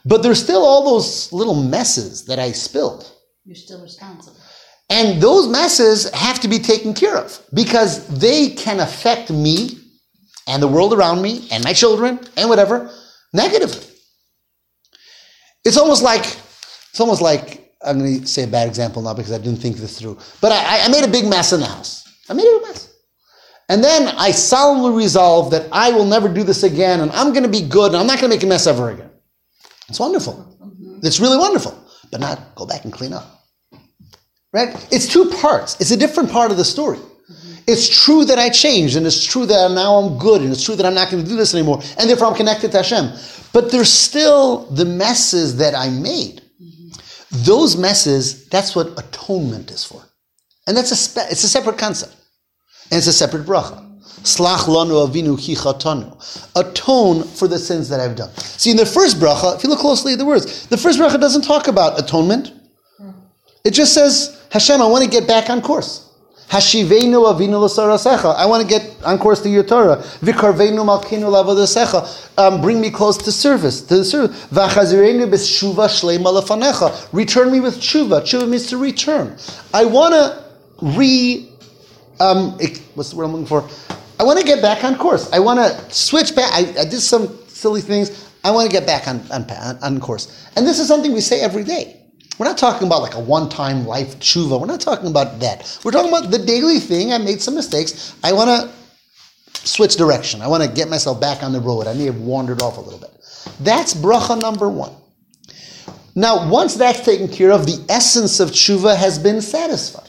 But 0.05 0.25
there's 0.25 0.43
still 0.43 0.65
all 0.65 0.85
those 0.85 1.33
little 1.33 1.55
messes 1.55 2.25
that 2.25 2.41
I 2.41 2.51
spilled. 2.51 3.09
You're 3.45 3.55
still 3.55 3.81
responsible. 3.81 4.37
And 4.91 5.23
those 5.23 5.47
messes 5.47 6.11
have 6.11 6.41
to 6.41 6.49
be 6.49 6.59
taken 6.59 6.93
care 6.93 7.17
of 7.17 7.41
because 7.55 8.07
they 8.09 8.51
can 8.51 8.81
affect 8.81 9.31
me 9.31 9.79
and 10.49 10.61
the 10.61 10.69
world 10.69 10.93
around 10.93 11.23
me 11.23 11.47
and 11.53 11.63
my 11.63 11.73
children 11.73 12.19
and 12.37 12.49
whatever 12.49 12.91
negatively. 13.33 13.87
It's 15.65 15.77
almost 15.77 16.03
like, 16.03 16.25
it's 16.91 17.01
almost 17.01 17.23
like, 17.23 17.73
I'm 17.81 17.99
going 18.01 18.23
to 18.23 18.27
say 18.27 18.43
a 18.43 18.49
bad 18.49 18.67
example 18.67 19.03
now 19.03 19.15
because 19.15 19.33
I 19.33 19.39
didn't 19.39 19.61
think 19.61 19.77
this 19.77 19.99
through. 20.01 20.19
But 20.41 20.51
I, 20.51 20.85
I 20.85 20.89
made 20.89 21.05
a 21.05 21.11
big 21.11 21.27
mess 21.27 21.53
in 21.53 21.61
the 21.61 21.67
house. 21.67 22.05
I 22.29 22.35
made 22.35 22.47
a 22.47 22.59
big 22.59 22.63
mess. 22.69 22.84
And 23.69 23.83
then 23.83 24.09
I 24.09 24.31
solemnly 24.31 24.97
resolve 24.97 25.51
that 25.53 25.69
I 25.73 25.91
will 25.91 26.05
never 26.05 26.29
do 26.29 26.43
this 26.43 26.63
again 26.63 27.01
and 27.01 27.11
I'm 27.13 27.33
going 27.33 27.45
to 27.45 27.49
be 27.49 27.63
good 27.63 27.93
and 27.93 27.97
I'm 27.97 28.07
not 28.07 28.19
going 28.19 28.31
to 28.31 28.37
make 28.37 28.43
a 28.43 28.47
mess 28.47 28.67
ever 28.67 28.91
again. 28.91 29.11
It's 29.89 30.01
wonderful. 30.01 30.35
Mm-hmm. 30.63 30.99
It's 31.03 31.21
really 31.21 31.39
wonderful. 31.39 31.79
But 32.11 32.21
not 32.21 32.55
go 32.55 32.67
back 32.67 32.85
and 32.85 32.93
clean 32.93 33.13
up. 33.13 33.25
Right? 34.53 34.75
It's 34.93 35.09
two 35.09 35.31
parts. 35.41 35.81
It's 35.81 35.91
a 35.91 35.97
different 35.97 36.31
part 36.31 36.51
of 36.51 36.59
the 36.59 36.65
story. 36.65 36.99
Mm-hmm. 36.99 37.55
It's 37.67 38.05
true 38.05 38.25
that 38.27 38.39
I 38.39 38.51
changed 38.51 38.97
and 38.97 39.07
it's 39.07 39.25
true 39.25 39.47
that 39.47 39.71
now 39.71 39.95
I'm 39.97 40.19
good 40.19 40.43
and 40.43 40.53
it's 40.53 40.63
true 40.63 40.77
that 40.77 40.85
I'm 40.85 40.95
not 40.95 41.11
going 41.11 41.23
to 41.23 41.29
do 41.29 41.37
this 41.37 41.55
anymore 41.55 41.81
and 41.99 42.09
therefore 42.09 42.29
I'm 42.29 42.37
connected 42.37 42.71
to 42.73 42.79
Hashem. 42.79 43.13
But 43.55 43.71
there's 43.73 43.93
still 43.93 44.67
the 44.73 44.85
messes 44.85 45.57
that 45.57 45.75
I 45.75 45.89
made. 45.89 46.43
Mm-hmm. 46.63 47.43
Those 47.45 47.79
messes, 47.79 48.47
that's 48.49 48.77
what 48.77 48.99
atonement 48.99 49.71
is 49.71 49.85
for. 49.85 50.03
And 50.67 50.77
that's 50.77 50.91
a, 50.91 50.97
spe- 50.97 51.31
it's 51.31 51.45
a 51.45 51.49
separate 51.49 51.79
concept. 51.79 52.15
And 52.91 52.99
it's 52.99 53.07
a 53.07 53.13
separate 53.13 53.45
bracha. 53.47 53.83
Slach 54.23 54.67
lanu 54.67 55.07
avinu 55.07 55.39
ki 55.39 55.55
chatanu. 55.55 56.17
Atone 56.55 57.25
for 57.25 57.47
the 57.47 57.59
sins 57.59 57.89
that 57.89 58.01
I've 58.01 58.17
done. 58.17 58.35
See, 58.37 58.71
in 58.71 58.77
the 58.77 58.87
first 58.87 59.19
bracha, 59.19 59.57
if 59.57 59.65
you 59.65 59.69
look 59.71 59.81
closely 59.81 60.13
at 60.15 60.19
the 60.19 60.25
words, 60.25 60.67
the 60.67 60.77
first 60.77 60.99
bracha 60.99 61.21
doesn't 61.21 61.43
talk 61.43 61.69
about 61.69 61.99
atonement. 61.99 62.53
It 63.65 63.73
just 63.73 63.95
says, 63.95 64.43
Hashem, 64.51 64.81
I 64.81 64.87
want 64.87 65.05
to 65.05 65.11
get 65.11 65.27
back 65.27 65.51
on 65.51 65.63
course. 65.63 66.11
Hashivenu 66.49 67.25
avinu 67.35 67.61
l'sarasecha. 67.61 68.35
I 68.37 68.47
want 68.47 68.63
to 68.63 68.69
get 68.69 68.95
on 69.05 69.19
course 69.19 69.41
to 69.43 69.49
your 69.49 69.63
Torah. 69.65 69.97
Vikarvenu 70.21 70.85
malkinu 70.85 71.31
lavodasecha. 71.31 72.39
Um, 72.39 72.61
bring 72.61 72.81
me 72.81 72.91
close 72.91 73.17
to 73.19 73.33
service, 73.33 73.81
to 73.83 73.97
the 73.97 74.05
service. 74.05 74.47
V'chazirenu 74.47 75.27
b'shuva 75.31 75.89
shleima 75.89 76.41
lefanecha. 76.41 77.09
Return 77.13 77.51
me 77.51 77.61
with 77.61 77.77
tshuva. 77.77 78.21
Tshuva 78.21 78.49
means 78.49 78.67
to 78.69 78.77
return. 78.77 79.37
I 79.73 79.85
want 79.87 80.15
to 80.15 80.45
re 80.83 81.51
um, 82.21 82.59
what's 82.95 83.11
the 83.11 83.17
word 83.17 83.25
I'm 83.25 83.33
looking 83.33 83.47
for? 83.47 83.69
I 84.19 84.25
want 84.25 84.39
to 84.39 84.45
get 84.45 84.63
back 84.63 84.85
on 84.85 84.97
course. 84.97 85.33
I 85.33 85.39
want 85.41 85.59
to 85.59 85.95
switch 85.95 86.35
back. 86.37 86.53
I, 86.53 86.61
I, 86.81 86.85
did 86.85 87.01
some 87.01 87.37
silly 87.49 87.81
things. 87.81 88.31
I 88.45 88.51
want 88.51 88.71
to 88.71 88.73
get 88.73 88.87
back 88.87 89.09
on, 89.09 89.21
on, 89.33 89.45
on 89.83 90.01
course. 90.01 90.49
And 90.57 90.67
this 90.67 90.79
is 90.79 90.87
something 90.87 91.13
we 91.13 91.21
say 91.21 91.41
every 91.41 91.65
day. 91.65 92.01
We're 92.39 92.47
not 92.47 92.59
talking 92.59 92.87
about 92.87 93.03
like 93.03 93.15
a 93.15 93.21
one-time 93.21 93.87
life 93.87 94.19
tshuva. 94.19 94.61
We're 94.61 94.67
not 94.67 94.81
talking 94.81 95.09
about 95.09 95.41
that. 95.41 95.79
We're 95.85 95.93
talking 95.93 96.11
about 96.11 96.31
the 96.31 96.39
daily 96.39 96.81
thing. 96.81 97.13
I 97.13 97.19
made 97.19 97.41
some 97.41 97.55
mistakes. 97.55 98.17
I 98.25 98.33
want 98.33 98.51
to 98.51 99.67
switch 99.67 99.97
direction. 99.97 100.43
I 100.43 100.49
want 100.49 100.63
to 100.63 100.69
get 100.69 100.89
myself 100.89 101.21
back 101.21 101.43
on 101.43 101.53
the 101.53 101.61
road. 101.61 101.87
I 101.87 101.95
may 101.95 102.05
have 102.05 102.19
wandered 102.19 102.63
off 102.63 102.77
a 102.77 102.81
little 102.81 102.99
bit. 102.99 103.11
That's 103.61 103.95
bracha 103.95 104.41
number 104.41 104.69
one. 104.69 104.95
Now, 106.17 106.49
once 106.49 106.75
that's 106.75 107.01
taken 107.01 107.29
care 107.29 107.51
of, 107.51 107.67
the 107.67 107.85
essence 107.89 108.41
of 108.41 108.51
tshuva 108.51 108.97
has 108.97 109.19
been 109.19 109.41
satisfied 109.41 110.09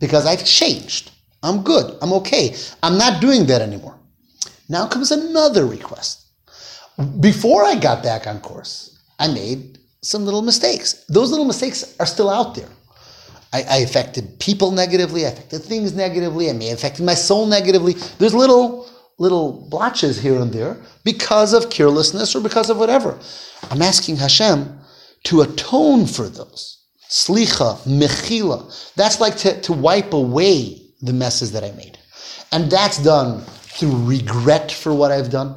because 0.00 0.26
I've 0.26 0.44
changed. 0.44 1.11
I'm 1.42 1.62
good. 1.62 1.96
I'm 2.00 2.12
okay. 2.14 2.54
I'm 2.82 2.96
not 2.98 3.20
doing 3.20 3.46
that 3.46 3.60
anymore. 3.60 3.98
Now 4.68 4.86
comes 4.86 5.10
another 5.10 5.66
request. 5.66 6.26
Before 7.20 7.64
I 7.64 7.74
got 7.74 8.02
back 8.02 8.26
on 8.26 8.40
course, 8.40 8.98
I 9.18 9.28
made 9.28 9.78
some 10.02 10.24
little 10.24 10.42
mistakes. 10.42 11.04
Those 11.08 11.30
little 11.30 11.46
mistakes 11.46 11.96
are 11.98 12.06
still 12.06 12.30
out 12.30 12.54
there. 12.54 12.68
I, 13.52 13.62
I 13.62 13.76
affected 13.78 14.38
people 14.38 14.70
negatively. 14.70 15.26
I 15.26 15.30
affected 15.30 15.62
things 15.62 15.94
negatively. 15.94 16.48
I 16.48 16.52
may 16.52 16.68
have 16.68 16.78
affected 16.78 17.04
my 17.04 17.14
soul 17.14 17.46
negatively. 17.46 17.94
There's 18.18 18.34
little 18.34 18.88
little 19.18 19.68
blotches 19.68 20.20
here 20.20 20.40
and 20.40 20.52
there 20.52 20.76
because 21.04 21.52
of 21.52 21.70
carelessness 21.70 22.34
or 22.34 22.40
because 22.40 22.70
of 22.70 22.78
whatever. 22.78 23.18
I'm 23.70 23.82
asking 23.82 24.16
Hashem 24.16 24.78
to 25.24 25.42
atone 25.42 26.06
for 26.06 26.28
those 26.28 26.78
slicha, 27.08 27.76
mechila. 27.86 28.94
That's 28.94 29.20
like 29.20 29.36
to, 29.38 29.60
to 29.60 29.72
wipe 29.72 30.14
away 30.14 30.81
the 31.02 31.12
messes 31.12 31.52
that 31.52 31.64
I 31.64 31.72
made. 31.72 31.98
And 32.52 32.70
that's 32.70 32.98
done 33.02 33.42
through 33.42 34.04
regret 34.06 34.70
for 34.70 34.94
what 34.94 35.10
I've 35.10 35.30
done. 35.30 35.56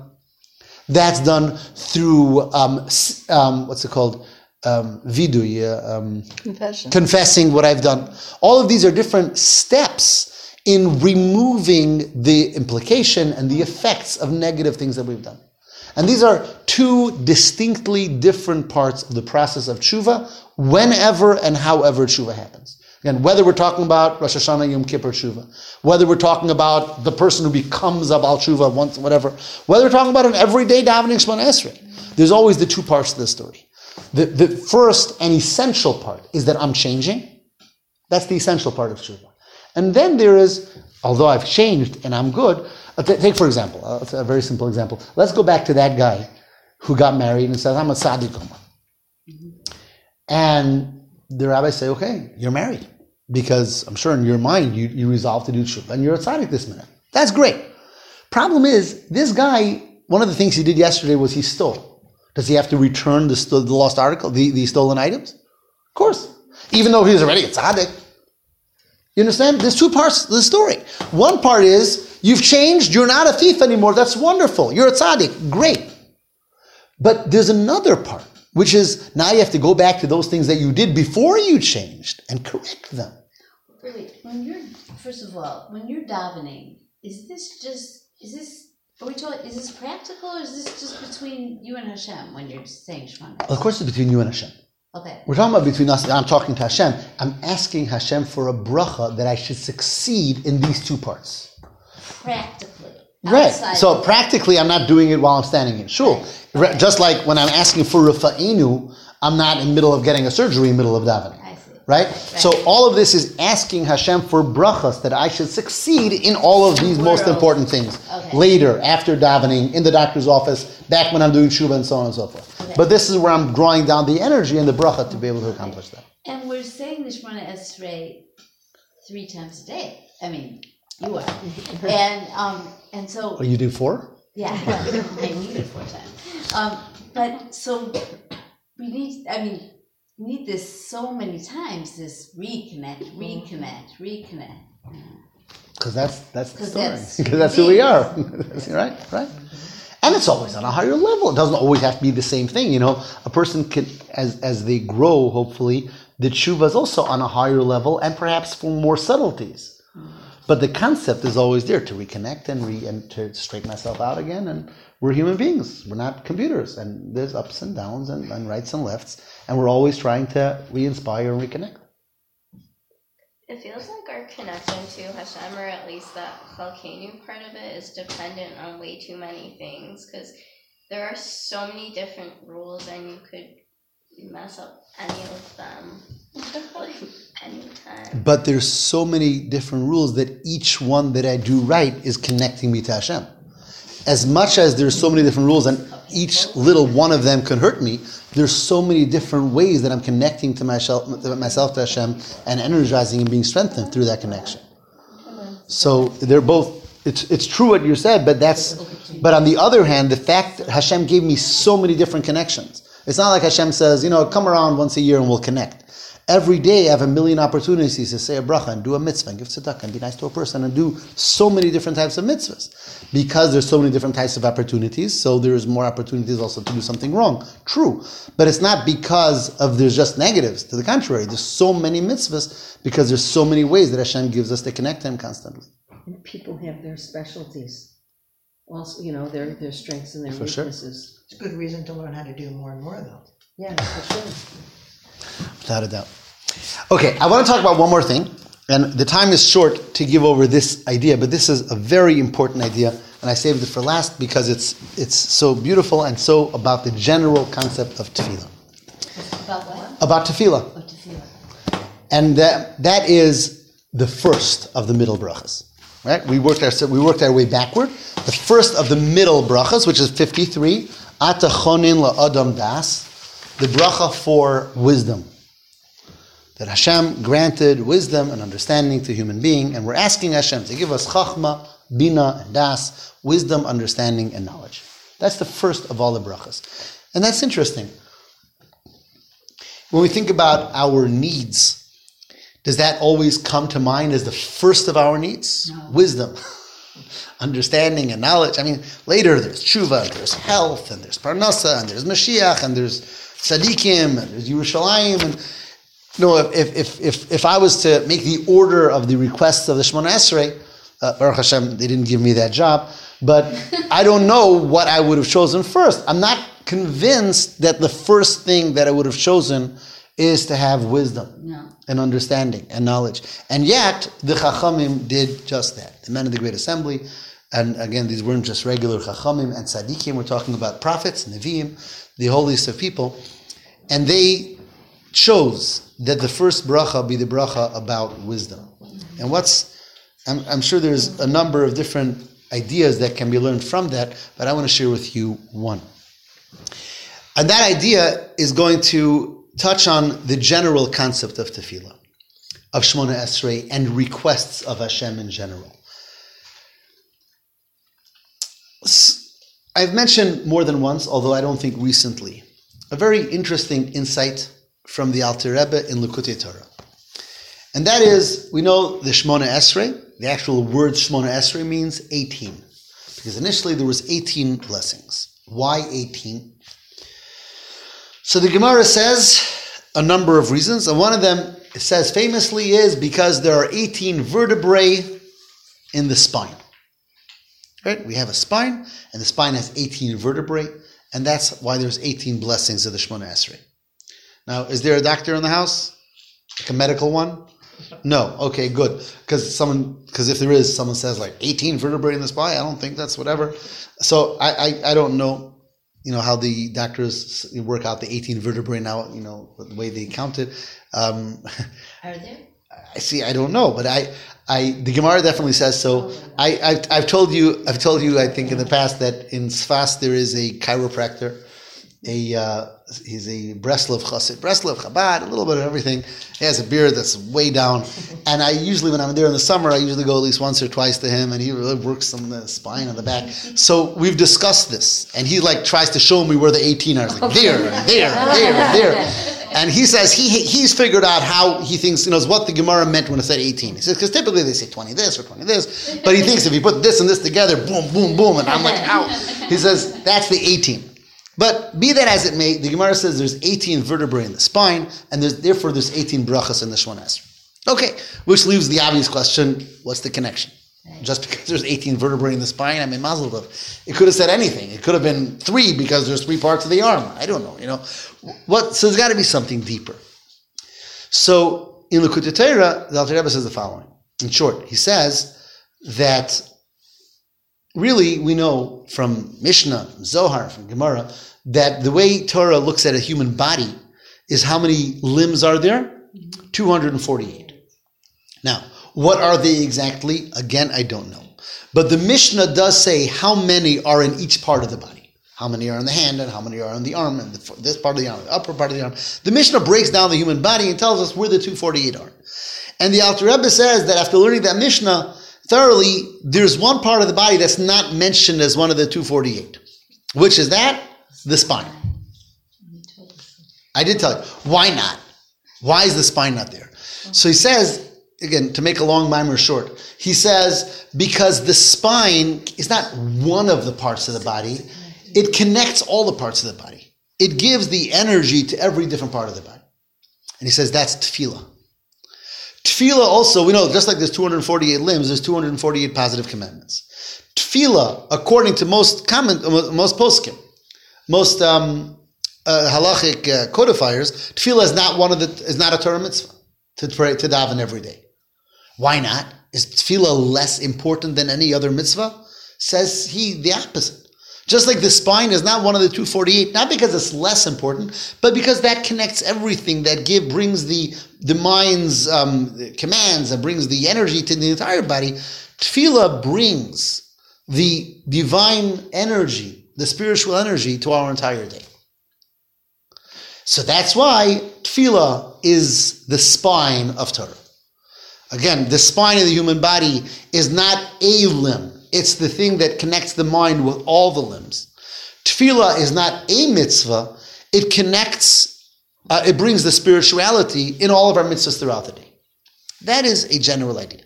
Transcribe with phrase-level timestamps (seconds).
[0.89, 2.87] That's done through, um,
[3.29, 4.25] um, what's it called?
[4.63, 6.89] Um, vidui, uh, um, Confession.
[6.89, 8.11] confessing what I've done.
[8.41, 14.75] All of these are different steps in removing the implication and the effects of negative
[14.75, 15.37] things that we've done.
[15.95, 22.07] And these are two distinctly different parts of the process of tshuva, whenever and however
[22.07, 22.81] tshuva happens.
[23.05, 25.45] Again, whether we're talking about Rosh Hashanah Yom Kippur tshuva,
[25.83, 29.29] whether we're talking about the person who becomes a Baal tshuva once, whatever,
[29.67, 31.79] whether we're talking about an everyday davening Shemona Esrei,
[32.15, 33.69] there's always the two parts of the story.
[34.15, 37.29] The, the first and essential part is that I'm changing.
[38.09, 39.29] That's the essential part of tshuva.
[39.75, 44.03] And then there is, although I've changed and I'm good, uh, take for example, uh,
[44.13, 44.99] a very simple example.
[45.15, 46.27] Let's go back to that guy
[46.79, 48.33] who got married and says, I'm a tzaddik
[50.27, 52.87] And the rabbis say, okay, you're married.
[53.31, 56.19] Because I'm sure in your mind you, you resolve to do tshuva and you're a
[56.19, 56.85] tzaddik this minute.
[57.11, 57.55] That's great.
[58.29, 62.03] Problem is, this guy, one of the things he did yesterday was he stole.
[62.35, 65.33] Does he have to return the, sto- the lost article, the, the stolen items?
[65.33, 66.31] Of course.
[66.71, 67.89] Even though he's already a tzaddik.
[69.15, 69.61] You understand?
[69.61, 70.75] There's two parts to the story.
[71.11, 73.93] One part is you've changed, you're not a thief anymore.
[73.93, 74.73] That's wonderful.
[74.73, 75.49] You're a tzaddik.
[75.49, 75.89] Great.
[76.99, 78.25] But there's another part,
[78.55, 81.37] which is now you have to go back to those things that you did before
[81.37, 83.11] you changed and correct them.
[83.83, 84.63] Wait, when you're
[85.03, 87.83] first of all, when you're davening, is this just
[88.21, 88.49] is this
[89.01, 92.49] are we talking is this practical or is this just between you and Hashem when
[92.49, 93.35] you're saying Shema?
[93.49, 94.51] Of course, it's between you and Hashem.
[94.95, 95.21] Okay.
[95.27, 96.09] We're talking about between us.
[96.09, 96.93] I'm talking to Hashem.
[97.19, 101.59] I'm asking Hashem for a bracha that I should succeed in these two parts.
[102.23, 102.93] Practically.
[103.25, 103.51] Right.
[103.51, 106.23] So practically, I'm not doing it while I'm standing in shul.
[106.55, 106.79] Right.
[106.79, 110.31] Just like when I'm asking for rafa'inu, I'm not in the middle of getting a
[110.31, 111.41] surgery in the middle of davening.
[111.43, 111.71] I see.
[111.87, 112.07] Right?
[112.07, 116.71] So all of this is asking Hashem for brachas that I should succeed in all
[116.71, 117.99] of these most important things.
[118.11, 118.37] Okay.
[118.37, 122.05] Later, after davening, in the doctor's office, back when I'm doing shuva and so on
[122.07, 122.61] and so forth.
[122.61, 122.73] Okay.
[122.77, 125.41] But this is where I'm drawing down the energy and the bracha to be able
[125.41, 126.03] to accomplish that.
[126.25, 128.23] And we're saying the Shemona Esrei
[129.07, 130.07] three times a day.
[130.21, 130.61] I mean,
[130.99, 131.25] you are.
[131.87, 134.14] and um and so Oh, you do four?
[134.37, 136.53] Yeah, I need it four times.
[136.53, 136.77] Um,
[137.13, 137.93] but so
[138.77, 139.27] we need.
[139.29, 139.71] I mean,
[140.17, 141.97] need this so many times.
[141.97, 144.59] This reconnect, reconnect, reconnect.
[145.73, 146.85] Because that's that's the story.
[147.17, 148.03] Because that's who we are.
[148.69, 149.29] Right, right.
[150.03, 151.31] And it's always on a higher level.
[151.31, 152.73] It doesn't always have to be the same thing.
[152.73, 157.21] You know, a person can, as as they grow, hopefully, the tshuva is also on
[157.21, 159.81] a higher level, and perhaps for more subtleties.
[160.47, 164.19] But the concept is always there to reconnect and re and to straighten myself out
[164.19, 164.47] again.
[164.47, 164.69] And
[165.01, 165.85] we're human beings.
[165.87, 166.77] We're not computers.
[166.77, 169.21] And there's ups and downs and, and rights and lefts.
[169.47, 171.77] And we're always trying to re-inspire and reconnect.
[173.47, 177.77] It feels like our connection to Hashem, or at least that Chalkenu part of it,
[177.77, 180.31] is dependent on way too many things because
[180.89, 183.49] there are so many different rules, and you could
[184.31, 186.01] mess up any of them
[186.75, 186.95] like
[187.43, 188.23] anytime.
[188.23, 192.71] But there's so many different rules that each one that I do right is connecting
[192.71, 193.25] me to Hashem.
[194.07, 197.57] As much as there's so many different rules and each little one of them can
[197.57, 197.99] hurt me,
[198.33, 201.07] there's so many different ways that I'm connecting to myself,
[201.37, 204.61] myself to Hashem and energizing and being strengthened through that connection.
[205.67, 206.83] So they're both.
[207.05, 208.73] It's it's true what you said, but that's.
[209.21, 212.81] But on the other hand, the fact that Hashem gave me so many different connections.
[213.07, 215.83] It's not like Hashem says, you know, come around once a year and we'll connect.
[216.27, 219.29] Every day I have a million opportunities to say a bracha and do a mitzvah
[219.29, 222.17] and give tzedakah and be nice to a person and do so many different types
[222.17, 222.71] of mitzvahs.
[223.13, 226.81] Because there's so many different types of opportunities, so there's more opportunities also to do
[226.81, 227.45] something wrong.
[227.65, 228.03] True.
[228.37, 230.63] But it's not because of there's just negatives.
[230.63, 234.51] To the contrary, there's so many mitzvahs because there's so many ways that Hashem gives
[234.51, 235.67] us to connect to Him constantly.
[236.07, 237.99] And people have their specialties.
[238.65, 240.63] Also, you know, their, their strengths and their For sure.
[240.63, 241.23] weaknesses.
[241.29, 243.21] It's a good reason to learn how to do more and more, though.
[243.57, 244.23] Yeah, for sure.
[245.59, 246.07] Without a doubt.
[246.91, 248.29] Okay, I want to talk about one more thing,
[248.69, 252.19] and the time is short to give over this idea, but this is a very
[252.19, 252.89] important idea,
[253.21, 256.91] and I saved it for last because it's it's so beautiful and so about the
[256.91, 258.47] general concept of tefillah.
[259.45, 260.03] About what?
[260.03, 261.21] About tefillah, to feel.
[262.11, 265.63] and that that is the first of the middle brachas.
[266.03, 266.25] Right?
[266.27, 267.89] We worked our we worked our way backward.
[267.89, 273.05] The first of the middle brachas, which is fifty three, ata chonin la adam das,
[273.57, 275.23] the bracha for wisdom.
[276.57, 280.91] That Hashem granted wisdom and understanding to human being, and we're asking Hashem to give
[280.91, 284.81] us chachma, bina, and das, wisdom, understanding, and knowledge.
[285.19, 287.89] That's the first of all the brachas, and that's interesting.
[289.91, 291.81] when we think about our needs,
[292.63, 295.71] does that always come to mind as the first of our needs?
[295.71, 295.89] No.
[295.91, 296.35] Wisdom,
[297.39, 298.59] understanding, and knowledge.
[298.59, 303.24] I mean, later there's tshuva, there's health, and there's parnasa, and there's Mashiach, and there's
[303.37, 305.33] tzaddikim, and there's Yerushalayim, and
[306.17, 309.67] you know, if, if, if, if I was to make the order of the requests
[309.67, 310.57] of the Shemona Esrei,
[311.01, 312.89] uh, Baruch Hashem, they didn't give me that job,
[313.21, 313.43] but
[313.91, 316.03] I don't know what I would have chosen first.
[316.07, 319.77] I'm not convinced that the first thing that I would have chosen
[320.17, 321.67] is to have wisdom No.
[321.89, 323.21] and understanding and knowledge.
[323.49, 326.01] And yet, the Chachamim did just that.
[326.03, 327.01] The men of the Great Assembly,
[327.51, 331.75] and again, these weren't just regular Chachamim and Tzaddikim, we're talking about prophets, Nevi'im,
[332.17, 333.17] the holiest of people,
[333.89, 334.57] and they
[335.11, 338.67] chose that the first bracha be the bracha about wisdom.
[339.19, 339.81] And what's,
[340.27, 344.15] I'm, I'm sure there's a number of different ideas that can be learned from that,
[344.37, 345.81] but I want to share with you one.
[347.37, 351.95] And that idea is going to touch on the general concept of tefillah,
[352.73, 355.71] of Shemona Esrei, and requests of Hashem in general.
[359.75, 362.43] I've mentioned more than once, although I don't think recently,
[362.91, 364.49] a very interesting insight
[364.87, 366.65] from the Alter Rebbe in Likutei Torah.
[367.73, 372.55] And that is, we know the Shemona Esrei, the actual word Shemona Esrei means 18.
[373.17, 375.41] Because initially there was 18 blessings.
[375.47, 376.53] Why 18?
[378.23, 382.71] So the Gemara says a number of reasons, and one of them it says famously
[382.71, 385.03] is because there are 18 vertebrae
[385.93, 386.55] in the spine.
[387.85, 388.03] Right?
[388.05, 390.67] We have a spine, and the spine has 18 vertebrae,
[391.13, 393.59] and that's why there's 18 blessings of the Shemona Esrei.
[394.47, 395.95] Now, is there a doctor in the house?
[396.59, 397.45] Like a medical one?
[398.03, 398.35] No.
[398.39, 399.03] Okay, good.
[399.21, 402.57] Because someone, because if there is, someone says like 18 vertebrae in the spine.
[402.57, 403.53] I don't think that's whatever.
[403.99, 405.55] So I, I, I don't know,
[406.03, 409.11] you know, how the doctors work out the 18 vertebrae now.
[409.13, 410.49] You know, the way they count it.
[410.93, 411.43] Um,
[412.03, 412.37] Are there?
[412.95, 413.23] I see.
[413.23, 414.13] I don't know, but I,
[414.47, 416.11] I, the Gemara definitely says so.
[416.37, 419.47] I, I've, I've told you, I've told you, I think in the past that in
[419.47, 421.41] Sfas there is a chiropractor,
[422.07, 422.67] a uh,
[423.03, 426.03] he's a Breslov Chassid, Breslov Chabad, a little bit of everything.
[426.37, 427.83] He has a beard that's way down,
[428.27, 430.61] and I usually when I'm there in the summer, I usually go at least once
[430.61, 433.29] or twice to him, and he really works on the spine and the back.
[433.29, 437.07] So we've discussed this, and he like tries to show me where the 18 are.
[437.07, 439.44] Like there, there, there, there.
[439.55, 442.85] And he says he he's figured out how he thinks, you know, what the Gemara
[442.85, 443.75] meant when it said 18.
[443.75, 446.53] He says, because typically they say 20 this or 20 this, but he thinks if
[446.53, 449.07] you put this and this together, boom, boom, boom, and I'm like, ow.
[449.47, 450.83] He says, that's the 18.
[451.37, 454.87] But be that as it may, the Gemara says there's 18 vertebrae in the spine,
[455.11, 457.31] and there's, therefore there's 18 brachas in the Shemona Esrei.
[457.67, 460.51] Okay, which leaves the obvious question, what's the connection?
[461.01, 463.81] Just because there's 18 vertebrae in the spine, I mean, mazel tov.
[463.87, 464.69] It could have said anything.
[464.69, 467.11] It could have been three because there's three parts of the arm.
[467.15, 467.83] I don't know, you know.
[468.45, 469.95] What, so there's got to be something deeper.
[471.09, 473.87] So in Likutei Torah, the Alter Rebbe says the following.
[474.21, 475.49] In short, he says
[475.97, 476.41] that
[477.75, 481.11] really we know from Mishnah, from Zohar, from Gemara,
[481.45, 483.73] that the way Torah looks at a human body
[484.29, 485.91] is how many limbs are there?
[486.53, 487.53] 248.
[488.43, 488.63] Now,
[488.93, 490.31] what are they exactly?
[490.35, 491.23] Again, I don't know.
[491.73, 494.94] But the Mishnah does say how many are in each part of the body.
[495.35, 497.61] How many are on the hand and how many are on the arm and the,
[497.61, 498.93] this part of the arm, the upper part of the arm.
[499.23, 502.11] The Mishnah breaks down the human body and tells us where the 248 are.
[502.79, 505.15] And the Alter Rebbe says that after learning that Mishnah
[505.47, 509.59] thoroughly, there's one part of the body that's not mentioned as one of the 248.
[510.13, 510.81] Which is that?
[511.25, 511.71] The spine.
[513.75, 514.25] I did tell you.
[514.43, 514.99] Why not?
[515.61, 516.69] Why is the spine not there?
[516.75, 522.41] So he says, again, to make a long mimer short, he says, because the spine
[522.57, 524.59] is not one of the parts of the body,
[525.15, 526.93] it connects all the parts of the body.
[527.17, 529.61] It gives the energy to every different part of the body.
[530.39, 531.43] And he says that's tefillah.
[532.65, 537.23] Tefillah also, we know, just like there's 248 limbs, there's 248 positive commandments.
[537.35, 539.41] Tefillah, according to most comment,
[539.73, 540.37] most poskim,
[541.07, 541.97] most um,
[542.45, 546.33] uh, halachic uh, codifiers, tefillah is not one of the is not a Torah mitzvah
[546.77, 548.03] to pray to daven every day.
[548.77, 549.25] Why not?
[549.53, 552.25] Is tefillah less important than any other mitzvah?
[552.57, 554.04] Says he the opposite.
[554.47, 558.15] Just like the spine is not one of the 248, not because it's less important,
[558.21, 563.67] but because that connects everything that give brings the the mind's um, commands and brings
[563.67, 565.13] the energy to the entire body.
[565.57, 567.11] Tefillah brings
[567.47, 571.63] the divine energy, the spiritual energy to our entire day.
[573.45, 577.29] So that's why tefillah is the spine of Torah.
[578.31, 581.74] Again, the spine of the human body is not a limb.
[581.95, 584.67] It's the thing that connects the mind with all the limbs.
[585.23, 587.15] Tefillah is not a mitzvah.
[587.51, 588.55] It connects
[589.09, 592.07] uh, it brings the spirituality in all of our mitzvahs throughout the day.
[592.81, 594.01] That is a general idea.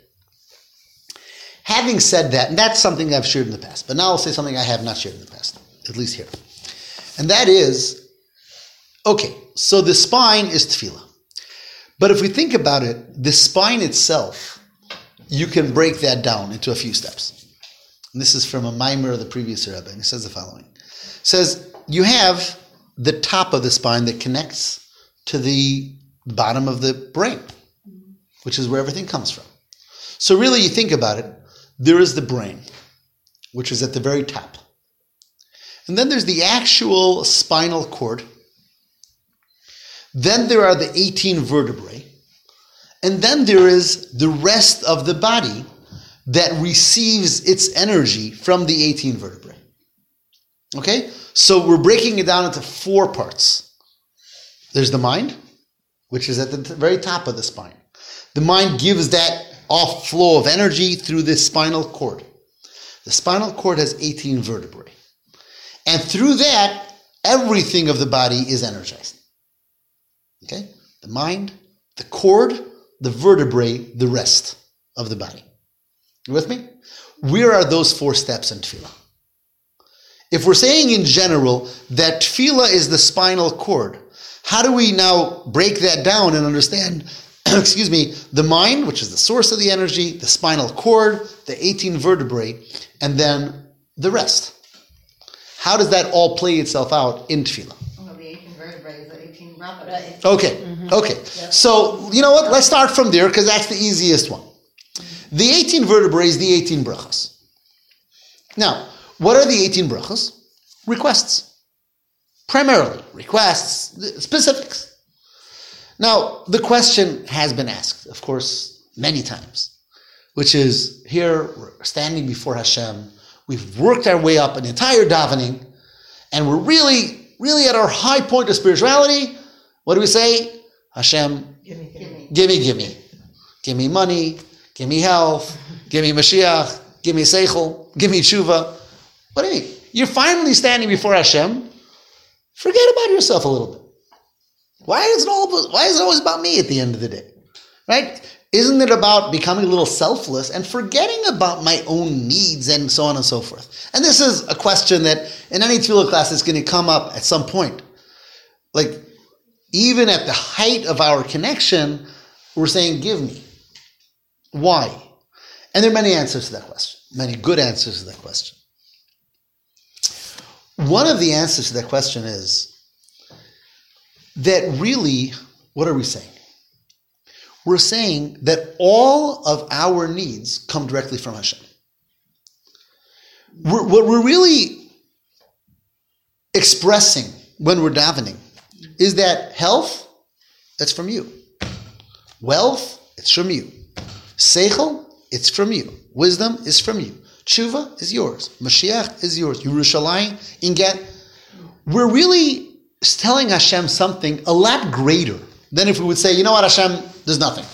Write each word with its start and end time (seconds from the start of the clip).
Having 1.63 1.99
said 1.99 2.31
that, 2.31 2.49
and 2.49 2.57
that's 2.57 2.79
something 2.79 3.13
I've 3.13 3.25
shared 3.25 3.45
in 3.45 3.51
the 3.51 3.59
past, 3.59 3.87
but 3.87 3.95
now 3.95 4.05
I'll 4.05 4.17
say 4.17 4.31
something 4.31 4.57
I 4.57 4.63
have 4.63 4.83
not 4.83 4.97
shared 4.97 5.15
in 5.15 5.21
the 5.21 5.31
past, 5.31 5.59
at 5.87 5.95
least 5.95 6.15
here. 6.15 6.27
And 7.17 7.29
that 7.29 7.47
is 7.47 8.09
okay, 9.05 9.35
so 9.55 9.81
the 9.81 9.93
spine 9.93 10.47
is 10.47 10.65
tefillah. 10.65 11.03
But 11.99 12.11
if 12.11 12.21
we 12.21 12.27
think 12.27 12.53
about 12.53 12.83
it, 12.83 13.23
the 13.23 13.31
spine 13.31 13.81
itself, 13.81 14.59
you 15.27 15.47
can 15.47 15.73
break 15.73 15.99
that 15.99 16.23
down 16.23 16.51
into 16.51 16.71
a 16.71 16.75
few 16.75 16.93
steps. 16.93 17.38
And 18.13 18.21
this 18.21 18.33
is 18.35 18.45
from 18.45 18.65
a 18.65 18.71
mimer 18.71 19.11
of 19.11 19.19
the 19.19 19.25
previous 19.25 19.67
Rebbe, 19.67 19.91
he 19.93 20.01
says 20.01 20.23
the 20.23 20.29
following. 20.29 20.65
It 20.75 21.25
says, 21.25 21.73
you 21.87 22.03
have 22.03 22.57
the 22.97 23.19
top 23.19 23.53
of 23.53 23.63
the 23.63 23.71
spine 23.71 24.05
that 24.05 24.19
connects 24.19 24.87
to 25.25 25.37
the 25.37 25.95
bottom 26.25 26.67
of 26.67 26.81
the 26.81 26.93
brain, 27.13 27.39
which 28.43 28.59
is 28.59 28.67
where 28.67 28.79
everything 28.79 29.05
comes 29.05 29.31
from. 29.31 29.45
So 30.17 30.37
really, 30.37 30.61
you 30.61 30.69
think 30.69 30.91
about 30.91 31.19
it, 31.19 31.25
there 31.77 31.99
is 31.99 32.15
the 32.15 32.21
brain, 32.21 32.59
which 33.53 33.71
is 33.71 33.81
at 33.83 33.93
the 33.93 33.99
very 33.99 34.23
top. 34.23 34.57
And 35.87 35.97
then 35.97 36.09
there's 36.09 36.25
the 36.25 36.43
actual 36.43 37.23
spinal 37.23 37.85
cord. 37.85 38.23
Then 40.13 40.47
there 40.47 40.65
are 40.65 40.75
the 40.75 40.91
18 40.93 41.39
vertebrae. 41.39 42.05
And 43.01 43.21
then 43.21 43.45
there 43.45 43.67
is 43.67 44.11
the 44.11 44.29
rest 44.29 44.83
of 44.83 45.05
the 45.05 45.13
body 45.13 45.65
that 46.29 46.51
receives 46.61 47.43
its 47.49 47.75
energy 47.75 48.29
from 48.29 48.65
the 48.67 48.83
18 48.83 49.17
vertebrae. 49.17 49.55
Okay? 50.75 51.09
So 51.33 51.67
we're 51.67 51.81
breaking 51.81 52.19
it 52.19 52.27
down 52.27 52.45
into 52.45 52.61
four 52.61 53.11
parts. 53.11 53.75
There's 54.73 54.91
the 54.91 54.99
mind, 54.99 55.35
which 56.09 56.29
is 56.29 56.37
at 56.37 56.51
the 56.51 56.75
very 56.75 56.99
top 56.99 57.27
of 57.27 57.35
the 57.35 57.41
spine. 57.41 57.73
The 58.35 58.41
mind 58.41 58.79
gives 58.79 59.09
that 59.09 59.43
off 59.69 60.07
flow 60.09 60.39
of 60.39 60.45
energy 60.45 60.93
through 60.93 61.23
the 61.23 61.35
spinal 61.35 61.83
cord. 61.83 62.23
The 63.05 63.11
spinal 63.11 63.51
cord 63.51 63.79
has 63.79 63.95
18 63.99 64.43
vertebrae. 64.43 64.91
And 65.87 65.99
through 65.99 66.35
that, 66.35 66.93
everything 67.25 67.89
of 67.89 67.97
the 67.97 68.05
body 68.05 68.37
is 68.37 68.61
energized. 68.61 69.15
Okay? 70.43 70.69
The 71.01 71.07
mind, 71.07 71.51
the 71.97 72.03
cord, 72.03 72.53
the 73.01 73.09
vertebrae, 73.09 73.77
the 73.77 74.07
rest 74.07 74.57
of 74.95 75.09
the 75.09 75.15
body. 75.15 75.43
You 76.29 76.35
with 76.35 76.47
me? 76.47 76.69
Where 77.21 77.53
are 77.53 77.65
those 77.65 77.91
four 77.91 78.13
steps 78.13 78.51
in 78.51 78.59
tefillah? 78.59 78.95
If 80.31 80.45
we're 80.45 80.53
saying 80.53 80.91
in 80.91 81.03
general 81.03 81.67
that 81.89 82.21
tefillah 82.21 82.71
is 82.71 82.87
the 82.87 82.99
spinal 82.99 83.49
cord, 83.49 83.97
how 84.43 84.61
do 84.61 84.71
we 84.71 84.91
now 84.91 85.41
break 85.47 85.79
that 85.79 86.05
down 86.05 86.35
and 86.35 86.45
understand, 86.45 87.11
excuse 87.47 87.89
me, 87.89 88.13
the 88.31 88.43
mind, 88.43 88.85
which 88.85 89.01
is 89.01 89.09
the 89.09 89.17
source 89.17 89.51
of 89.51 89.57
the 89.57 89.71
energy, 89.71 90.17
the 90.17 90.27
spinal 90.27 90.69
cord, 90.69 91.27
the 91.47 91.57
18 91.65 91.97
vertebrae, 91.97 92.63
and 93.01 93.17
then 93.19 93.65
the 93.97 94.11
rest? 94.11 94.53
How 95.57 95.77
does 95.77 95.89
that 95.89 96.11
all 96.13 96.37
play 96.37 96.59
itself 96.59 96.93
out 96.93 97.27
in 97.31 97.43
tefillah? 97.43 97.75
Well, 97.97 98.13
the 98.13 98.27
18 98.27 98.53
vertebrae 98.53 99.01
is 99.01 99.11
the 99.11 99.29
18 99.29 99.55
rabbis. 99.57 99.87
Right. 99.87 100.25
Okay, 100.25 100.61
okay. 100.91 101.15
Mm-hmm. 101.15 101.51
So, 101.51 102.07
you 102.11 102.21
know 102.21 102.33
what? 102.33 102.51
Let's 102.51 102.67
start 102.67 102.91
from 102.91 103.09
there 103.09 103.27
because 103.27 103.47
that's 103.47 103.65
the 103.65 103.75
easiest 103.75 104.29
one. 104.29 104.43
The 105.31 105.49
18 105.49 105.85
vertebrae 105.85 106.25
is 106.25 106.37
the 106.37 106.53
18 106.53 106.83
brachas. 106.83 107.35
Now, 108.57 108.89
what 109.19 109.37
are 109.37 109.45
the 109.45 109.63
18 109.65 109.87
brachas? 109.87 110.31
Requests. 110.87 111.45
Primarily, 112.47 113.03
requests, 113.13 114.23
specifics. 114.23 114.97
Now, 115.99 116.43
the 116.47 116.59
question 116.59 117.27
has 117.27 117.53
been 117.53 117.69
asked, 117.69 118.07
of 118.07 118.21
course, 118.21 118.89
many 118.97 119.21
times, 119.21 119.77
which 120.33 120.55
is 120.55 121.03
here, 121.07 121.53
we're 121.57 121.83
standing 121.83 122.25
before 122.25 122.55
Hashem, 122.55 123.11
we've 123.47 123.79
worked 123.79 124.07
our 124.07 124.17
way 124.19 124.37
up 124.37 124.57
an 124.57 124.65
entire 124.65 125.05
davening, 125.05 125.63
and 126.31 126.47
we're 126.47 126.57
really, 126.57 127.27
really 127.39 127.67
at 127.67 127.75
our 127.75 127.87
high 127.87 128.21
point 128.21 128.49
of 128.49 128.55
spirituality. 128.55 129.37
What 129.83 129.95
do 129.95 130.01
we 130.01 130.07
say? 130.07 130.61
Hashem, 130.95 131.55
Give 131.63 131.77
me, 131.77 131.91
give 131.93 132.11
me. 132.11 132.29
give 132.33 132.49
me, 132.49 132.63
give 132.63 132.77
me. 132.77 132.97
Give 133.61 133.77
me 133.77 133.87
money, 133.89 134.39
give 134.79 134.87
me 134.87 135.01
health, 135.01 135.59
give 135.89 136.03
me 136.03 136.11
Mashiach, 136.13 136.81
give 137.03 137.13
me 137.13 137.23
Seichel, 137.23 137.85
give 137.97 138.09
me 138.09 138.21
Tshuva. 138.21 138.73
What 139.33 139.43
do 139.43 139.49
you 139.49 139.61
mean? 139.61 139.73
You're 139.91 140.07
finally 140.07 140.53
standing 140.53 140.87
before 140.87 141.13
Hashem. 141.13 141.69
Forget 142.55 142.81
about 142.93 143.09
yourself 143.11 143.43
a 143.43 143.47
little 143.49 143.73
bit. 143.73 143.81
Why 144.85 145.03
is 145.03 145.23
it 145.23 145.29
all 145.29 145.49
why 145.71 145.85
is 145.85 145.99
it 145.99 146.01
always 146.01 146.21
about 146.21 146.41
me 146.41 146.59
at 146.59 146.67
the 146.67 146.79
end 146.79 146.95
of 146.95 147.01
the 147.01 147.09
day? 147.09 147.29
Right? 147.89 148.21
Isn't 148.53 148.79
it 148.79 148.89
about 148.89 149.33
becoming 149.33 149.65
a 149.65 149.67
little 149.67 149.85
selfless 149.85 150.49
and 150.49 150.65
forgetting 150.65 151.21
about 151.27 151.63
my 151.63 151.83
own 151.85 152.27
needs 152.27 152.69
and 152.69 152.89
so 152.89 153.03
on 153.03 153.17
and 153.17 153.25
so 153.25 153.41
forth? 153.41 153.89
And 153.93 154.03
this 154.03 154.21
is 154.21 154.47
a 154.47 154.55
question 154.55 155.03
that 155.03 155.29
in 155.51 155.61
any 155.61 155.77
tefillah 155.77 156.09
class 156.09 156.31
is 156.31 156.41
going 156.41 156.55
to 156.55 156.63
come 156.63 156.87
up 156.87 157.15
at 157.15 157.23
some 157.23 157.45
point. 157.45 157.81
Like, 158.73 158.91
even 159.73 160.07
at 160.07 160.25
the 160.25 160.31
height 160.33 160.85
of 160.85 161.01
our 161.01 161.23
connection, 161.23 162.07
we're 162.55 162.67
saying, 162.67 163.01
Give 163.01 163.21
me. 163.21 163.43
Why? 164.51 164.89
And 165.73 165.83
there 165.83 165.91
are 165.91 165.93
many 165.93 166.13
answers 166.13 166.47
to 166.47 166.53
that 166.53 166.63
question, 166.63 166.99
many 167.15 167.35
good 167.35 167.59
answers 167.59 167.99
to 167.99 168.05
that 168.09 168.17
question. 168.17 168.57
One 170.77 171.07
of 171.07 171.19
the 171.19 171.33
answers 171.33 171.67
to 171.69 171.73
that 171.75 171.89
question 171.89 172.23
is 172.23 172.81
that 174.37 174.79
really, 174.79 175.33
what 175.73 175.87
are 175.87 175.93
we 175.93 176.03
saying? 176.03 176.29
We're 177.65 177.77
saying 177.77 178.37
that 178.43 178.75
all 178.79 179.45
of 179.45 179.67
our 179.71 180.07
needs 180.07 180.57
come 180.57 180.87
directly 180.87 181.17
from 181.17 181.35
Hashem. 181.35 181.59
We're, 183.63 183.85
what 183.85 184.07
we're 184.07 184.23
really 184.23 184.89
expressing 186.53 187.25
when 187.57 187.83
we're 187.83 187.91
davening 187.91 188.37
is 188.97 189.15
that 189.15 189.53
health, 189.53 190.07
that's 190.79 190.93
from 190.93 191.09
you. 191.09 191.31
Wealth, 192.41 192.99
it's 193.17 193.31
from 193.31 193.49
you. 193.49 193.69
Seichel, 194.39 195.05
it's 195.31 195.49
from 195.49 195.71
you. 195.73 195.91
Wisdom 196.13 196.57
is 196.65 196.79
from 196.79 196.99
you. 197.01 197.13
Tshuva 197.45 198.01
is 198.01 198.13
yours. 198.13 198.49
Mashiach 198.61 199.21
is 199.21 199.37
yours. 199.37 199.63
Yerushalayim, 199.63 200.31
Ingat. 200.61 201.05
We're 201.85 202.09
really 202.09 202.77
telling 203.01 203.49
Hashem 203.49 203.89
something 203.89 204.41
a 204.47 204.53
lot 204.53 204.91
greater 204.93 205.37
than 205.73 205.89
if 205.89 205.99
we 205.99 206.05
would 206.05 206.17
say, 206.17 206.31
you 206.31 206.43
know 206.43 206.53
what, 206.53 206.63
Hashem, 206.63 207.03
there's 207.25 207.39
nothing. 207.39 207.65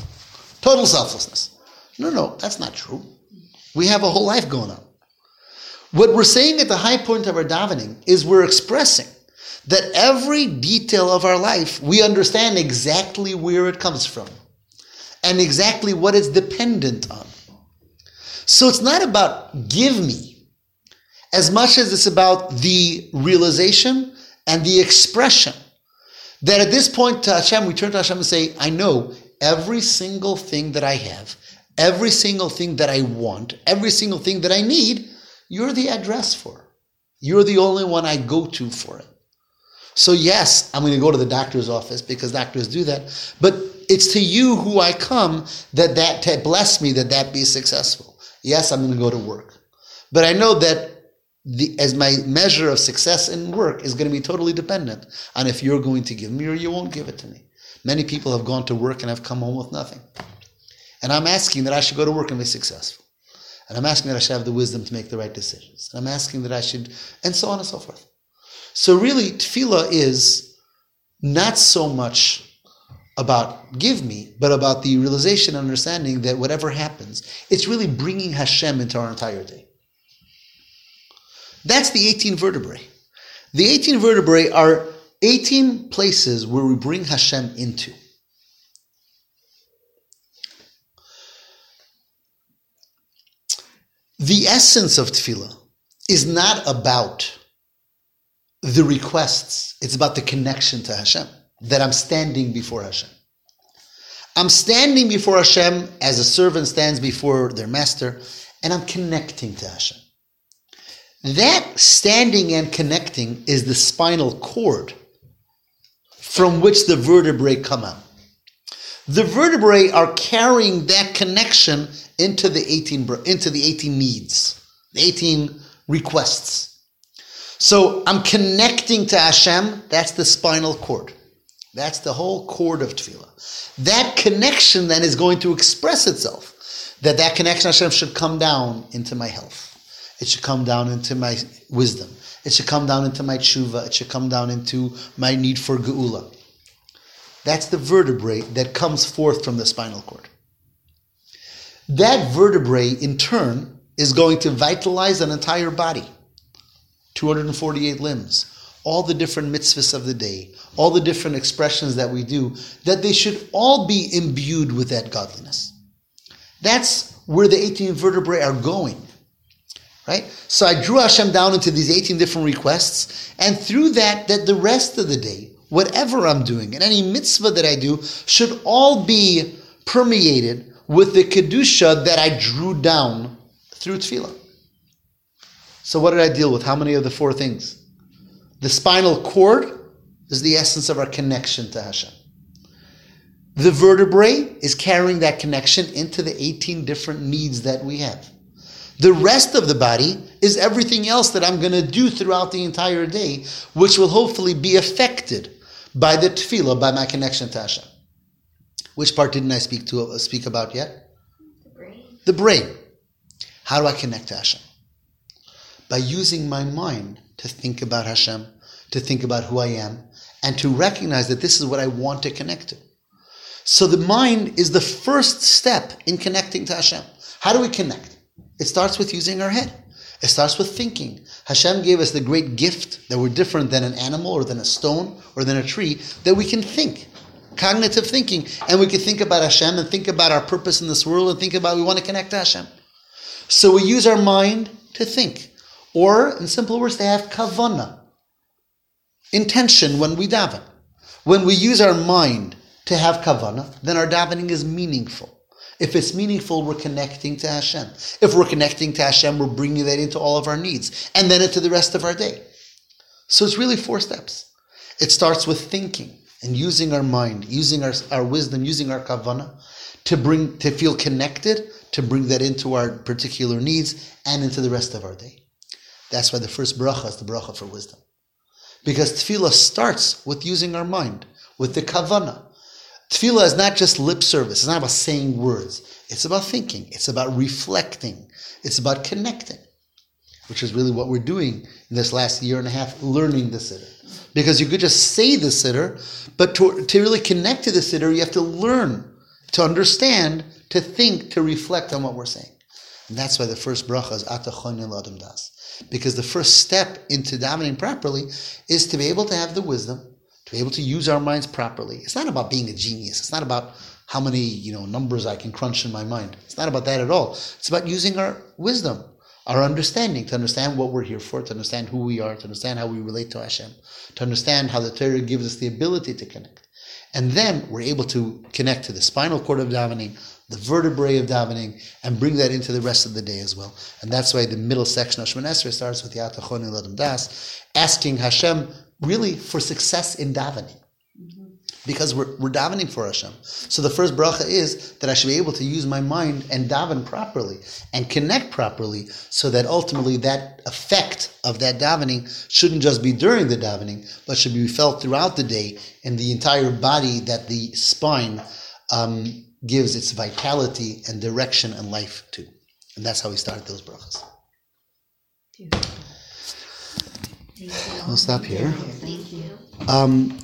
Total 0.62 0.88
selflessness. 0.88 1.56
No, 2.00 2.10
no, 2.10 2.36
that's 2.38 2.60
not 2.60 2.74
true. 2.74 3.06
We 3.76 3.86
have 3.88 4.04
a 4.04 4.10
whole 4.10 4.26
life 4.26 4.50
going 4.50 4.72
on. 4.72 4.84
What 5.92 6.14
we're 6.14 6.24
saying 6.24 6.60
at 6.60 6.68
the 6.68 6.78
high 6.78 6.98
point 6.98 7.28
of 7.28 7.38
our 7.38 7.44
davening 7.44 7.96
is 8.08 8.26
we're 8.26 8.44
expressing 8.44 9.08
that 9.68 9.84
every 9.94 10.48
detail 10.48 11.12
of 11.12 11.26
our 11.26 11.38
life, 11.38 11.82
we 11.82 12.02
understand 12.02 12.58
exactly 12.58 13.36
where 13.36 13.68
it 13.68 13.80
comes 13.80 14.06
from 14.06 14.28
and 15.26 15.42
exactly 15.42 15.94
what 15.94 16.16
it's 16.16 16.30
dependent 16.30 17.12
on. 17.12 17.26
So 18.46 18.70
it's 18.70 18.82
not 18.82 19.04
about 19.04 19.68
give 19.68 20.00
me 20.00 20.48
as 21.34 21.52
much 21.52 21.78
as 21.78 21.92
it's 21.92 22.06
about 22.06 22.52
the 22.52 23.10
realization 23.12 24.16
and 24.48 24.64
the 24.64 24.80
expression 24.80 25.54
that 26.44 26.62
at 26.62 26.72
this 26.72 26.88
point 26.88 27.24
to 27.24 27.34
Hashem, 27.34 27.66
we 27.66 27.74
turn 27.74 27.92
to 27.92 27.98
Hashem 27.98 28.18
and 28.18 28.26
say, 28.26 28.54
I 28.60 28.70
know 28.70 29.14
every 29.42 29.82
single 29.82 30.38
thing 30.38 30.72
that 30.74 30.84
I 30.84 30.94
have, 30.94 31.36
every 31.78 32.12
single 32.12 32.50
thing 32.50 32.76
that 32.78 32.90
I 32.90 33.02
want, 33.02 33.56
every 33.66 33.90
single 33.90 34.20
thing 34.20 34.42
that 34.42 34.52
I 34.52 34.62
need, 34.62 35.10
you're 35.50 35.74
the 35.74 35.90
address 35.90 36.36
for. 36.36 36.70
You're 37.20 37.44
the 37.44 37.58
only 37.58 37.84
one 37.84 38.06
I 38.06 38.18
go 38.18 38.46
to 38.46 38.70
for 38.70 39.00
it. 39.00 39.08
So, 39.96 40.12
yes, 40.12 40.70
I'm 40.74 40.84
going 40.84 40.94
to 40.94 41.00
go 41.00 41.12
to 41.12 41.18
the 41.18 41.26
doctor's 41.26 41.70
office 41.70 42.02
because 42.02 42.32
doctors 42.32 42.68
do 42.68 42.84
that. 42.84 43.34
But 43.42 43.56
it's 43.90 44.14
to 44.14 44.20
you 44.20 44.56
who 44.56 44.80
I 44.80 44.94
come 44.94 45.46
that 45.74 45.96
that 45.96 46.22
to 46.24 46.38
bless 46.44 46.82
me 46.82 46.92
that 46.94 47.10
that 47.10 47.34
be 47.34 47.44
successful. 47.44 48.18
Yes, 48.44 48.72
I'm 48.72 48.82
going 48.82 48.94
to 48.94 48.98
go 48.98 49.10
to 49.10 49.18
work, 49.18 49.58
but 50.12 50.24
I 50.24 50.34
know 50.34 50.56
that 50.60 50.92
the, 51.46 51.76
as 51.80 51.94
my 51.94 52.16
measure 52.26 52.70
of 52.70 52.80
success 52.80 53.30
in 53.30 53.52
work 53.52 53.84
is 53.84 53.94
going 53.94 54.10
to 54.10 54.12
be 54.12 54.22
totally 54.22 54.54
dependent 54.54 55.06
on 55.36 55.46
if 55.48 55.62
you're 55.62 55.82
going 55.82 56.04
to 56.04 56.16
give 56.16 56.32
me 56.32 56.48
or 56.48 56.54
you 56.54 56.72
won't 56.72 56.94
give 56.94 57.08
it 57.08 57.20
to 57.20 57.28
me. 57.28 57.44
Many 57.84 58.04
people 58.04 58.36
have 58.36 58.46
gone 58.46 58.66
to 58.66 58.76
work 58.76 59.02
and 59.02 59.10
have 59.10 59.22
come 59.22 59.40
home 59.40 59.56
with 59.56 59.72
nothing, 59.72 60.00
and 61.04 61.12
I'm 61.12 61.28
asking 61.28 61.66
that 61.66 61.74
I 61.74 61.82
should 61.82 61.98
go 61.98 62.06
to 62.06 62.12
work 62.12 62.32
and 62.32 62.40
be 62.40 62.46
successful. 62.46 63.06
And 63.68 63.78
I'm 63.78 63.86
asking 63.86 64.10
that 64.10 64.18
I 64.18 64.20
should 64.20 64.34
have 64.34 64.46
the 64.46 64.52
wisdom 64.52 64.86
to 64.86 64.94
make 64.94 65.10
the 65.10 65.18
right 65.18 65.34
decisions. 65.34 65.90
And 65.92 66.00
I'm 66.00 66.14
asking 66.14 66.44
that 66.44 66.52
I 66.52 66.62
should, 66.62 66.94
and 67.24 67.36
so 67.36 67.50
on 67.50 67.58
and 67.58 67.68
so 67.68 67.80
forth. 67.80 68.06
So 68.74 68.98
really, 68.98 69.32
tefillah 69.32 69.92
is 69.92 70.58
not 71.22 71.58
so 71.58 71.90
much 71.90 72.55
about 73.18 73.78
give 73.80 74.04
me, 74.04 74.34
but 74.40 74.52
about 74.52 74.84
the 74.84 74.98
realization 74.98 75.56
and 75.56 75.64
understanding 75.64 76.22
that 76.22 76.38
whatever 76.38 76.70
happens, 76.70 77.24
it's 77.50 77.68
really 77.68 77.88
bringing 77.88 78.32
Hashem 78.32 78.82
into 78.82 79.00
our 79.00 79.10
entire 79.10 79.44
day. 79.44 79.66
That's 81.64 81.92
the 81.92 82.08
18 82.08 82.36
vertebrae. 82.36 82.82
The 83.54 83.66
18 83.66 84.00
vertebrae 84.00 84.50
are 84.50 84.88
18 85.22 85.90
places 85.90 86.46
where 86.46 86.66
we 86.66 86.76
bring 86.76 87.06
Hashem 87.06 87.56
into. 87.56 87.94
The 94.20 94.48
essence 94.48 94.98
of 94.98 95.12
tefillah 95.12 95.56
is 96.08 96.26
not 96.26 96.68
about 96.68 97.38
the 98.62 98.84
requests, 98.84 99.76
it's 99.82 99.96
about 99.96 100.16
the 100.16 100.22
connection 100.22 100.82
to 100.84 100.96
Hashem, 100.96 101.28
that 101.62 101.82
I'm 101.82 101.94
standing 101.94 102.54
before 102.54 102.84
Hashem. 102.84 103.10
I'm 104.36 104.50
standing 104.50 105.08
before 105.08 105.38
Hashem 105.38 105.88
as 106.02 106.20
a 106.20 106.24
servant 106.24 106.68
stands 106.68 107.00
before 107.00 107.52
their 107.54 107.68
master, 107.68 108.22
and 108.64 108.74
I'm 108.74 108.86
connecting 108.86 109.56
to 109.56 109.68
Hashem. 109.68 109.98
That 111.24 111.80
standing 111.80 112.54
and 112.54 112.72
connecting 112.72 113.44
is 113.48 113.66
the 113.66 113.74
spinal 113.74 114.36
cord 114.40 114.94
from 116.18 116.60
which 116.62 116.86
the 116.86 116.98
vertebrae 116.98 117.56
come 117.56 117.84
out. 117.84 118.04
The 119.08 119.24
vertebrae 119.24 119.90
are 119.90 120.12
carrying 120.14 120.86
that 120.88 121.16
connection 121.16 121.88
into 122.18 122.50
the 122.50 122.64
18 122.68 123.08
into 123.26 123.50
the 123.50 123.64
18 123.64 123.98
needs, 123.98 124.62
the 124.94 125.02
18 125.02 125.60
requests. 125.88 126.80
So 127.58 128.04
I'm 128.06 128.22
connecting 128.24 129.06
to 129.08 129.18
Hashem, 129.18 129.84
that's 129.90 130.12
the 130.12 130.26
spinal 130.26 130.76
cord. 130.76 131.14
That's 131.76 132.00
the 132.00 132.14
whole 132.14 132.48
cord 132.48 132.82
of 132.82 132.96
tefillah. 132.96 133.76
That 133.84 134.16
connection 134.16 134.88
then 134.88 135.04
is 135.04 135.16
going 135.16 135.40
to 135.40 135.54
express 135.54 136.08
itself. 136.08 136.98
That 137.02 137.18
that 137.18 137.36
connection 137.36 137.68
Hashem 137.68 137.92
should 137.92 138.16
come 138.16 138.40
down 138.40 138.86
into 138.92 139.14
my 139.14 139.28
health. 139.28 139.62
It 140.22 140.30
should 140.30 140.42
come 140.42 140.64
down 140.64 140.90
into 140.90 141.16
my 141.16 141.38
wisdom. 141.70 142.10
It 142.46 142.54
should 142.54 142.68
come 142.68 142.86
down 142.86 143.04
into 143.04 143.24
my 143.24 143.38
tshuva. 143.38 143.88
It 143.88 143.94
should 143.94 144.08
come 144.08 144.30
down 144.30 144.50
into 144.50 144.96
my 145.18 145.36
need 145.36 145.60
for 145.60 145.78
geula. 145.78 146.34
That's 147.44 147.68
the 147.68 147.78
vertebrae 147.78 148.42
that 148.54 148.74
comes 148.74 149.06
forth 149.06 149.44
from 149.44 149.58
the 149.58 149.66
spinal 149.66 150.02
cord. 150.04 150.30
That 151.90 152.34
vertebrae, 152.34 152.90
in 152.90 153.18
turn, 153.18 153.80
is 153.98 154.14
going 154.14 154.40
to 154.40 154.50
vitalize 154.50 155.20
an 155.20 155.32
entire 155.32 155.72
body 155.72 156.06
248 157.16 158.00
limbs, 158.00 158.46
all 158.86 159.04
the 159.04 159.14
different 159.14 159.52
mitzvahs 159.52 159.94
of 159.94 160.06
the 160.06 160.14
day, 160.14 160.52
all 160.78 160.92
the 160.92 161.02
different 161.02 161.36
expressions 161.36 161.96
that 161.96 162.10
we 162.10 162.24
do, 162.24 162.56
that 162.86 163.02
they 163.02 163.12
should 163.12 163.50
all 163.52 163.88
be 163.88 164.10
imbued 164.14 164.72
with 164.72 164.90
that 164.90 165.12
godliness. 165.12 165.74
That's 166.62 167.20
where 167.26 167.48
the 167.48 167.58
18 167.58 167.94
vertebrae 167.94 168.42
are 168.42 168.54
going. 168.54 169.02
Right? 170.08 170.26
So 170.48 170.68
I 170.68 170.80
drew 170.80 171.00
Hashem 171.00 171.32
down 171.32 171.56
into 171.56 171.72
these 171.72 171.90
18 171.90 172.20
different 172.20 172.46
requests, 172.46 173.34
and 173.40 173.60
through 173.60 173.90
that, 173.94 174.28
that 174.28 174.46
the 174.46 174.54
rest 174.54 175.00
of 175.00 175.10
the 175.10 175.18
day, 175.18 175.50
whatever 175.70 176.28
I'm 176.28 176.44
doing, 176.44 176.76
and 176.76 176.84
any 176.84 177.02
mitzvah 177.02 177.52
that 177.52 177.66
I 177.66 177.76
do, 177.76 178.02
should 178.28 178.62
all 178.64 179.04
be 179.04 179.56
permeated 179.86 180.74
with 180.88 181.16
the 181.16 181.24
kedusha 181.24 182.06
that 182.06 182.20
I 182.20 182.38
drew 182.40 182.80
down 182.80 183.36
through 183.74 183.98
tefillah. 183.98 184.36
So 185.82 186.00
what 186.00 186.12
did 186.12 186.20
I 186.20 186.32
deal 186.32 186.54
with? 186.54 186.62
How 186.62 186.76
many 186.76 186.94
of 186.94 187.04
the 187.04 187.10
four 187.10 187.34
things? 187.34 187.82
The 188.62 188.70
spinal 188.70 189.22
cord 189.22 189.80
is 190.30 190.42
the 190.42 190.56
essence 190.56 190.90
of 190.90 190.98
our 190.98 191.06
connection 191.06 191.70
to 191.72 191.82
Hashem. 191.82 192.12
The 193.56 193.72
vertebrae 193.72 194.58
is 194.62 194.76
carrying 194.76 195.20
that 195.20 195.40
connection 195.40 195.86
into 195.94 196.22
the 196.22 196.36
18 196.42 196.84
different 196.84 197.22
needs 197.22 197.62
that 197.62 197.84
we 197.84 198.00
have. 198.00 198.30
The 199.00 199.14
rest 199.14 199.56
of 199.56 199.68
the 199.68 199.76
body 199.76 200.18
is 200.42 200.58
everything 200.58 201.08
else 201.08 201.30
that 201.32 201.44
I'm 201.44 201.60
going 201.60 201.72
to 201.74 201.86
do 201.86 202.10
throughout 202.10 202.52
the 202.52 202.64
entire 202.64 203.06
day, 203.06 203.46
which 203.74 203.98
will 203.98 204.08
hopefully 204.08 204.54
be 204.54 204.78
affected 204.78 205.52
by 205.94 206.16
the 206.16 206.30
tefillah, 206.30 206.80
by 206.80 206.92
my 206.92 207.06
connection 207.06 207.50
to 207.50 207.62
Hashem. 207.62 207.84
Which 208.96 209.16
part 209.16 209.34
didn't 209.34 209.52
I 209.52 209.60
speak 209.60 209.86
to 209.88 210.04
uh, 210.04 210.18
speak 210.18 210.46
about 210.46 210.74
yet? 210.74 211.10
The 211.64 211.70
brain. 211.70 212.04
The 212.26 212.34
brain. 212.34 212.70
How 213.66 213.82
do 213.82 213.88
I 213.88 213.94
connect 213.94 214.30
to 214.30 214.36
Hashem? 214.36 214.62
By 215.90 215.98
using 215.98 216.48
my 216.48 216.64
mind 216.64 217.20
to 217.38 217.48
think 217.48 217.82
about 217.82 218.06
Hashem, 218.06 218.46
to 218.92 219.00
think 219.00 219.24
about 219.24 219.44
who 219.44 219.60
I 219.60 219.68
am, 219.68 220.04
and 220.44 220.58
to 220.60 220.70
recognize 220.70 221.28
that 221.28 221.42
this 221.42 221.60
is 221.60 221.66
what 221.66 221.80
I 221.80 221.88
want 221.88 222.24
to 222.24 222.32
connect 222.32 222.70
to. 222.70 222.78
So 223.64 223.88
the 223.88 223.98
mind 223.98 224.60
is 224.60 224.72
the 224.72 224.82
first 224.82 225.42
step 225.42 225.94
in 226.06 226.18
connecting 226.18 226.66
to 226.66 226.76
Hashem. 226.76 227.04
How 227.40 227.52
do 227.52 227.62
we 227.62 227.70
connect? 227.70 228.18
It 228.60 228.66
starts 228.66 229.00
with 229.00 229.14
using 229.14 229.42
our 229.42 229.50
head. 229.50 229.74
It 230.22 230.28
starts 230.28 230.58
with 230.58 230.76
thinking. 230.76 231.26
Hashem 231.46 231.84
gave 231.84 232.00
us 232.00 232.12
the 232.12 232.22
great 232.22 232.56
gift 232.56 233.10
that 233.10 233.18
we're 233.18 233.30
different 233.30 233.72
than 233.72 233.84
an 233.84 233.94
animal 233.96 234.32
or 234.32 234.44
than 234.44 234.60
a 234.60 234.66
stone 234.66 235.22
or 235.36 235.44
than 235.44 235.58
a 235.58 235.64
tree, 235.64 235.96
that 236.24 236.36
we 236.36 236.46
can 236.46 236.62
think. 236.62 237.08
Cognitive 237.58 238.06
thinking. 238.06 238.46
And 238.70 238.80
we 238.80 238.88
can 238.88 239.00
think 239.00 239.22
about 239.22 239.44
Hashem 239.44 239.78
and 239.78 239.90
think 239.90 240.08
about 240.08 240.32
our 240.32 240.42
purpose 240.42 240.82
in 240.82 240.88
this 240.88 241.06
world 241.06 241.30
and 241.30 241.40
think 241.40 241.54
about 241.54 241.76
we 241.76 241.84
want 241.84 242.00
to 242.00 242.06
connect 242.06 242.30
to 242.32 242.38
Hashem. 242.38 242.68
So 243.48 243.74
we 243.74 243.84
use 243.84 244.08
our 244.08 244.22
mind 244.22 244.70
to 244.94 245.06
think. 245.06 245.52
Or, 245.96 246.38
in 246.38 246.48
simple 246.48 246.80
words, 246.80 246.98
they 246.98 247.06
have 247.06 247.30
kavana, 247.30 248.00
intention 249.32 249.98
when 249.98 250.18
we 250.18 250.28
daven. 250.28 250.62
When 251.24 251.46
we 251.46 251.54
use 251.56 251.80
our 251.80 251.94
mind 251.94 252.58
to 252.86 252.98
have 252.98 253.24
kavana, 253.24 253.80
then 253.82 253.96
our 253.96 254.06
davening 254.06 254.52
is 254.52 254.66
meaningful. 254.66 255.40
If 255.80 255.96
it's 255.96 256.14
meaningful, 256.14 256.64
we're 256.64 256.76
connecting 256.76 257.38
to 257.38 257.48
Hashem. 257.48 257.88
If 258.22 258.36
we're 258.36 258.46
connecting 258.46 258.92
to 258.94 259.04
Hashem, 259.04 259.40
we're 259.40 259.48
bringing 259.48 259.86
that 259.86 259.98
into 259.98 260.20
all 260.20 260.38
of 260.38 260.48
our 260.48 260.58
needs 260.58 261.10
and 261.16 261.32
then 261.32 261.42
into 261.42 261.62
the 261.62 261.70
rest 261.70 261.96
of 261.96 262.04
our 262.04 262.14
day. 262.14 262.44
So 263.28 263.46
it's 263.46 263.58
really 263.58 263.78
four 263.78 264.02
steps. 264.02 264.52
It 265.00 265.12
starts 265.14 265.48
with 265.48 265.60
thinking 265.60 266.18
and 266.44 266.58
using 266.58 266.92
our 266.92 267.04
mind, 267.04 267.46
using 267.46 267.84
our, 267.84 267.94
our 268.12 268.24
wisdom, 268.24 268.66
using 268.66 268.92
our 268.92 269.02
kavana 269.02 269.62
to 270.04 270.18
bring 270.18 270.58
to 270.60 270.72
feel 270.72 270.96
connected, 270.96 271.70
to 271.92 272.02
bring 272.02 272.28
that 272.28 272.42
into 272.42 272.74
our 272.74 272.92
particular 272.92 273.62
needs 273.62 274.14
and 274.26 274.44
into 274.44 274.60
the 274.60 274.70
rest 274.70 274.94
of 274.94 275.06
our 275.06 275.16
day. 275.16 275.45
That's 276.12 276.32
why 276.32 276.40
the 276.40 276.48
first 276.48 276.78
bracha 276.78 277.08
is 277.08 277.18
the 277.18 277.26
bracha 277.26 277.58
for 277.58 277.66
wisdom. 277.66 278.00
Because 278.84 279.14
tefillah 279.14 279.52
starts 279.52 280.26
with 280.26 280.46
using 280.46 280.76
our 280.76 280.86
mind, 280.86 281.26
with 281.58 281.74
the 281.74 281.82
kavana. 281.82 282.44
Tefillah 283.12 283.46
is 283.46 283.58
not 283.58 283.76
just 283.76 284.00
lip 284.00 284.24
service. 284.24 284.60
It's 284.60 284.68
not 284.68 284.78
about 284.78 284.92
saying 284.92 285.38
words. 285.38 286.04
It's 286.10 286.26
about 286.26 286.44
thinking. 286.44 286.88
It's 286.90 287.08
about 287.08 287.36
reflecting. 287.36 288.30
It's 288.64 288.78
about 288.78 289.04
connecting, 289.04 289.58
which 290.48 290.62
is 290.62 290.74
really 290.74 290.92
what 290.92 291.08
we're 291.08 291.20
doing 291.20 291.66
in 291.90 291.96
this 291.96 292.14
last 292.14 292.44
year 292.44 292.60
and 292.60 292.68
a 292.68 292.72
half, 292.72 293.02
learning 293.02 293.52
the 293.52 293.58
siddur. 293.58 293.92
Because 294.34 294.60
you 294.60 294.68
could 294.68 294.80
just 294.80 295.12
say 295.14 295.36
the 295.36 295.48
siddur, 295.48 296.00
but 296.38 296.56
to, 296.56 296.86
to 296.86 297.02
really 297.02 297.20
connect 297.20 297.64
to 297.64 297.72
the 297.72 297.80
siddur, 297.80 298.14
you 298.14 298.20
have 298.20 298.32
to 298.32 298.42
learn, 298.42 299.12
to 299.54 299.64
understand, 299.64 300.44
to 300.70 300.82
think, 300.82 301.32
to 301.32 301.42
reflect 301.42 301.94
on 301.94 302.04
what 302.04 302.14
we're 302.14 302.26
saying. 302.26 302.55
And 303.08 303.18
that's 303.18 303.38
why 303.38 303.46
the 303.46 303.56
first 303.56 303.88
bracha 303.88 304.14
is 304.14 304.24
Atachon 304.24 304.82
Adam 304.98 305.18
Das. 305.18 305.84
Because 305.92 306.16
the 306.16 306.24
first 306.24 306.58
step 306.58 307.00
into 307.10 307.38
davening 307.38 307.78
properly 307.78 308.24
is 308.70 308.88
to 308.88 308.98
be 308.98 309.08
able 309.08 309.26
to 309.26 309.36
have 309.36 309.54
the 309.54 309.62
wisdom, 309.62 310.02
to 310.46 310.52
be 310.52 310.60
able 310.60 310.72
to 310.72 310.82
use 310.82 311.08
our 311.10 311.20
minds 311.20 311.46
properly. 311.46 311.98
It's 311.98 312.16
not 312.16 312.28
about 312.28 312.50
being 312.50 312.70
a 312.70 312.74
genius. 312.74 313.20
It's 313.20 313.32
not 313.32 313.44
about 313.44 313.74
how 314.08 314.20
many 314.20 314.40
you 314.40 314.72
know 314.72 314.86
numbers 314.86 315.26
I 315.26 315.36
can 315.36 315.52
crunch 315.52 315.86
in 315.86 315.92
my 315.92 316.04
mind. 316.04 316.38
It's 316.46 316.58
not 316.58 316.68
about 316.68 316.86
that 316.86 317.02
at 317.02 317.12
all. 317.12 317.34
It's 317.34 317.70
about 317.70 317.88
using 317.88 318.18
our 318.18 318.42
wisdom, 318.58 319.04
our 319.48 319.64
understanding, 319.64 320.26
to 320.28 320.36
understand 320.36 320.78
what 320.78 320.92
we're 320.92 321.04
here 321.04 321.20
for, 321.20 321.42
to 321.42 321.52
understand 321.52 321.90
who 321.90 322.00
we 322.00 322.20
are, 322.22 322.36
to 322.36 322.44
understand 322.44 322.80
how 322.80 322.88
we 322.88 323.00
relate 323.00 323.32
to 323.32 323.40
Hashem, 323.40 323.72
to 324.16 324.24
understand 324.24 324.72
how 324.72 324.80
the 324.80 324.92
Torah 324.92 325.20
gives 325.20 325.46
us 325.46 325.58
the 325.58 325.68
ability 325.68 326.14
to 326.16 326.26
connect. 326.26 326.68
And 327.14 327.32
then 327.32 327.68
we're 327.70 327.82
able 327.82 328.04
to 328.06 328.44
connect 328.52 328.86
to 328.86 328.92
the 328.92 329.02
spinal 329.02 329.40
cord 329.40 329.60
of 329.60 329.70
davening, 329.70 330.18
the 330.50 330.58
vertebrae 330.58 331.18
of 331.18 331.26
davening, 331.26 331.82
and 332.04 332.20
bring 332.20 332.36
that 332.36 332.52
into 332.52 332.72
the 332.72 332.82
rest 332.82 333.06
of 333.06 333.14
the 333.14 333.22
day 333.22 333.40
as 333.40 333.56
well. 333.56 333.74
And 334.02 334.12
that's 334.12 334.34
why 334.34 334.46
the 334.46 334.58
middle 334.58 334.86
section 334.86 335.24
of 335.24 335.28
Shemon 335.28 335.48
Esrei 335.48 335.74
starts 335.74 336.04
with 336.04 336.14
Yatachon 336.14 336.70
Ladam 336.70 336.96
Das, 336.96 337.62
asking 337.74 338.18
Hashem 338.18 338.68
really 339.02 339.36
for 339.36 339.60
success 339.60 340.16
in 340.16 340.34
davening. 340.34 340.72
Because 341.88 342.16
we're, 342.16 342.36
we're 342.38 342.50
davening 342.50 342.90
for 342.90 343.06
Hashem. 343.06 343.32
So 343.44 343.84
the 343.84 343.92
first 343.92 344.16
bracha 344.16 344.48
is 344.48 344.94
that 344.94 345.10
I 345.10 345.14
should 345.14 345.28
be 345.28 345.38
able 345.38 345.54
to 345.54 345.64
use 345.64 345.86
my 345.86 346.02
mind 346.02 346.44
and 346.52 346.68
daven 346.68 347.06
properly 347.06 347.58
and 347.94 348.10
connect 348.10 348.50
properly 348.50 349.06
so 349.30 349.52
that 349.52 349.68
ultimately 349.68 350.18
that 350.18 350.64
effect 350.66 351.38
of 351.44 351.60
that 351.60 351.80
davening 351.80 352.28
shouldn't 352.52 352.82
just 352.82 353.04
be 353.04 353.14
during 353.14 353.48
the 353.48 353.56
davening, 353.56 354.12
but 354.26 354.36
should 354.36 354.56
be 354.56 354.68
felt 354.68 355.00
throughout 355.00 355.36
the 355.36 355.44
day 355.44 355.78
in 356.04 356.16
the 356.18 356.32
entire 356.32 356.72
body 356.72 357.20
that 357.20 357.48
the 357.48 357.72
spine 357.74 358.42
um, 358.92 359.46
gives 359.66 359.96
its 359.96 360.12
vitality 360.12 361.02
and 361.08 361.22
direction 361.22 361.74
and 361.74 361.92
life 361.92 362.24
to. 362.32 362.46
And 362.96 363.06
that's 363.06 363.22
how 363.22 363.30
we 363.30 363.36
started 363.36 363.66
those 363.66 363.82
brachas. 363.82 364.24
We'll 368.08 368.18
stop 368.18 368.44
here. 368.44 368.72
Thank 368.72 369.32
you. 369.32 369.58
Um, 369.88 370.38